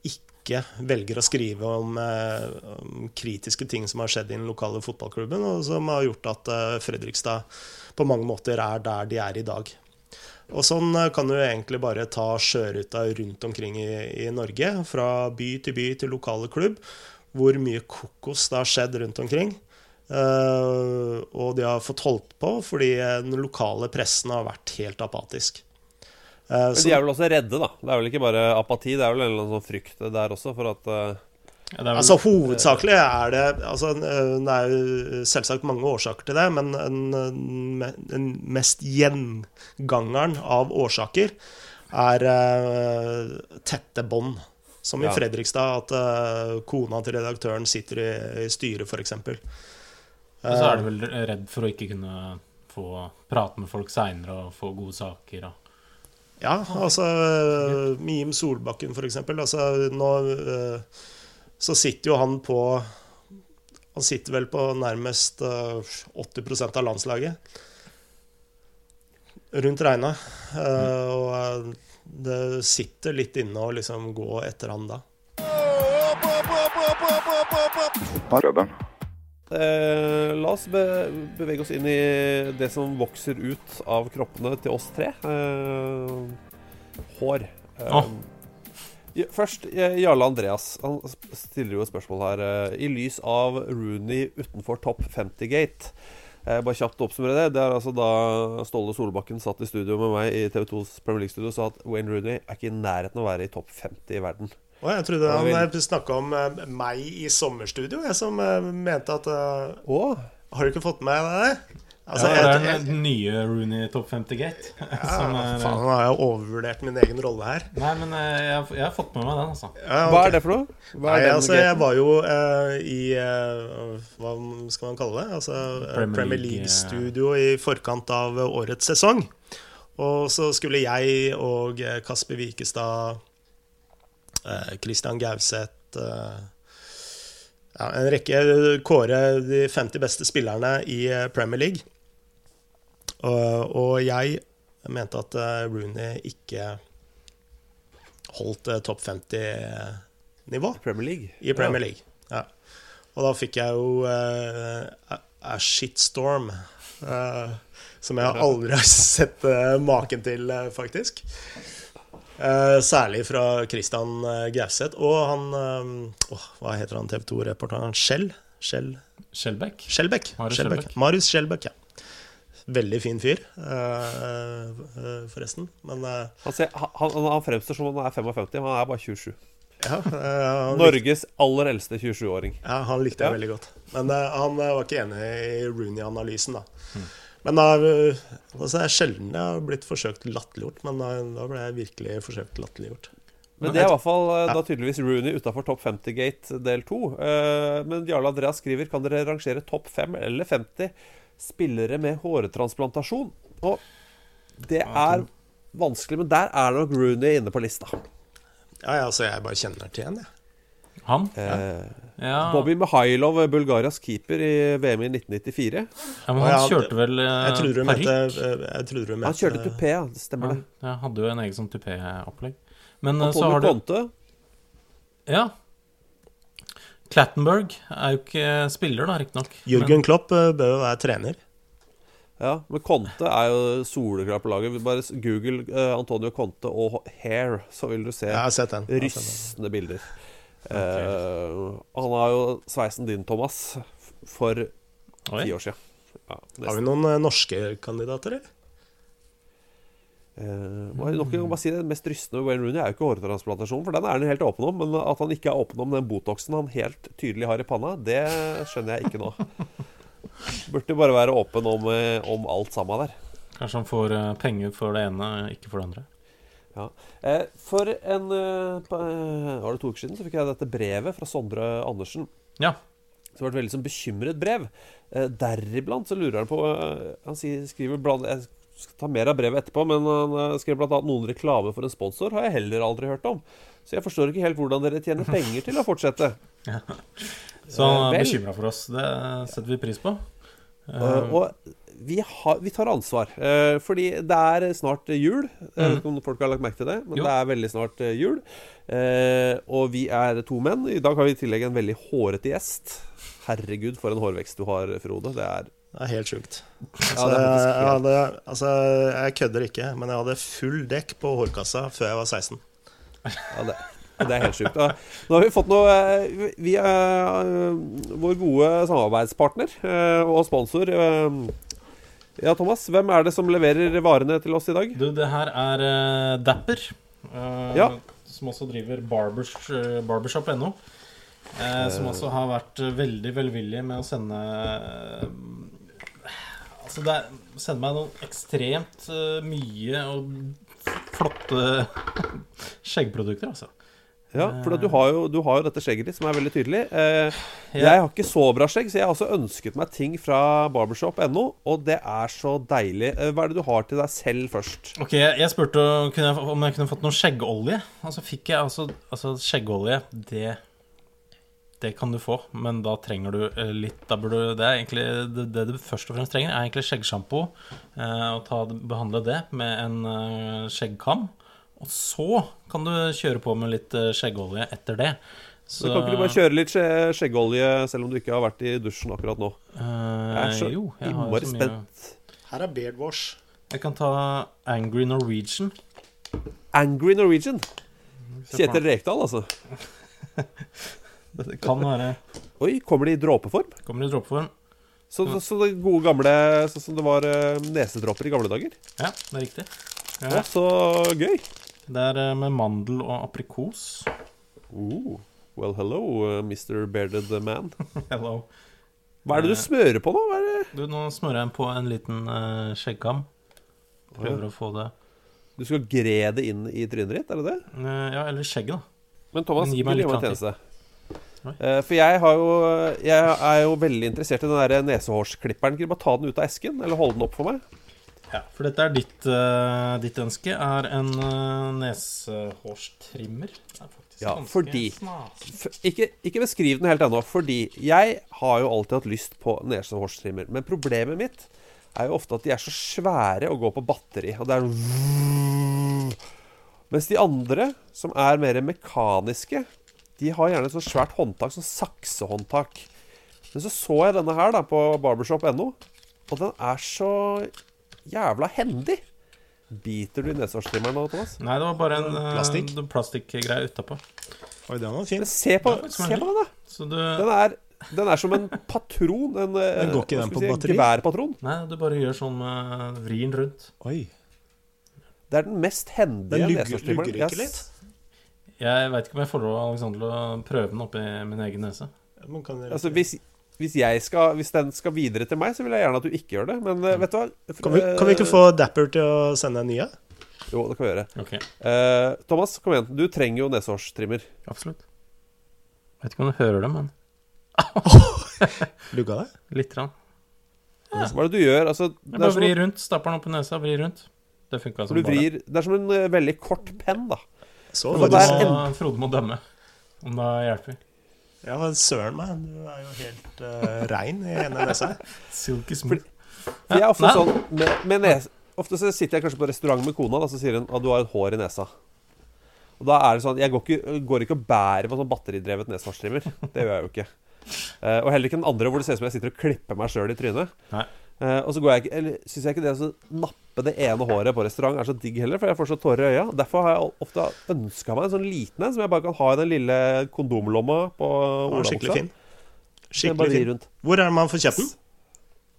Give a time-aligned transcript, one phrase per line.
[0.00, 2.46] ikke ikke velger å skrive om, eh,
[2.78, 6.48] om, kritiske ting som har skjedd i den lokale fotballklubben, og som har gjort at
[6.54, 7.60] eh, Fredrikstad
[7.98, 9.70] på mange måter er der de er i dag.
[10.48, 13.90] Og sånn eh, kan du egentlig bare ta sjøruta rundt omkring i,
[14.24, 16.80] i Norge, fra by til by til lokale klubb,
[17.36, 19.56] hvor mye kokos det har skjedd rundt omkring.
[20.08, 25.60] Uh, og de har fått holdt på fordi den lokale pressen har vært helt apatisk.
[26.48, 27.68] Uh, Men de er vel også redde, da?
[27.82, 30.32] Det er vel ikke bare apati, det er vel en eller annen sånn frykt der
[30.32, 31.16] også for at uh,
[31.68, 36.38] Ja, er vel- Altså Hovedsakelig er det altså, Det er jo selvsagt mange årsaker til
[36.40, 41.34] det, men den, den mest gjengangeren av årsaker
[41.92, 43.36] er uh,
[43.68, 44.38] tette bånd.
[44.88, 45.12] Som i Ja.
[45.12, 48.10] Fredrikstad, at uh, kona til redaktøren sitter i,
[48.46, 49.12] i styret, f.eks.
[49.12, 52.38] Og så er du vel redd for å ikke kunne
[52.72, 52.84] få
[53.28, 55.44] prate med folk seinere og få gode saker.
[55.50, 55.67] Og.
[56.40, 57.04] Ja, altså
[57.98, 59.40] Mim Solbakken, eksempel.
[59.42, 61.00] Altså, nå eh,
[61.58, 62.82] så sitter jo han på
[63.94, 65.80] Han sitter vel på nærmest eh,
[66.14, 67.56] 80% av landslaget.
[69.50, 70.12] Rundt regna.
[70.54, 71.72] Eh, og eh,
[72.04, 75.00] det sitter litt inne å liksom gå etter han da.
[79.48, 80.82] Eh, la oss be
[81.38, 81.98] bevege oss inn i
[82.58, 85.12] det som vokser ut av kroppene til oss tre.
[85.24, 87.46] Eh, hår.
[87.80, 88.10] Eh, Åh.
[89.34, 90.74] Først eh, Jarle Andreas.
[90.84, 91.00] Han
[91.32, 92.44] stiller jo et spørsmål her.
[92.44, 95.94] eh, I lys av Rooney utenfor topp 50-gate.
[96.44, 97.48] Eh, bare kjapt oppsummere det.
[97.56, 98.10] Det er altså da
[98.68, 101.82] Ståle Solbakken satt i studio med meg i TV 2s Premier League-studio og sa at
[101.88, 104.52] Wayne Rooney er ikke i nærheten av å være i topp 50 i verden.
[104.78, 109.26] Og jeg trodde han snakka om eh, meg i sommerstudio, jeg som eh, mente at
[109.86, 110.14] oh.
[110.54, 111.84] Har du ikke fått med deg det?
[112.08, 114.70] Altså, ja, det er den nye Rooney Top 50 Gate.
[114.80, 117.66] Ja, som er- faen, nå har jeg overvurdert min egen rolle her.
[117.76, 119.68] Nei, men eh, jeg, har- jeg har fått med meg den, altså.
[119.82, 120.78] Ja, Hva er det for noe?
[120.94, 124.32] Hva er Nei, altså, jeg var jo uh, i uh, Hva
[124.72, 125.36] skal man kalle det?
[125.42, 129.26] Altså, eh, Premier Premier League, League-studio i forkant av årets sesong.
[130.00, 133.27] Og så skulle jeg og eh, Kasper Wikestad, eh,
[134.82, 136.38] Christian Gauseth eh,
[137.78, 138.40] ja, En rekke
[138.86, 141.84] kåre de 50 beste spillerne i eh, Premier League.
[143.26, 144.38] Og, og jeg
[144.88, 146.76] mente at eh, Rooney ikke
[148.38, 150.74] holdt eh, topp 50-nivå.
[150.84, 151.30] Premier League?
[151.40, 151.86] I Premier Ja.
[151.86, 152.04] League.
[152.30, 152.42] Ja.
[153.18, 156.52] Og da fikk jeg jo uh, a- shitstorm.
[157.02, 157.54] Uh,
[158.02, 161.24] som jeg aldri har sett uh, maken til, eh, faktisk.
[162.38, 164.94] Eh, særlig fra Christian uh, Gauseth.
[165.02, 167.94] Og han eh, Hva heter han TV 2-reporteren?
[167.98, 168.28] Skjell?
[168.62, 168.92] Skjell?
[169.34, 169.82] Skjellbekk?
[169.88, 170.32] Marius Skjellbekk.
[170.56, 170.96] Skjellbekk.
[171.02, 171.74] Marius Skjellbekk, ja.
[172.68, 174.16] Veldig fin fyr, eh,
[175.00, 175.70] eh, forresten.
[175.88, 178.82] Men eh, Han, ser, han, han, han fremstår som om han er 55, men han
[178.82, 179.30] er bare 27.
[179.86, 182.58] ja, eh, han Norges aller eldste 27-åring.
[182.60, 183.36] Ja, han likte jeg Ja.
[183.38, 183.70] veldig godt.
[183.94, 187.02] Men eh, han eh, var ikke enig i Rooney-analysen, da.
[187.46, 188.18] Men da, eh,
[188.56, 192.16] altså, det er sjelden jeg har blitt forsøkt latterliggjort, men da, da ble jeg virkelig
[192.26, 193.10] forsøkt latterliggjort.
[193.58, 194.54] Men det er i hvert fall eh, Ja.
[194.54, 196.98] da tydeligvis Rooney utafor topp 50-gate del 2.
[197.28, 200.92] Eh, men Jarle Andreas skriver kan dere rangere topp 5 eller 50
[201.38, 203.32] spillere med håretransplantasjon.
[203.66, 203.78] Og
[204.70, 205.24] det er
[205.78, 207.90] vanskelig, men der er nok Rooney inne på lista.
[208.82, 210.34] Ja, ja, altså, jeg bare kjenner til en, jeg.
[211.06, 211.30] Han?
[211.36, 211.86] Eh,
[212.18, 212.50] Ja.
[212.50, 215.84] Bobby Mihailov, Bulgarias keeper i VM i 1994.
[216.26, 218.08] Ja, men han ja, kjørte vel eh, parykk?
[218.42, 220.00] eh, Han kjørte tupé, ja.
[220.10, 220.64] Det stemmer det.
[220.82, 222.56] ja, hadde jo en egen sånn tupé-opplegg.
[223.06, 224.00] Men eh, så Antonio har du Conte.
[225.30, 225.44] Ja.
[227.14, 229.54] Clattenberg er jo ikke spiller, da, riktignok.
[229.70, 231.38] Jørgen Klopp eh, bør jo være trener.
[232.38, 234.76] Ja, men Conte er jo soleklar på laget.
[234.84, 238.28] Bare google eh, Antonio Conte og hair, så vil du se
[238.90, 240.02] rystende bilder.
[240.68, 243.78] Eh, han har jo sveisen din, Thomas,
[244.28, 244.58] for
[245.32, 245.42] Oi.
[245.42, 245.84] ti år siden.
[246.28, 248.54] Ja, Har vi noen eh, norske kandidater, eller?
[250.38, 253.06] Uh, nok en gang bare si det mest rystende med Wayne Rooney er jo ikke
[253.08, 254.76] hårtransplantasjon, for den er han helt åpen om.
[254.84, 257.96] Men at han ikke er åpen om den botoxen han helt tydelig har i panna,
[257.96, 258.20] det
[258.70, 259.32] skjønner jeg ikke nå.
[260.72, 263.16] Burde bare være åpen om, eh, om alt sammen der.
[263.56, 266.06] Kanskje han får penger for det ene, ikke for det andre.
[266.78, 266.86] Ja.
[267.22, 271.16] Eh, for en eh, eh, Var det to uker siden så fikk jeg dette brevet
[271.16, 272.28] fra Sondre Andersen.
[272.62, 272.76] Ja.
[273.32, 274.66] Det var et veldig sånn bekymret brev.
[275.40, 278.42] Deriblant så lurer han på Han skriver blant Jeg
[278.82, 281.86] skal ta mer av brevet etterpå, men han skriver skrev blant annet noen reklame for
[281.86, 283.38] en sponsor har jeg heller aldri hørt om.
[283.86, 286.32] Så jeg forstår ikke helt hvordan dere tjener penger til å fortsette.
[287.70, 288.84] Så han er bekymra for oss.
[288.90, 289.06] Det
[289.54, 290.16] setter vi pris på.
[290.88, 291.74] Eh, og
[292.08, 295.48] vi, har, vi tar ansvar, Uh, fordi det er snart jul.
[295.48, 295.96] Jeg vet Mm.
[295.98, 297.24] ikke om folk har lagt merke til det, men Jo.
[297.26, 298.38] det er veldig snart eh, jul.
[298.88, 300.86] Uh, og vi er to menn.
[300.88, 303.00] I dag har vi i tillegg en veldig hårete gjest.
[303.48, 305.34] Herregud, for en hårvekst du har, Frode.
[305.34, 306.62] Det er Det er helt sjukt.
[306.94, 308.14] Altså, ja, jeg, hadde,
[308.46, 308.72] altså,
[309.24, 312.58] jeg kødder ikke, men jeg hadde full dekk på hårkassa før jeg var 16.
[313.24, 313.76] Ja, det,
[314.26, 314.76] det er helt sjukt.
[315.28, 317.78] Nå har vi fått noe eh, Vi er eh,
[318.18, 320.90] vår gode samarbeidspartner eh, og sponsor.
[322.38, 324.92] Ja, Thomas, hvem er det som leverer varene til oss i dag?
[324.98, 326.82] Du, det her er Dapper.
[327.78, 327.90] Ja.
[328.28, 329.54] Som også driver barbers,
[330.06, 330.72] barbershop.no.
[331.90, 334.38] Som også har vært veldig velvillig med å sende
[336.88, 337.26] Altså, det er,
[337.60, 339.10] sende meg noen ekstremt
[339.44, 340.30] mye og
[341.18, 341.64] flotte
[342.92, 343.68] skjeggprodukter, altså.
[344.36, 346.82] Ja, for du har, jo, du har jo dette skjegget ditt, som er veldig tydelig.
[346.92, 347.38] Eh,
[347.72, 351.44] Jeg har ikke så bra skjegg, så jeg har også ønsket meg ting fra barbershop.no,
[351.64, 353.14] og det er så deilig.
[353.16, 354.92] Eh, hva er det du har til deg selv først?
[355.00, 356.12] Ok, jeg, spurte om
[356.66, 357.80] jeg, kunne fått noe skjeggolje.
[358.04, 360.02] Og så fikk jeg altså, altså skjeggolje.
[360.28, 360.58] Det
[361.78, 364.78] det kan du få, men da trenger du eh, litt da burde du, Det er
[364.80, 365.04] egentlig
[365.36, 367.42] det, det du først og fremst trenger, er egentlig skjeggsjampo.
[367.94, 371.28] Eh, og ta, behandle det med en eh, skjeggkam.
[371.78, 375.12] Og så kan du kjøre på med litt eh, skjeggolje etter det.
[375.68, 376.70] Så kan ikke du bare kjøre litt
[377.18, 379.50] skjeggolje selv om du ikke har vært i dusjen akkurat nå?
[379.76, 382.06] Jeg er så Eh, jo, jeg har innmari så spent.
[382.48, 383.36] Her er beard wash.
[383.68, 384.08] Jeg kan ta
[384.64, 385.68] Angry Norwegian.
[386.72, 387.60] Angry Norwegian.
[388.48, 389.44] Kjetil Rekdal, altså.
[391.38, 392.14] Det kan være
[392.64, 393.68] Oi, kommer det i dråpeform?
[393.86, 394.48] Kommer i dråpeform.
[395.08, 396.32] Så, så, så det gode gamle
[396.72, 398.74] Sånn som det var eh, nesedråper i gamle dager?
[398.98, 399.66] Ja, det er riktig.
[400.26, 400.64] Å, så
[401.14, 401.36] gøy.
[401.88, 404.04] Det er eh, med mandel og aprikos.
[404.68, 405.16] Oh,
[405.56, 406.84] well, hello, uh, Mr.
[406.92, 407.70] Bearded Man.
[408.12, 408.42] Hello.
[409.24, 410.60] Hva er det du smører på er det?
[410.76, 413.24] Du, nå smører jeg på en liten uh, skjeggkam.
[414.18, 414.86] Prøver å få det
[415.60, 417.58] Du skal gre det inn i trynet ditt, er det det?
[417.76, 419.24] Uh, Ja, eller skjegget, da.
[419.36, 420.54] Men Thomas, gi meg en tjeneste.
[421.48, 422.46] Eh, for jeg har jo
[423.04, 425.76] Jeg er jo veldig interessert i den der nesehårsklipperen.
[425.76, 427.60] Kan du bare ta den ut av esken, eller holde den opp for meg?
[428.28, 430.52] Ja, for dette er ditt, uh, ditt ønske.
[430.52, 433.54] Er en uh, nesehårstrimmer.
[433.54, 434.88] Det er faktisk Ja, fordi
[435.86, 437.22] ikke, ikke beskriv den helt ennå.
[437.24, 440.50] Fordi jeg har jo alltid hatt lyst på nesehårstrimmer.
[440.52, 441.46] Men problemet mitt
[441.98, 444.34] er jo ofte at de er så svære å gå på batteri.
[444.36, 446.12] Og det er sånn
[446.92, 449.60] Mens de andre, som er mer mekaniske,
[450.18, 452.80] de har gjerne et så svært håndtak, sånn saksehåndtak.
[453.52, 455.66] Men så så jeg denne her da på barbershop.no,
[456.28, 457.10] og den er så
[458.12, 458.98] jævla hendig.
[459.68, 461.34] Biter du i nesehårstrimmeren nå, Thomas?
[461.44, 462.70] Nei, det var bare en uh, Plastikk?
[462.88, 463.98] plastikkgreie utapå.
[464.68, 465.24] Oi, den var fin.
[465.24, 466.44] Men se på, se på den, da!
[466.68, 467.56] Så du Den er,
[467.92, 469.36] den er som en patron.
[469.36, 470.76] En, den går ikke den på si, batteri?
[470.76, 471.34] Geværpatron.
[471.44, 473.68] Nei, du bare gjør sånn uh, vrien rundt.
[473.90, 474.00] Oi.
[475.28, 477.60] Det er den mest hendige Den lugger, ikke litt?
[478.58, 481.62] Jeg veit ikke om jeg får lov Alexander til å prøve den oppi min egen
[481.62, 481.86] nese.
[482.26, 483.14] Man kan Altså, hvis,
[483.58, 486.14] hvis, jeg skal, hvis den skal videre til meg, så vil jeg gjerne at du
[486.14, 486.58] ikke gjør det.
[486.64, 487.24] Men uh, vet du hva?
[487.58, 489.88] kan vi, kan vi ikke få Dapper til å sende en nye?
[490.52, 491.06] Jo, det kan vi gjøre.
[491.24, 491.40] Okay.
[491.60, 492.90] Uh, Thomas, kom igjen.
[492.96, 494.24] Du trenger jo nesehårstrimmer.
[494.48, 494.86] absolutt.
[496.04, 496.92] Vet ikke om du hører det, men
[498.96, 499.34] Lugga deg?
[499.58, 499.74] Litt.
[499.74, 499.90] Rann.
[500.92, 501.08] Ja.
[501.10, 501.72] Hva er det du gjør?
[501.72, 502.80] Altså, Jeg bare vrir rundt.
[502.80, 504.06] Stapper den opp i nesa, vrir rundt.
[504.48, 507.18] Det funka som du vrir, det er som en uh, veldig kort penn, da.
[507.76, 509.36] Så Frode må, Frode må dømme
[510.06, 510.78] om det hjelper.
[511.46, 512.32] Ja, søren meg.
[512.42, 514.94] Du er jo helt uh, rein i ene nesa.
[515.34, 516.06] Silky smooth.
[516.70, 517.14] Jeg er ofte Nei.
[517.14, 520.38] sånn med, med nese, Ofte så sitter jeg kanskje på restaurant med kona, da, så
[520.40, 521.68] sier hun at du har et hår i nesa.
[522.78, 525.70] Og da er det sånn Jeg går ikke, går ikke og bærer på sånn batteridrevet
[525.70, 526.26] nesehårstrimmer.
[526.54, 527.06] Det gjør jeg jo ikke.
[527.78, 529.78] Uh, og heller ikke den andre hvor det ser ut som jeg sitter og klipper
[529.78, 530.50] meg sjøl i trynet.
[530.74, 530.84] Nei.
[531.18, 532.88] Eh, og så går jeg ikke Eller syns jeg ikke det å
[533.24, 536.04] nappe det ene håret på restaurant er så digg heller, for jeg får så tårer
[536.04, 536.26] i øya.
[536.38, 539.30] Derfor har jeg ofte ønska meg en sånn liten en som jeg bare kan ha
[539.34, 539.78] i den lille
[540.14, 541.08] kondomlomma på
[541.56, 542.10] var skikkelig fin.
[542.88, 543.48] Skikkelig fin.
[543.50, 543.66] rundt.
[543.82, 544.70] Hvor er det man får kjøpt den?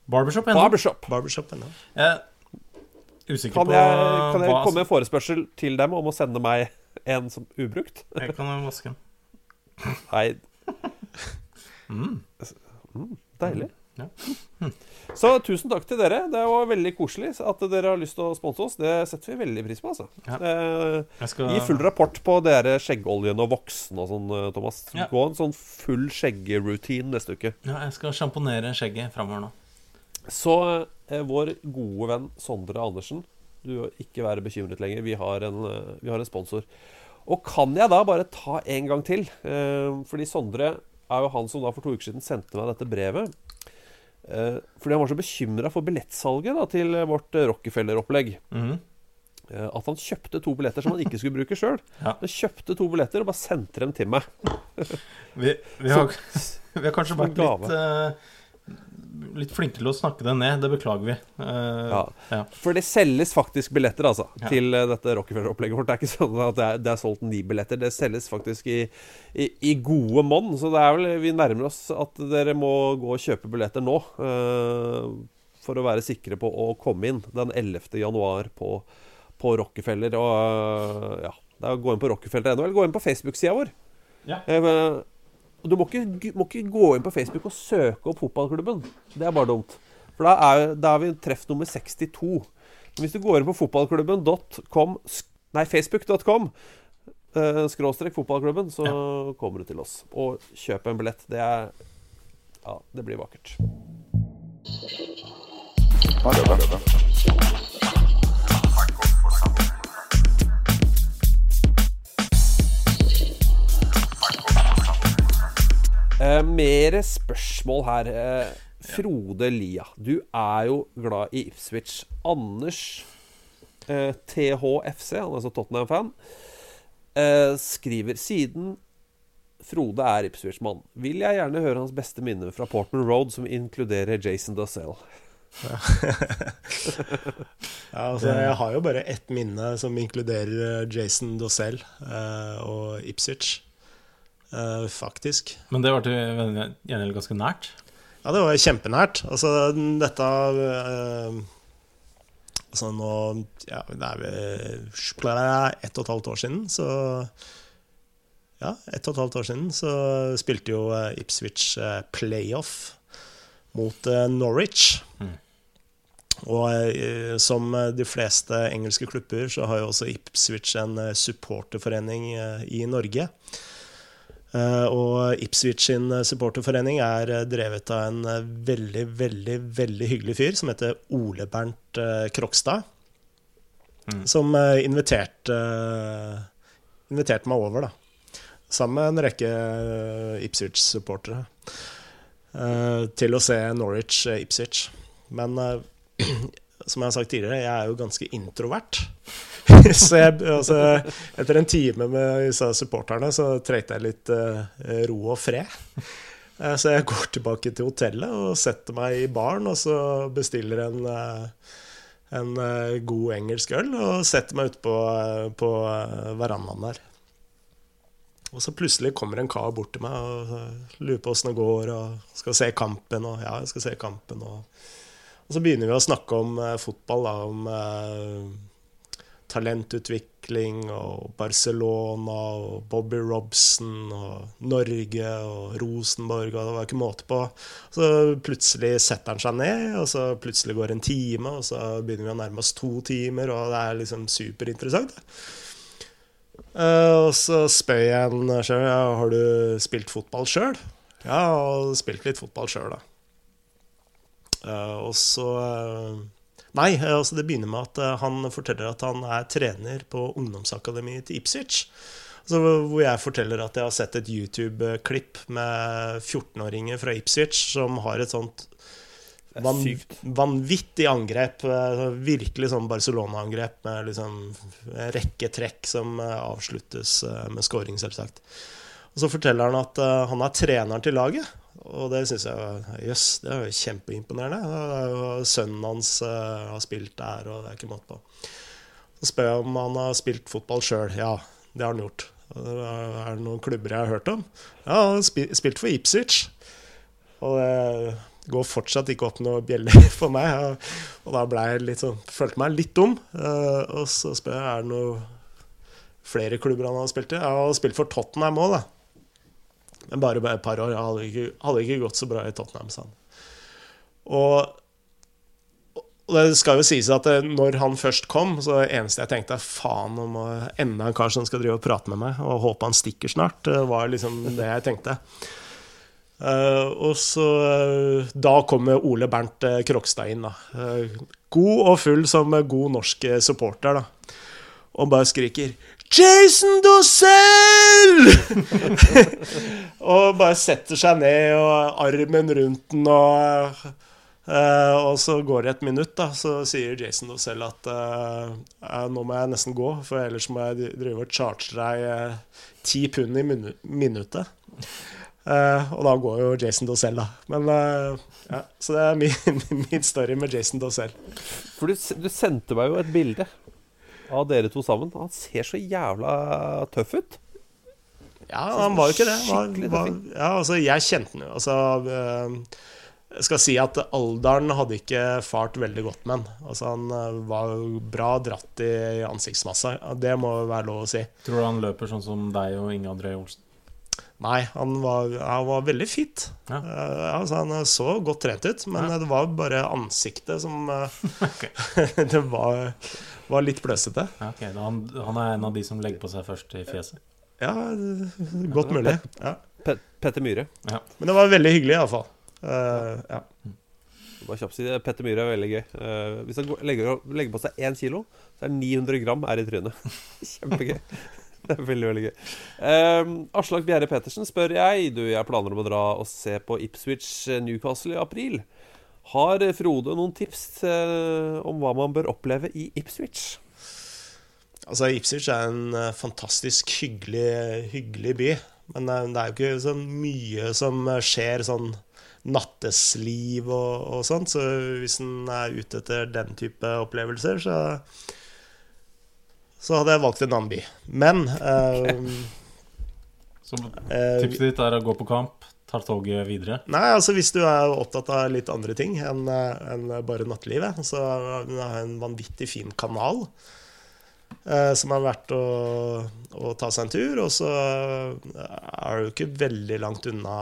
[0.09, 0.61] Barbershop ennå.
[0.63, 1.09] Barbershop.
[1.11, 1.67] Barbershop ennå.
[1.99, 6.07] Jeg er usikker Kan på kan jeg hva komme med en forespørsel til dem om
[6.09, 6.71] å sende meg
[7.05, 8.05] en som ubrukt?
[8.15, 8.97] Jeg kan vaske den.
[10.13, 10.25] Nei
[11.89, 12.19] Mm.
[12.93, 13.65] mm, Deilig.
[13.99, 14.69] Ja.
[15.17, 16.19] Så tusen takk til dere.
[16.31, 18.75] Det var veldig koselig at dere har lyst til å sponse oss.
[18.79, 19.93] Det setter vi veldig pris på.
[19.93, 21.27] altså Ja.
[21.31, 24.83] skal Gi full rapport på dere skjeggoljen og voksen og sånn, eh, Thomas.
[24.93, 25.07] Ja.
[25.09, 27.53] Gå en sånn full skjeggeroutine neste uke.
[27.65, 29.51] Ja, jeg skal sjamponere skjegget framover nå.
[30.29, 30.55] Så
[31.09, 33.23] eh, vår gode venn Sondre Andersen,
[33.65, 35.01] du bør ikke være bekymret lenger.
[35.05, 36.63] Vi har en, eh, vi har en sponsor.
[37.29, 39.25] Og kan jeg da bare ta en gang til?
[39.43, 40.75] Eh, fordi Sondre
[41.09, 43.33] er jo han som da for to uker siden sendte meg dette brevet.
[44.27, 48.35] Eh, fordi han var så bekymra for billettsalget da, til vårt Rockefeller-opplegg.
[48.55, 48.77] Mm.
[49.49, 51.79] At han kjøpte to billetter som han ikke skulle bruke sjøl.
[52.05, 52.13] Ja.
[52.19, 54.27] Han kjøpte to billetter og bare sendte dem til meg.
[55.33, 56.13] Vi, vi, har,
[56.75, 58.35] vi har kanskje vært litt eh,
[59.39, 60.61] Litt flinke til å snakke det ned.
[60.63, 61.15] Det beklager vi.
[61.39, 62.01] Uh, Ja.
[62.31, 62.39] ja.
[62.55, 64.49] For det selges faktisk billetter altså Ja.
[64.51, 65.89] til eh, dette Rockefeller-opplegget vårt.
[65.89, 67.79] Det er ikke sånn at det er, det er solgt ni billetter.
[67.81, 68.79] Det selges faktisk i,
[69.35, 70.53] i, i gode monn.
[70.57, 73.99] Så det er vel, vi nærmer oss at dere må gå og kjøpe billetter nå.
[74.17, 75.19] Uh,
[75.59, 77.91] for å være sikre på å komme inn den 11.
[77.99, 78.79] januar på,
[79.37, 80.15] på Rockefeller.
[80.17, 83.69] Og eh, ja, gå inn på Rockefeller.no, eller gå inn på Facebook-sida vår.
[84.29, 84.39] Ja.
[85.59, 88.83] Og du må ikke, må ikke gå inn på Facebook og søke opp fotballklubben.
[89.15, 89.75] Det er bare dumt.
[90.15, 92.43] For da er, da er vi treff nummer 62.
[92.95, 94.97] Men hvis du går inn på fotballklubben.com
[95.57, 96.49] Nei, facebook.com
[97.33, 98.85] eh, skråstrek fotballklubben, så
[99.39, 100.03] kommer du til oss.
[100.13, 101.25] Og kjøp en billett.
[101.31, 101.71] Det er
[102.65, 103.55] Ja, det blir vakkert.
[116.19, 118.09] Eh, mere spørsmål her.
[118.11, 118.49] Eh,
[118.89, 122.03] Frode Lia, du er jo glad i Ipswich.
[122.27, 123.05] Anders
[123.87, 126.11] eh, THFC, han er altså Tottenham-fan,
[127.15, 128.77] eh, skriver Siden
[129.63, 134.19] Frode er Ipswich-mann, vil jeg gjerne høre hans beste minne fra Portman Road, som inkluderer
[134.23, 134.95] Jason Dossell.
[137.89, 143.63] Ja, altså, jeg har jo bare ett minne som inkluderer Jason Dossell eh, og Ipswich,
[144.89, 145.53] faktisk.
[145.69, 147.69] Men det var til gjengjeld ganske nært.
[148.23, 149.23] Ja, det var kjempenært.
[149.29, 149.53] Altså,
[150.01, 150.27] dette
[150.65, 151.39] eh,
[152.69, 153.13] Altså, nå
[153.69, 156.85] Ja, det er vel ett og et halvt år siden, så
[158.61, 159.91] Ja, ett og et halvt år siden så
[160.37, 162.95] spilte jo eh, Ipswich eh, playoff
[163.77, 164.99] mot eh, Norwich.
[166.45, 172.33] Og eh, som de fleste engelske klubber, så har jo også Ipswich en eh, supporterforening
[172.35, 173.29] eh, i Norge.
[174.49, 180.35] Eh, og Ipswich sin eh, supporterforening er eh, drevet av en veldig, veldig veldig hyggelig
[180.39, 181.99] fyr som heter Ole Bernt
[182.33, 182.87] Krokstad.
[184.09, 184.25] Krokstad.
[184.25, 185.55] Som inviterte,
[187.13, 188.39] inviterte meg over, da.
[188.73, 189.51] Sammen med en rekke
[190.47, 191.43] Ipswich-supportere.
[193.21, 194.87] til å se Norwich-Ipswich.
[195.29, 195.53] Men
[196.85, 199.01] som jeg har sagt tidligere, jeg er jo ganske introvert.
[200.03, 200.79] så jeg, altså,
[201.39, 204.63] etter en time med disse supporterne så trengte jeg litt uh,
[205.09, 205.75] ro og fred.
[206.59, 209.99] Uh, så jeg går tilbake til hotellet og setter meg i baren og så
[210.33, 211.75] bestiller en, uh,
[212.39, 212.55] en
[213.09, 214.95] god engelsk øl og setter meg ute på,
[215.59, 215.71] på
[216.39, 217.03] verandaen der.
[218.49, 221.91] Og så plutselig kommer en kar bort til meg og lurer på åssen det går,
[221.93, 223.27] og skal se kampen.
[223.29, 224.41] Og ja, jeg skal se kampen.
[224.41, 224.87] Og,
[225.49, 232.35] og så begynner vi å snakke om eh, fotball, da, om eh, talentutvikling og Barcelona
[232.61, 237.41] og Bobby Robson og Norge og Rosenborg, og det var ikke måte på.
[237.97, 238.11] Så
[238.45, 242.35] plutselig setter han seg ned, og så plutselig går en time, og så begynner vi
[242.35, 245.17] å nærme oss to timer, og det er liksom superinteressant.
[246.69, 250.77] Uh, og så spør jeg en sjøl ja, har du spilt fotball sjøl.
[251.25, 253.01] Ja, og spilt litt fotball sjøl, da.
[254.67, 256.15] Eh, og så eh,
[256.77, 261.29] Nei, eh, altså det begynner med at han forteller at han er trener på ungdomsakademiet
[261.29, 261.85] til Ipswich.
[262.49, 267.99] Så hvor jeg forteller at jeg har sett et YouTube-klipp med 14-åringer fra Ipswich som
[268.05, 268.65] har et sånt
[269.59, 269.83] van
[270.39, 271.65] vanvittig angrep.
[272.25, 274.39] Virkelig sånn Barcelona-angrep med liksom
[274.95, 277.19] en rekke trekk som avsluttes
[277.53, 278.41] med scoring, selvsagt.
[279.13, 280.01] Og så forteller han at
[280.31, 281.53] han er treneren til laget.
[281.85, 284.59] Og det syns jeg var- yes, det er jo kjempeimponerende.
[284.63, 288.19] Er Sønnen hans eh, har spilt der, og det er ikke måte på.
[289.21, 291.15] Så spør jeg om han har spilt fotball sjøl.
[291.15, 291.37] Ja,
[291.75, 292.27] det har han gjort.
[292.55, 294.43] Er det noen klubber jeg har hørt om?
[294.85, 296.47] Ja, han har spilt for Ipswich.
[297.41, 298.17] Og det
[298.51, 300.77] går fortsatt ikke opp noe bjeller for meg.
[301.25, 303.17] Og da ble jeg litt sånn, følte meg litt dum.
[303.35, 305.27] Eh, og så spør jeg er det noen
[306.29, 307.39] flere klubber han har spilt i.
[307.39, 308.81] Ja, Han har spilt for Tottenham òg, da.
[310.09, 310.95] Men bare et par år.
[310.97, 313.15] Hadde ikke, hadde ikke gått så bra i Tottenham, han.
[314.29, 314.75] Og,
[316.29, 319.33] og det skal jo sies at eh, når han først kom, så det eneste jeg
[319.33, 320.37] tenkte er faen, om
[320.81, 323.63] enda en kar som skal drive og prate med meg, og håpe han stikker snart,
[323.65, 325.17] det var liksom det jeg tenkte.
[326.39, 330.53] Uh, og så uh, Da kommer Ole Bernt uh, Krokstad inn, da.
[330.71, 331.17] Eh,
[331.49, 334.35] god og full som eh, god norsk eh, supporter, da.
[334.99, 335.73] Og bare skriker
[336.09, 338.29] 'Jason Dossell!'
[340.13, 343.83] og bare setter seg ned og armen rundt den og
[344.49, 348.49] uh, Og så går det et minutt, da, så sier Jason Dossell at uh,
[348.81, 352.35] eh, nå må jeg nesten gå, for ellers må jeg drive og charge deg
[352.81, 354.49] ti ti pund i minu minuttet.
[355.49, 357.25] Eh, og da går jo Jason Dossell, da.
[357.49, 361.13] Men eh, ja, Så det er min, min story med Jason Dossell.
[361.77, 363.47] For du, du sendte meg jo et bilde
[364.31, 365.11] av dere to sammen.
[365.15, 366.33] Han ser så jævla
[366.93, 367.39] tøff ut.
[368.49, 369.37] Ja, han var jo ikke det.
[369.49, 371.51] Var, var, ja, altså, jeg kjente han jo.
[371.59, 371.75] Altså,
[372.09, 372.87] eh,
[373.37, 376.65] jeg skal si at alderen hadde ikke fart veldig godt med han.
[376.65, 378.93] Altså, han eh, var jo bra dratt i
[379.27, 379.99] ansiktsmassa.
[380.17, 381.21] Det må være lov å si.
[381.45, 383.61] Tror du han løper sånn som deg og Inge André Olsen?
[384.39, 386.45] Nei, han var, han var veldig fit.
[386.69, 386.77] Ja.
[386.79, 391.17] Uh, altså, han så godt trent ut, men det var bare ansiktet som eh,
[392.35, 392.93] Det var,
[393.51, 394.29] var litt bløsete.
[394.39, 397.19] Ja, ok, han, han er en av de som legger på seg først i fjeset.
[397.59, 397.73] Ja,
[398.71, 399.17] godt mulig.
[399.41, 399.57] Ja.
[399.83, 400.67] Pet Petter Myhre.
[400.87, 401.01] Ja.
[401.17, 402.25] Men det var veldig hyggelig, iallfall.
[402.63, 403.43] Uh, ja.
[404.49, 405.01] Kjapt si det.
[405.03, 405.83] Petter Myhre er veldig gøy.
[405.99, 408.23] Uh, hvis han legger, legger på seg én kilo,
[408.59, 410.09] så er 900 gram er i trynet.
[410.53, 410.99] Kjempegøy.
[411.69, 412.35] Det er veldig, veldig gøy.
[412.81, 415.11] Um, Aslak Bjerre Pettersen spør jeg.
[415.13, 418.57] Du, jeg planer om å dra og se på Ipswich eh, Newcastle i april.
[419.35, 423.59] Har Frode noen tips eh, om hva man bør oppleve i Ipswich?
[424.87, 428.51] Altså, Ipswich er en eh, fantastisk hyggelig, hyggelig by.
[428.95, 431.91] Men det er jo ikke så mye som skjer sånn
[432.49, 434.49] nattesliv og, og sånt.
[434.55, 434.65] Så
[435.03, 437.77] hvis en er ute etter den type opplevelser, så
[439.79, 440.79] så hadde jeg valgt en annen by.
[441.25, 442.39] Men okay.
[443.69, 443.77] Så
[444.09, 446.79] Eh, tipset ditt er å gå på kamp, ta toget videre.
[446.89, 450.97] Nei, altså hvis du er opptatt av litt andre ting enn eh, enn bare nattelivet,
[451.05, 453.43] så har jeg en vanvittig fin kanal
[454.65, 455.63] eh, som er verdt å,
[456.57, 457.43] å ta seg en tur.
[457.45, 460.57] Og så er du ikke veldig langt unna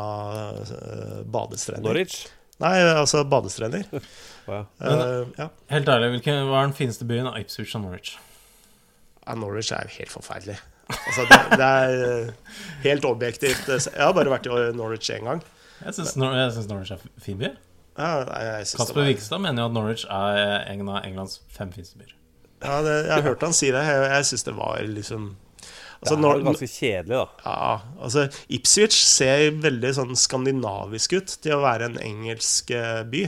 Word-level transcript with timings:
eh, 0.65 1.20
badestrender. 1.24 1.88
Norwich? 1.88 2.26
Nei, 2.63 2.76
altså 2.89 3.24
badestrender. 3.30 3.88
Å, 4.47 4.55
ja. 4.55 4.61
Eh, 4.89 5.34
ja. 5.38 5.51
Helt 5.76 5.89
ærlig, 5.91 6.15
hvilken, 6.15 6.47
hva 6.47 6.61
er 6.61 6.70
den 6.70 6.78
fineste 6.78 7.07
byen? 7.07 7.28
Ipswich 7.39 7.76
og 7.78 7.84
Norwich. 7.84 8.15
Ja, 9.28 9.36
Norwich 9.36 9.71
er 9.75 9.84
jo 9.89 9.93
helt 9.99 10.11
forferdelig. 10.13 10.57
Altså, 10.88 11.25
det, 11.28 11.39
det 11.59 11.67
er 11.67 12.03
eh, 12.07 12.59
helt 12.86 13.05
objektivt. 13.09 13.67
Jeg 13.67 13.99
har 13.99 14.13
bare 14.15 14.32
vært 14.32 14.47
i 14.47 14.59
Norwich 14.78 15.09
én 15.11 15.25
gang. 15.28 15.41
Jeg 15.84 15.93
syns 15.97 16.15
Nor 16.17 16.32
Norwich 16.71 16.93
er 16.95 17.01
fin 17.21 17.38
by. 17.41 17.49
Ja, 17.97 18.11
Kasper 18.63 19.01
var- 19.01 19.09
Wikstad 19.09 19.41
mener 19.43 19.63
jo 19.65 19.67
at 19.71 19.75
Norwich 19.75 20.05
er 20.05 20.63
en 20.71 20.88
av 20.89 21.03
Englands 21.03 21.39
fem 21.53 21.71
fineste 21.75 21.97
byer. 21.99 22.13
Ja, 22.63 22.80
det, 22.86 22.93
jeg 23.05 23.11
har 23.13 23.21
hørt 23.28 23.43
han 23.45 23.53
si 23.53 23.69
det. 23.73 23.84
Jeg, 23.86 24.07
jeg 24.15 24.25
syns 24.32 24.43
det 24.47 24.53
var 24.57 24.80
liksom 24.89 25.28
Det 26.01 26.11
er 26.13 26.21
jo 26.21 26.43
ganske 26.45 26.69
kjedelig, 26.69 27.17
da. 27.17 27.28
Ja, 27.45 27.82
altså 28.05 28.23
Ipswich 28.53 28.97
ser 29.01 29.47
veldig 29.61 29.91
sånn 29.97 30.15
skandinavisk 30.17 31.17
ut 31.19 31.36
til 31.41 31.55
å 31.57 31.63
være 31.65 31.89
en 31.91 31.99
engelsk 32.05 32.71
eh, 32.78 33.01
by. 33.09 33.23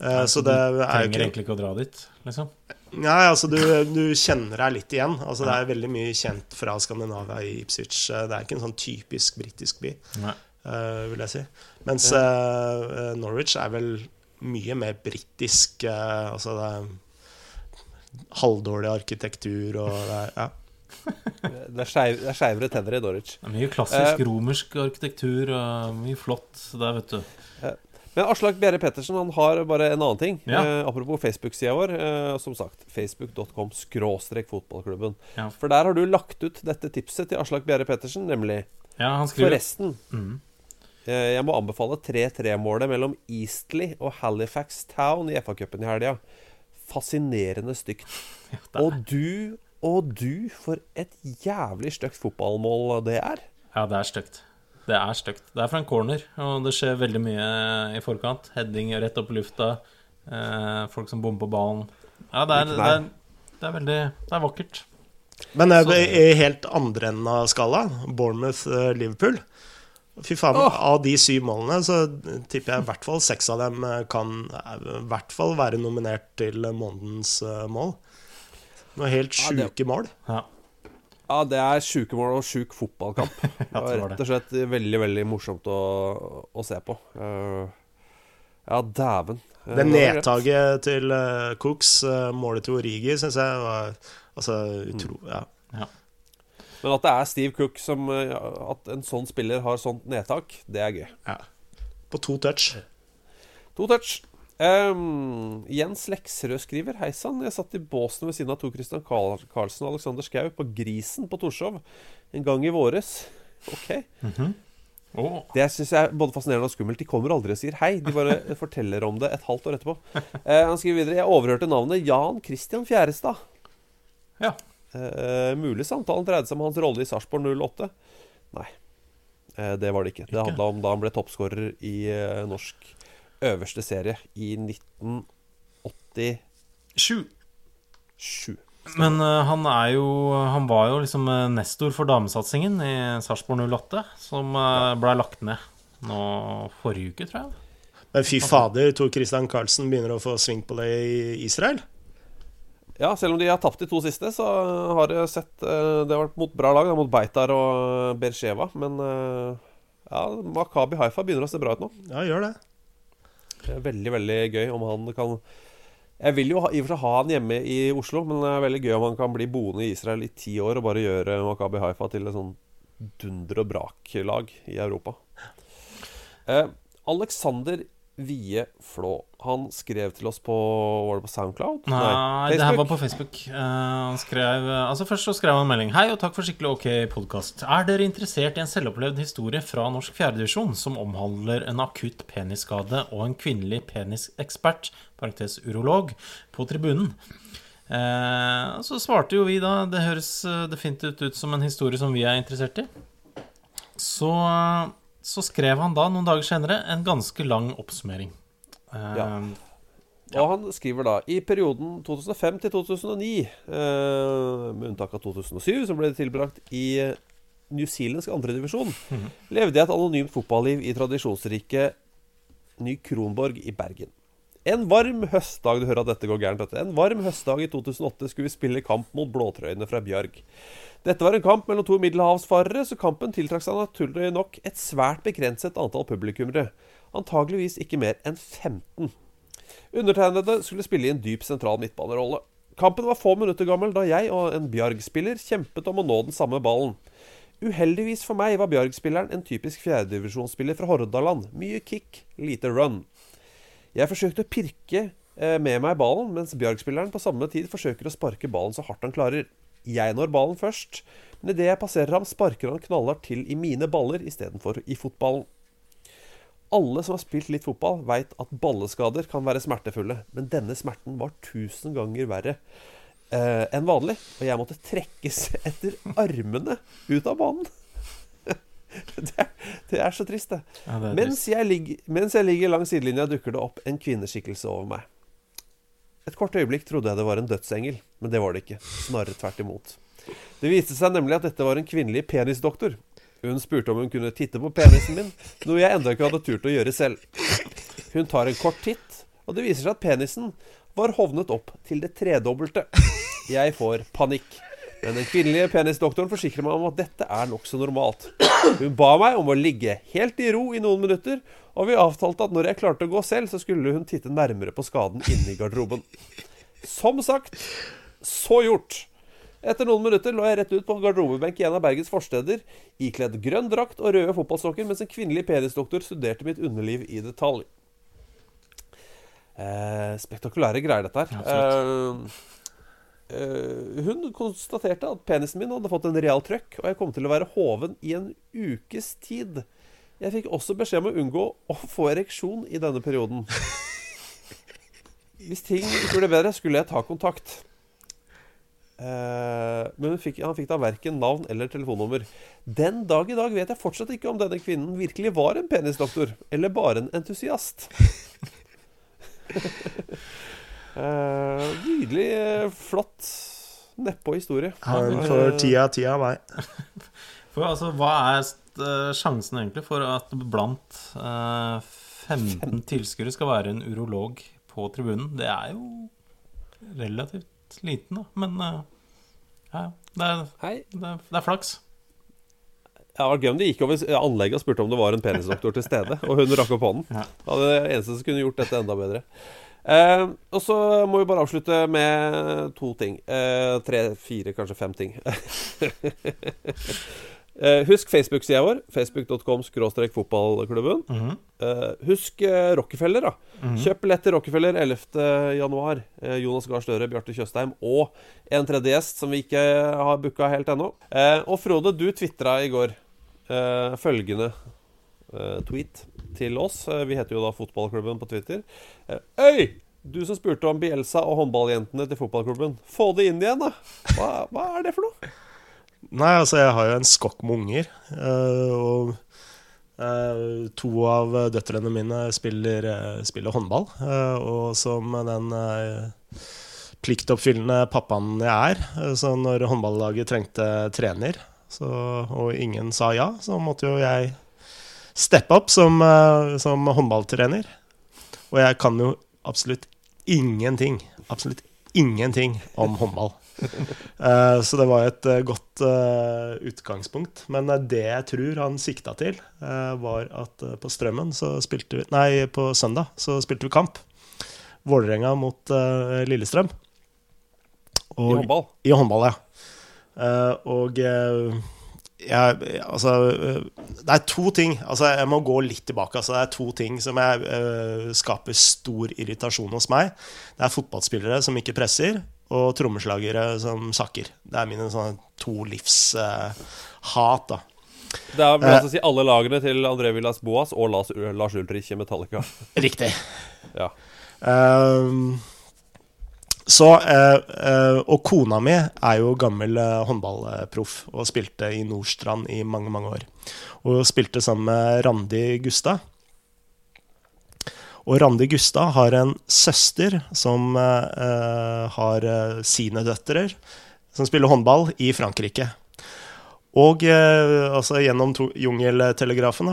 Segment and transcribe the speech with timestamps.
[0.00, 2.48] Eh, så det er jo ikke trenger egentlig ikke å dra dit, liksom.
[2.92, 3.56] Nei, altså du,
[3.94, 5.12] du kjenner deg litt igjen.
[5.22, 7.98] Altså Det er veldig mye kjent fra Skandinavia i Ipswich.
[8.10, 9.92] Eh, Det er ikke en sånn typisk britisk by,
[10.26, 11.42] eh, vil jeg si.
[11.86, 13.92] Mens uh, Norwich er vel
[14.42, 15.84] mye mer britisk.
[15.86, 16.90] Uh, altså det er
[18.40, 20.48] halvdårlig arkitektur og det er, ja.
[21.70, 23.36] Det er skeiv- er skeivere tenner i Norwich.
[23.38, 27.70] Det er mye klassisk romersk arkitektur og mye flott der, vet du.
[28.14, 30.40] Men Aslak Bjerre Pettersen han har bare en annen ting.
[30.44, 30.64] Ja.
[30.66, 31.94] Eh, apropos Facebook-sida vår.
[31.94, 35.14] Eh, som sagt, facebook.com skråstrek fotballklubben.
[35.36, 35.46] Ja.
[35.50, 38.64] For der har du lagt ut dette tipset til Aslak Bjerre Pettersen, nemlig
[38.98, 39.94] Ja, han skriver Forresten.
[40.10, 40.40] Mm.
[41.06, 46.16] eh, jeg må anbefale 3-3-målet mellom Eastleigh og Halifax Town i FA-cupen i helga.
[46.90, 48.10] Fascinerende stygt.
[48.82, 49.56] og du,
[49.86, 51.14] og du, for et
[51.46, 53.46] jævlig stygt fotballmål det er.
[53.76, 54.42] Ja, det er stygt.
[54.90, 55.46] Det er stygt.
[55.54, 57.48] Det er fra en corner, og det skjer veldig mye
[57.96, 58.50] i forkant.
[58.56, 59.72] Heading rett opp i lufta.
[60.26, 61.86] Eh, folk som bommer på ballen.
[62.30, 63.04] Ja, det er, det er,
[63.60, 64.82] det er veldig Det er vakkert.
[65.56, 69.40] Men eh, i helt andre enden av skala, Bournemouth-Liverpool
[70.26, 72.02] Fy faen, av de syv målene så
[72.50, 75.80] tipper jeg i hvert fall seks av dem eh, kan eh, i hvert fall være
[75.80, 77.94] nominert til månedens eh, mål.
[78.98, 80.10] Noe helt Ja, sjuke mål.
[80.28, 80.42] Ja.
[81.30, 83.36] Ja, det er sjuke mål og sjuk fotballkamp.
[83.60, 85.78] Det det var rett og slett veldig, veldig morsomt å,
[86.50, 86.96] å se på.
[87.14, 87.68] Eh,
[88.66, 89.38] ja, dæven.
[89.66, 93.94] Eh, Det nedtaket til uh, Cooks, eh, målet til Origi, syns jeg var
[94.34, 94.58] altså
[94.90, 95.20] utro...
[95.30, 95.44] Ja.
[96.80, 98.30] Men at det er Steve Cook som eh,
[98.72, 101.10] At en sånn spiller har sånt nedtak, det er gøy.
[102.10, 102.72] På to touch.
[103.78, 104.22] To touch.
[104.60, 109.00] Ehm, Jens Leksrød skriver Hei sann, jeg satt i båsen ved siden av Tor Christian
[109.06, 111.78] Karl Karlsen og Alexander Schou på Grisen på Torshov
[112.36, 113.14] en gang i våres.
[113.72, 113.88] Ok.
[115.18, 115.38] Åh.
[115.56, 117.00] Det syns jeg er både fascinerende og skummelt.
[117.00, 117.96] De kommer aldri og sier hei.
[118.04, 119.96] De bare forteller om det et halvt år etterpå.
[120.12, 123.40] Uh, han skriver videre Jeg overhørte navnet Jan Christian Fjærestad.
[124.44, 124.52] Ja.
[124.92, 127.90] Uh, mulig samtalen dreide seg om hans rolle i Sarpsborg 08.
[128.60, 128.68] Nei,
[129.56, 130.28] uh, det var det ikke.
[130.28, 130.46] Det Ikke?
[130.52, 131.96] handla om da han ble toppskårer i
[132.50, 132.94] norsk
[133.44, 137.24] øverste serie i 1987.
[138.20, 138.56] Sju.
[138.98, 143.60] Men uh, han er jo Han var jo liksom eh, nestor for damesatsingen i Sarpsborg
[143.70, 145.58] 08, som uh, blei lagt ned
[146.08, 146.20] nå
[146.80, 147.50] forrige uke, tror jeg.
[148.14, 151.78] Men fy fader, Tor Christian Carlsen begynner å få sving på det i Israel.
[153.00, 154.46] Ja, selv om de har tapt de to siste, så
[154.98, 156.90] har det sett eh, Det har vært mot bra lag.
[156.90, 158.66] Er mot Beitar og Bersheva.
[158.76, 159.70] Men eh,
[160.10, 160.24] ja,
[160.58, 161.88] Makabi Haifa begynner å se bra ut nå.
[162.10, 162.52] Ja, gjør det.
[163.84, 165.36] Veldig, veldig gøy om han kan
[166.20, 168.50] Jeg vil jo ha, i og for seg ha han hjemme i Oslo, men det
[168.50, 171.04] er veldig gøy om han kan bli boende i Israel i ti år og bare
[171.06, 172.52] gjøre Makabi Haifa til et sånn
[173.20, 175.14] dunder og brak-lag i Europa.
[176.50, 176.66] Eh,
[177.08, 177.80] Alexander
[178.26, 179.12] Vie Flå.
[179.44, 181.88] Han skrev til oss på Var det på Soundcloud?
[181.88, 183.38] Nei, det her var på Facebook.
[183.48, 185.94] Uh, han skrev Altså Først så skrev han en melding.
[185.96, 187.64] Hei og takk for skikkelig ok podkast.
[187.64, 193.06] Er dere interessert i en selvopplevd historie fra norsk fjerdedivisjon som omhandler en akutt penisskade
[193.08, 196.12] og en kvinnelig penisekspert, parentes urolog,
[196.52, 197.14] på tribunen?
[197.90, 202.12] Uh, så svarte jo vi da Det høres eh, definitivt ut som en historie som
[202.14, 202.84] vi er interessert i.
[203.98, 204.30] Så,
[205.30, 208.32] så skrev han da, noen dager senere, en ganske lang oppsummering.
[208.90, 209.26] Ja.
[210.38, 215.98] Og han skriver da I perioden 2005 til 2009, eh, med unntak av 2007, som
[215.98, 217.18] ble tilbrakt i eh,
[217.74, 218.90] newzealandsk andredivisjon,
[219.56, 221.90] levde jeg et anonymt fotballiv i tradisjonsrike
[222.82, 224.10] Ny Kronborg i Bergen.
[224.68, 226.82] En varm høstdag Du hører at dette går gærent, dette.
[226.82, 230.42] En varm høstdag i 2008 skulle vi spille kamp mot blåtrøyene fra Bjørg.
[231.06, 235.22] Dette var en kamp mellom to middelhavsfarere, så kampen tiltrakk seg naturlig nok et svært
[235.24, 236.66] begrenset antall publikummere.
[237.16, 239.08] Antageligvis ikke mer enn 15.
[239.96, 242.42] Undertegnede skulle spille i en dyp sentral midtbanerolle.
[242.80, 246.36] Kampen var få minutter gammel da jeg og en Bjarg-spiller kjempet om å nå den
[246.36, 246.94] samme ballen.
[247.64, 251.48] Uheldigvis for meg var Bjarg-spilleren en typisk fjerdedivisjonsspiller fra Hordaland.
[251.56, 253.02] Mye kick, lite run.
[253.96, 258.14] Jeg forsøkte å pirke eh, med meg ballen, mens Bjarg-spilleren på samme tid forsøker å
[258.14, 259.48] sparke ballen så hardt han klarer.
[259.88, 261.02] Jeg når ballen først,
[261.40, 265.46] men idet jeg passerer ham, sparker han knallhardt til i mine baller istedenfor i fotballen.
[266.70, 271.16] Alle som har spilt litt fotball, veit at balleskader kan være smertefulle, men denne smerten
[271.18, 272.54] var tusen ganger verre
[273.34, 276.78] eh, enn vanlig, og jeg måtte trekkes etter armene
[277.08, 277.70] ut av banen.
[279.16, 279.50] det, er,
[279.90, 280.60] det er så trist, det.
[280.84, 284.70] Ja, det mens, jeg ligger, mens jeg ligger langs sidelinja, dukker det opp en kvinneskikkelse
[284.70, 285.08] over meg.
[286.28, 288.80] Et kort øyeblikk trodde jeg det var en dødsengel, men det var det ikke.
[289.06, 289.94] Snarere tvert imot.
[290.60, 292.98] Det viste seg nemlig at dette var en kvinnelig penisdoktor.
[293.40, 295.30] Hun spurte om hun kunne titte på penisen min,
[295.64, 297.22] noe jeg enda ikke hadde turt å gjøre selv.
[298.12, 300.50] Hun tar en kort titt, og det viser seg at penisen
[300.98, 302.84] var hovnet opp til det tredobbelte.
[303.50, 304.46] Jeg får panikk.
[305.00, 308.28] Men den kvinnelige penisdoktoren forsikrer meg om at dette er nokså normalt.
[308.80, 311.40] Hun ba meg om å ligge helt i ro i noen minutter,
[311.72, 314.74] og vi avtalte at når jeg klarte å gå selv, så skulle hun titte nærmere
[314.76, 316.04] på skaden inne i garderoben.
[316.84, 317.56] Som sagt,
[318.20, 319.06] så gjort.
[319.60, 322.62] Etter noen minutter lå jeg rett ut på en garderobebenk i en av Bergens forsteder,
[323.00, 327.66] ikledd grønn drakt og røde fotballstokker, mens en kvinnelig penisdoktor studerte mitt underliv i detalj.
[329.60, 331.44] Eh, spektakulære greier, dette her.
[331.44, 332.59] Eh,
[333.30, 337.32] hun konstaterte at penisen min hadde fått en real trøkk, og jeg kom til å
[337.32, 339.62] være hoven i en ukes tid.
[340.20, 343.46] Jeg fikk også beskjed om å unngå å få ereksjon i denne perioden.
[345.40, 347.62] Hvis ting ikke ble bedre, skulle jeg ta kontakt.
[349.00, 352.26] Eh, men fikk, han fikk da verken navn eller telefonnummer.
[352.64, 356.34] Den dag i dag vet jeg fortsatt ikke om denne kvinnen virkelig var en penisdoktor,
[356.52, 357.88] eller bare en entusiast.
[360.96, 363.26] Eh, nydelig, eh, flott,
[363.94, 364.72] nedpå historie.
[364.80, 366.40] Han får ti av ti av meg.
[367.54, 371.90] For altså, Hva er eh, sjansen egentlig for at blant eh,
[372.30, 375.32] 15 tilskuere skal være en urolog på tribunen?
[375.38, 376.08] Det er jo
[376.98, 378.26] relativt liten, da.
[378.38, 378.80] Men eh,
[379.74, 381.78] ja, det er, det, er, det er flaks.
[383.18, 385.84] Ja, gøy om de gikk over anlegget og spurte om det var en penisdoktor til
[385.84, 387.10] stede, og hun rakk opp hånden.
[387.10, 387.26] Ja.
[387.26, 389.24] Det var det eneste som kunne gjort dette enda bedre.
[389.84, 390.76] Eh, og så
[391.08, 393.18] må vi bare avslutte med to ting.
[393.26, 395.14] Eh, tre, fire, kanskje fem ting.
[397.60, 398.82] eh, husk Facebook-sida vår.
[398.92, 401.02] Facebook.com skråstrek fotballklubben.
[401.08, 401.36] Mhm.
[401.64, 403.34] Eh, husk eh, Rockefeller, da.
[403.62, 403.78] Mhm.
[403.84, 406.02] Kjøp billett til Rockefeller 11.1.
[406.22, 408.12] Eh, Jonas Gahr Støre, Bjarte Tjøstheim og
[408.52, 409.60] en tredje gjest som vi ikke
[410.00, 410.92] har booka helt ennå.
[411.10, 412.92] Eh, og Frode, du tvitra i går
[413.50, 414.52] eh, følgende
[415.62, 416.00] tweet
[416.38, 416.82] til oss.
[416.88, 418.62] Eh, vi heter jo da Fotballklubben på Twitter.
[419.08, 419.70] Eh, Øy!
[420.00, 422.78] Du som spurte om Bielsa og håndballjentene til fotballklubben.
[422.88, 423.68] Få det inn igjen, da!
[424.16, 425.28] Hva, hva er det for noe?
[426.08, 427.90] Nei, altså, jeg har jo en skokk med unger.
[428.16, 429.12] eh, og
[430.80, 432.86] to av døtrene mine spiller,
[433.28, 433.84] spiller håndball.
[434.40, 435.52] og som den
[437.04, 438.80] pliktoppfyllende pappaen jeg er,
[439.16, 440.66] så når håndballaget trengte
[440.96, 441.36] trener,
[441.68, 441.90] så,
[442.32, 444.32] og ingen sa ja, så måtte jo jeg
[445.20, 447.68] steppe opp som, eh, som håndballtrener.
[448.50, 449.14] Og jeg kan jo
[449.46, 449.86] absolutt
[450.26, 451.62] ingenting, absolutt
[451.94, 453.34] ingenting om håndball.
[454.20, 455.82] Eh, så det var et eh, godt
[456.64, 457.42] utgangspunkt.
[457.52, 462.46] Men det jeg tror han sikta til, var at på Strømmen så spilte vi Nei,
[462.52, 464.00] på søndag så spilte vi kamp.
[464.88, 465.72] Vålerenga mot
[466.28, 466.68] Lillestrøm.
[468.16, 468.64] I håndball?
[468.84, 469.34] I håndball, ja.
[470.68, 471.00] Og
[472.26, 473.14] jeg, altså,
[474.00, 474.76] det er to ting.
[474.84, 476.20] Altså, jeg må gå litt tilbake.
[476.20, 480.12] Altså, det er to ting som jeg, uh, skaper stor irritasjon hos meg.
[480.58, 484.30] Det er fotballspillere som ikke presser, og trommeslagere som sakker.
[484.42, 486.56] Det er mine sånne to livshat.
[486.56, 487.60] Uh, da.
[488.34, 491.98] Det er altså si alle lagene til André Villas Boas og Lars, Lars Ulrich i
[491.98, 492.42] Metallica.
[492.78, 493.12] Riktig.
[493.78, 493.92] ja.
[494.40, 495.38] Uh,
[496.68, 502.50] så, eh, eh, og kona mi er jo gammel eh, håndballproff og spilte i Nordstrand
[502.52, 503.26] i mange, mange år.
[503.88, 506.04] Og spilte sammen med Randi Gustad.
[508.06, 512.24] Og Randi Gustad har en søster som har
[512.66, 513.44] sine døtre,
[514.16, 515.68] som spiller håndball i Frankrike.
[516.78, 519.70] Og eh, altså gjennom jungeltelegrafen,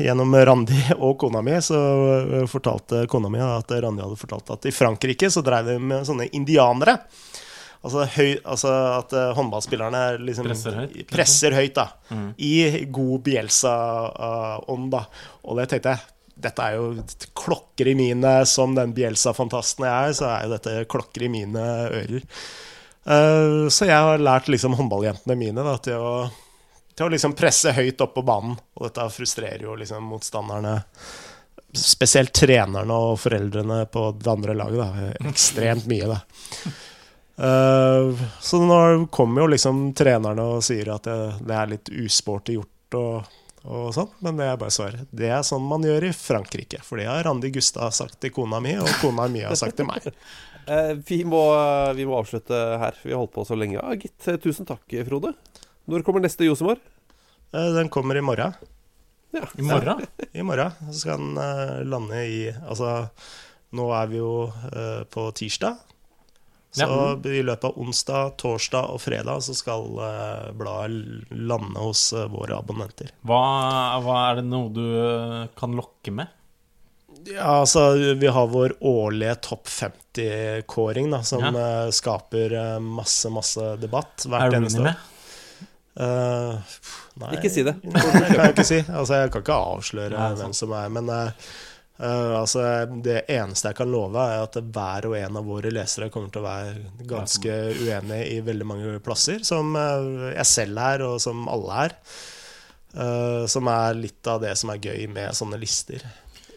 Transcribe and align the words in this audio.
gjennom 0.00 0.36
Randi 0.48 0.78
og 0.96 1.18
kona 1.20 1.42
mi, 1.44 1.58
så 1.60 1.80
eh, 2.14 2.46
fortalte 2.48 3.04
kona 3.12 3.28
mi 3.28 3.42
at 3.44 3.74
Randi 3.84 4.04
hadde 4.04 4.20
fortalt 4.20 4.54
at 4.56 4.68
i 4.70 4.72
Frankrike 4.72 5.28
så 5.28 5.44
dreiv 5.44 5.68
de 5.68 5.76
med 5.82 6.06
sånne 6.08 6.30
indianere. 6.32 6.96
Altså, 7.84 8.06
høy, 8.14 8.38
altså 8.48 8.70
at 8.94 9.12
uh, 9.12 9.34
håndballspillerne 9.36 9.98
liksom 10.24 10.46
presser 10.48 10.76
høyt, 10.78 10.94
presser 11.10 11.52
høyt 11.52 11.74
da, 11.76 11.90
mm. 12.08 12.28
i 12.40 12.54
god 12.88 13.24
Bielsa-ånd. 13.26 14.86
da. 14.94 15.02
Og 15.44 15.60
det 15.60 15.66
tenkte 15.68 15.92
jeg 15.92 16.10
dette 16.44 16.64
er 16.64 16.78
jo 16.80 17.04
klokker 17.38 17.92
i 17.92 17.94
mine 17.94 18.30
Som 18.50 18.72
den 18.74 18.90
Bielsa-fantasten 18.96 19.84
jeg 19.86 20.08
er, 20.08 20.14
så 20.18 20.30
er 20.32 20.46
jo 20.46 20.54
dette 20.56 20.72
klokker 20.90 21.28
i 21.28 21.30
mine 21.30 21.66
ører. 22.00 22.24
Uh, 23.04 23.68
så 23.68 23.88
jeg 23.88 24.00
har 24.00 24.22
lært 24.22 24.48
liksom 24.48 24.76
håndballjentene 24.78 25.36
mine 25.36 25.64
da, 25.66 25.76
til, 25.82 26.00
å, 26.00 26.88
til 26.96 27.06
å 27.06 27.12
liksom 27.12 27.36
presse 27.36 27.74
høyt 27.76 28.00
opp 28.04 28.16
på 28.16 28.24
banen. 28.24 28.56
Og 28.78 28.88
dette 28.88 29.08
frustrerer 29.12 29.66
jo 29.66 29.76
liksom 29.78 30.08
motstanderne. 30.08 30.78
Spesielt 31.74 32.32
trenerne 32.36 32.96
og 32.96 33.18
foreldrene 33.18 33.82
på 33.90 34.08
det 34.16 34.30
andre 34.30 34.54
laget. 34.56 34.80
Da. 34.80 35.28
Ekstremt 35.30 35.88
mye, 35.90 36.14
da. 36.14 36.20
Uh, 37.34 38.14
så 38.40 38.60
nå 38.62 39.06
kommer 39.12 39.42
jo 39.42 39.52
liksom 39.56 39.88
trenerne 39.98 40.44
og 40.54 40.62
sier 40.62 40.92
at 40.94 41.08
det, 41.08 41.16
det 41.42 41.56
er 41.58 41.72
litt 41.72 41.90
usporty 41.90 42.54
gjort 42.54 42.94
og, 42.94 43.32
og 43.66 43.88
sånn, 43.96 44.12
men 44.22 44.38
det 44.38 44.46
er 44.46 44.60
bare 44.60 44.74
svaret. 44.74 45.08
Det 45.10 45.32
er 45.34 45.42
sånn 45.46 45.66
man 45.66 45.82
gjør 45.82 46.06
i 46.08 46.14
Frankrike. 46.14 46.78
For 46.86 47.00
det 47.00 47.08
har 47.10 47.26
Randi 47.26 47.50
Gustav 47.54 47.90
sagt 47.96 48.20
til 48.22 48.32
kona 48.36 48.62
mi, 48.62 48.76
og 48.78 48.90
kona 49.02 49.26
mi 49.32 49.42
har 49.42 49.58
sagt 49.58 49.80
til 49.80 49.88
meg. 49.90 50.06
Eh, 50.66 50.96
vi, 51.06 51.20
må, 51.28 51.42
vi, 51.94 52.06
må, 52.08 52.18
avslutte 52.18 52.58
her. 52.80 52.98
Vi 53.02 53.12
har 53.12 53.22
holdt 53.22 53.34
på 53.34 53.44
så 53.46 53.56
lenge. 53.58 53.78
Ja, 53.78 53.94
gitt. 53.98 54.16
Eh, 54.28 54.40
tusen 54.40 54.68
takk, 54.68 54.84
Frode. 55.08 55.34
Når 55.90 56.04
kommer 56.06 56.24
neste 56.24 56.46
Josemar? 56.48 56.80
Eh, 57.52 57.70
den 57.76 57.90
kommer 57.92 58.16
i 58.16 58.24
morgen. 58.24 58.54
Ja. 59.34 59.48
I 59.58 59.66
morgen? 59.66 60.04
I 60.32 60.44
morgen. 60.46 60.76
Så 60.90 61.04
skal 61.04 61.20
den 61.20 61.90
lande 61.90 62.22
i 62.22 62.38
Altså, 62.52 63.08
nå 63.74 63.88
er 63.96 64.12
vi 64.12 64.22
jo 64.22 64.36
på 65.10 65.26
tirsdag. 65.34 65.82
Så 66.74 66.86
ja. 66.90 67.10
i 67.30 67.42
løpet 67.46 67.68
av 67.68 67.76
onsdag, 67.78 68.32
torsdag 68.40 68.88
og 68.90 68.98
fredag 69.02 69.42
så 69.46 69.54
skal 69.54 69.84
bladet 70.58 71.28
lande 71.30 71.82
hos 71.82 72.08
våre 72.32 72.56
abonnenter. 72.58 73.12
Hva, 73.22 73.42
hva 74.02 74.16
er 74.30 74.40
det 74.40 74.46
noe 74.48 74.72
du 74.74 74.88
kan 75.58 75.76
lokke 75.78 76.14
med? 76.14 76.32
Ja, 77.26 77.60
altså 77.60 77.92
Vi 78.14 78.26
har 78.26 78.46
vår 78.46 78.76
årlige 78.80 79.34
topp 79.34 79.68
50-kåring, 79.68 81.10
da, 81.10 81.22
som 81.22 81.42
ja. 81.44 81.84
uh, 81.84 81.90
skaper 81.90 82.54
uh, 82.54 82.80
masse, 82.80 83.30
masse 83.32 83.74
debatt 83.80 84.26
hvert 84.28 84.56
eneste 84.58 84.82
år. 84.82 84.96
Uh, 85.94 86.58
nei, 87.22 87.36
ikke 87.38 87.52
si 87.54 87.62
det. 87.62 87.76
Nei, 87.86 88.02
det 88.02 88.26
kan 88.32 88.40
jeg 88.42 88.56
ikke 88.56 88.66
si. 88.66 88.80
Altså, 88.88 89.20
jeg 89.20 89.30
kan 89.30 89.44
ikke 89.44 89.60
avsløre 89.68 90.16
nei, 90.16 90.32
hvem 90.40 90.56
som 90.58 90.74
er 90.74 90.88
Men 90.90 91.12
altså, 91.14 92.64
det 93.04 93.20
eneste 93.30 93.70
jeg 93.70 93.78
kan 93.78 93.92
love, 93.94 94.18
er 94.18 94.42
at 94.42 94.58
hver 94.58 95.06
og 95.06 95.14
en 95.20 95.38
av 95.38 95.46
våre 95.46 95.70
lesere 95.70 96.10
kommer 96.10 96.34
til 96.34 96.42
å 96.42 96.48
være 96.48 97.06
ganske 97.08 97.58
uenig 97.78 98.20
i 98.32 98.40
veldig 98.42 98.66
mange 98.66 98.96
plasser, 99.06 99.44
som 99.46 99.70
jeg 99.78 100.48
selv 100.50 100.82
er, 100.82 101.06
og 101.06 101.22
som 101.22 101.46
alle 101.46 101.78
er. 101.86 101.96
som 103.54 103.70
er 103.70 103.94
litt 104.02 104.26
av 104.26 104.42
det 104.42 104.56
som 104.58 104.74
er 104.74 104.82
gøy 104.82 105.06
med 105.14 105.38
sånne 105.38 105.62
lister 105.62 106.02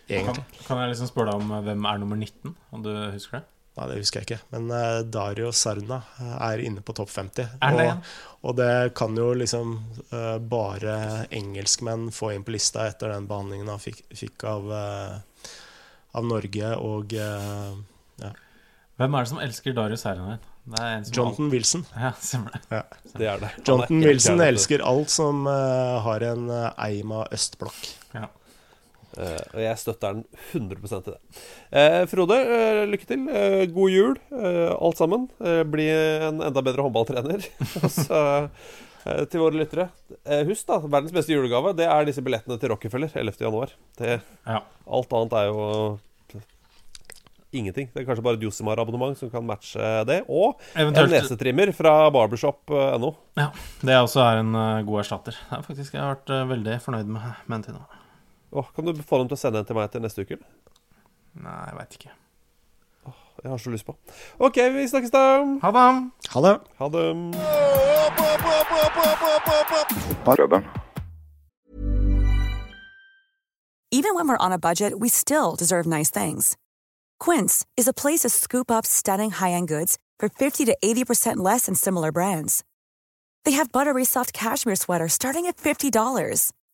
egentlig. 0.08 0.44
Kan, 0.56 0.66
kan, 0.66 0.82
jeg 0.82 0.96
liksom 0.96 1.12
spørre 1.12 1.34
deg 1.34 1.44
om 1.44 1.54
eh, 1.54 1.64
hvem 1.68 1.88
er 1.92 2.02
nummer 2.02 2.20
19, 2.20 2.58
om 2.72 2.84
du 2.86 2.92
husker 3.14 3.40
det? 3.40 3.46
Nei, 3.78 3.86
det 3.92 4.00
husker 4.00 4.24
jeg 4.24 4.26
ikke. 4.26 4.40
Men 4.56 4.72
uh, 4.74 5.04
Dario 5.06 5.52
Sarna 5.54 6.00
eh, 6.18 6.38
er 6.50 6.64
inne 6.66 6.82
på 6.82 6.96
topp 6.98 7.12
50. 7.14 7.60
Er 7.62 7.78
det, 7.78 7.86
og, 7.92 8.42
og, 8.42 8.56
det 8.58 8.72
kan 8.98 9.18
jo 9.18 9.30
liksom 9.38 9.76
uh, 10.10 10.38
bare 10.42 11.28
engelskmenn 11.36 12.10
få 12.16 12.32
inn 12.34 12.46
på 12.48 12.56
lista 12.56 12.88
etter 12.90 13.14
den 13.14 13.30
behandlingen 13.30 13.70
han 13.70 13.84
fikk, 13.84 14.02
fikk 14.18 14.48
av, 14.50 14.72
uh, 14.74 15.52
av, 16.18 16.26
Norge 16.26 16.74
og 16.82 17.14
ja. 17.14 18.34
Hvem 18.98 19.14
er 19.14 19.26
det 19.26 19.30
som 19.30 19.42
elsker 19.46 19.76
Dario 19.78 19.98
Sarna? 20.02 20.40
Jonathan 21.14 21.52
Wilson. 21.54 21.86
Ja, 21.94 22.16
det. 22.18 22.62
Ja. 22.74 22.82
det 23.14 23.28
er 23.30 23.44
det. 23.44 23.52
Jonathan 23.62 24.02
Wilson 24.02 24.42
elsker 24.42 24.82
alt 24.82 25.14
som 25.14 25.46
har 25.46 26.26
en 26.32 26.50
Eima 26.50 27.28
østblokk. 27.30 27.78
Ja. 28.18 28.26
Uh, 29.18 29.44
og 29.56 29.62
jeg 29.64 29.82
støtter 29.82 30.18
den 30.18 30.26
100 30.54 30.78
i 30.78 31.00
det. 31.08 31.20
Uh, 31.74 32.02
Frode, 32.12 32.38
uh, 32.38 32.82
lykke 32.90 33.10
til. 33.10 33.24
god 33.74 33.94
jul, 33.94 34.18
alt 34.38 35.00
sammen. 35.00 35.28
bli 35.72 35.88
en 35.90 36.42
enda 36.46 36.62
bedre 36.62 36.86
håndballtrener. 36.86 37.48
Så, 37.98 38.50
til 39.32 39.40
våre 39.40 39.56
lyttere, 39.56 39.88
husk 40.50 40.68
da, 40.68 40.82
verdens 40.84 41.14
beste 41.16 41.32
julegave 41.32 41.72
Det 41.78 41.86
er 41.88 42.08
disse 42.10 42.20
billettene 42.24 42.58
til 42.60 42.74
Rockefeller 42.74 43.14
11.1. 43.14 43.78
Ja. 44.04 44.60
Alt 44.84 45.16
annet 45.16 45.36
er 45.40 45.48
jo 45.48 45.68
ingenting. 47.56 47.88
Det 47.94 48.02
er 48.02 48.08
kanskje 48.10 48.26
bare 48.26 48.38
et 48.38 48.44
Josimar-abonnement 48.44 49.16
som 49.18 49.32
kan 49.32 49.46
matche 49.48 49.92
det. 50.10 50.20
Og 50.28 50.60
Eventuelt... 50.76 51.08
en 51.08 51.16
nesetrimmer 51.16 51.72
fra 51.78 51.94
barbershop.no. 52.14 53.14
Ja, 53.40 53.48
det 53.80 54.02
også 54.02 54.26
er 54.26 54.44
en 54.44 54.60
god 54.90 55.06
erstatter. 55.06 55.40
Det 55.40 55.62
er 55.62 55.64
faktisk 55.70 55.96
Jeg 55.96 56.04
har 56.04 56.18
vært 56.18 56.36
veldig 56.52 56.82
fornøyd 56.84 57.16
med, 57.16 57.32
med 57.48 57.62
en 57.62 57.66
til 57.70 57.80
nå. 57.80 57.88
Oh, 58.52 58.66
kan 58.76 58.86
du 58.86 58.94
få 59.04 59.18
dem 59.20 59.28
til 59.28 59.36
å 59.36 59.40
sende 59.40 59.60
en 59.60 59.68
til 59.68 59.76
meg 59.76 59.92
til 59.92 60.02
neste 60.02 60.24
uke? 60.24 60.38
Nei, 61.38 61.58
jeg 61.68 61.76
veit 61.78 61.96
ikke. 61.98 62.12
Oh, 63.10 63.20
jeg 63.44 63.52
har 63.52 63.60
så 63.60 63.74
lyst 63.74 63.86
på. 63.88 63.96
OK, 64.40 64.58
vi 64.74 64.88
snakkes 64.88 65.12
da. 65.12 65.24
Ha 65.64 65.72
det. 65.76 65.88
Ha 66.32 66.40
det. 66.46 66.54
Ha 66.80 66.88
det. 66.94 67.06
Even 73.92 74.16
when 74.16 74.28
we're 74.28 74.46
on 74.46 74.52
a 74.52 74.60
budget, 74.60 75.00
we 75.00 75.10
still 75.10 75.56
deserve 75.56 75.86
nice 75.88 76.12
things. 76.12 76.58
Quince 77.20 77.66
is 77.76 77.88
a 77.88 77.94
place 77.94 78.22
to 78.22 78.30
scoop 78.30 78.70
up 78.70 78.86
stunning 78.86 79.32
high-end 79.32 79.68
goods 79.68 79.98
for 80.20 80.30
50 80.30 80.66
to 80.66 80.76
80% 80.84 81.38
less 81.38 81.66
than 81.66 81.76
similar 81.76 82.12
brands. 82.12 82.64
They 83.44 83.54
have 83.54 83.72
buttery 83.72 84.06
soft 84.06 84.34
cashmere 84.34 84.76
sweaters 84.76 85.14
starting 85.14 85.46
at 85.48 85.58
$50 85.58 86.52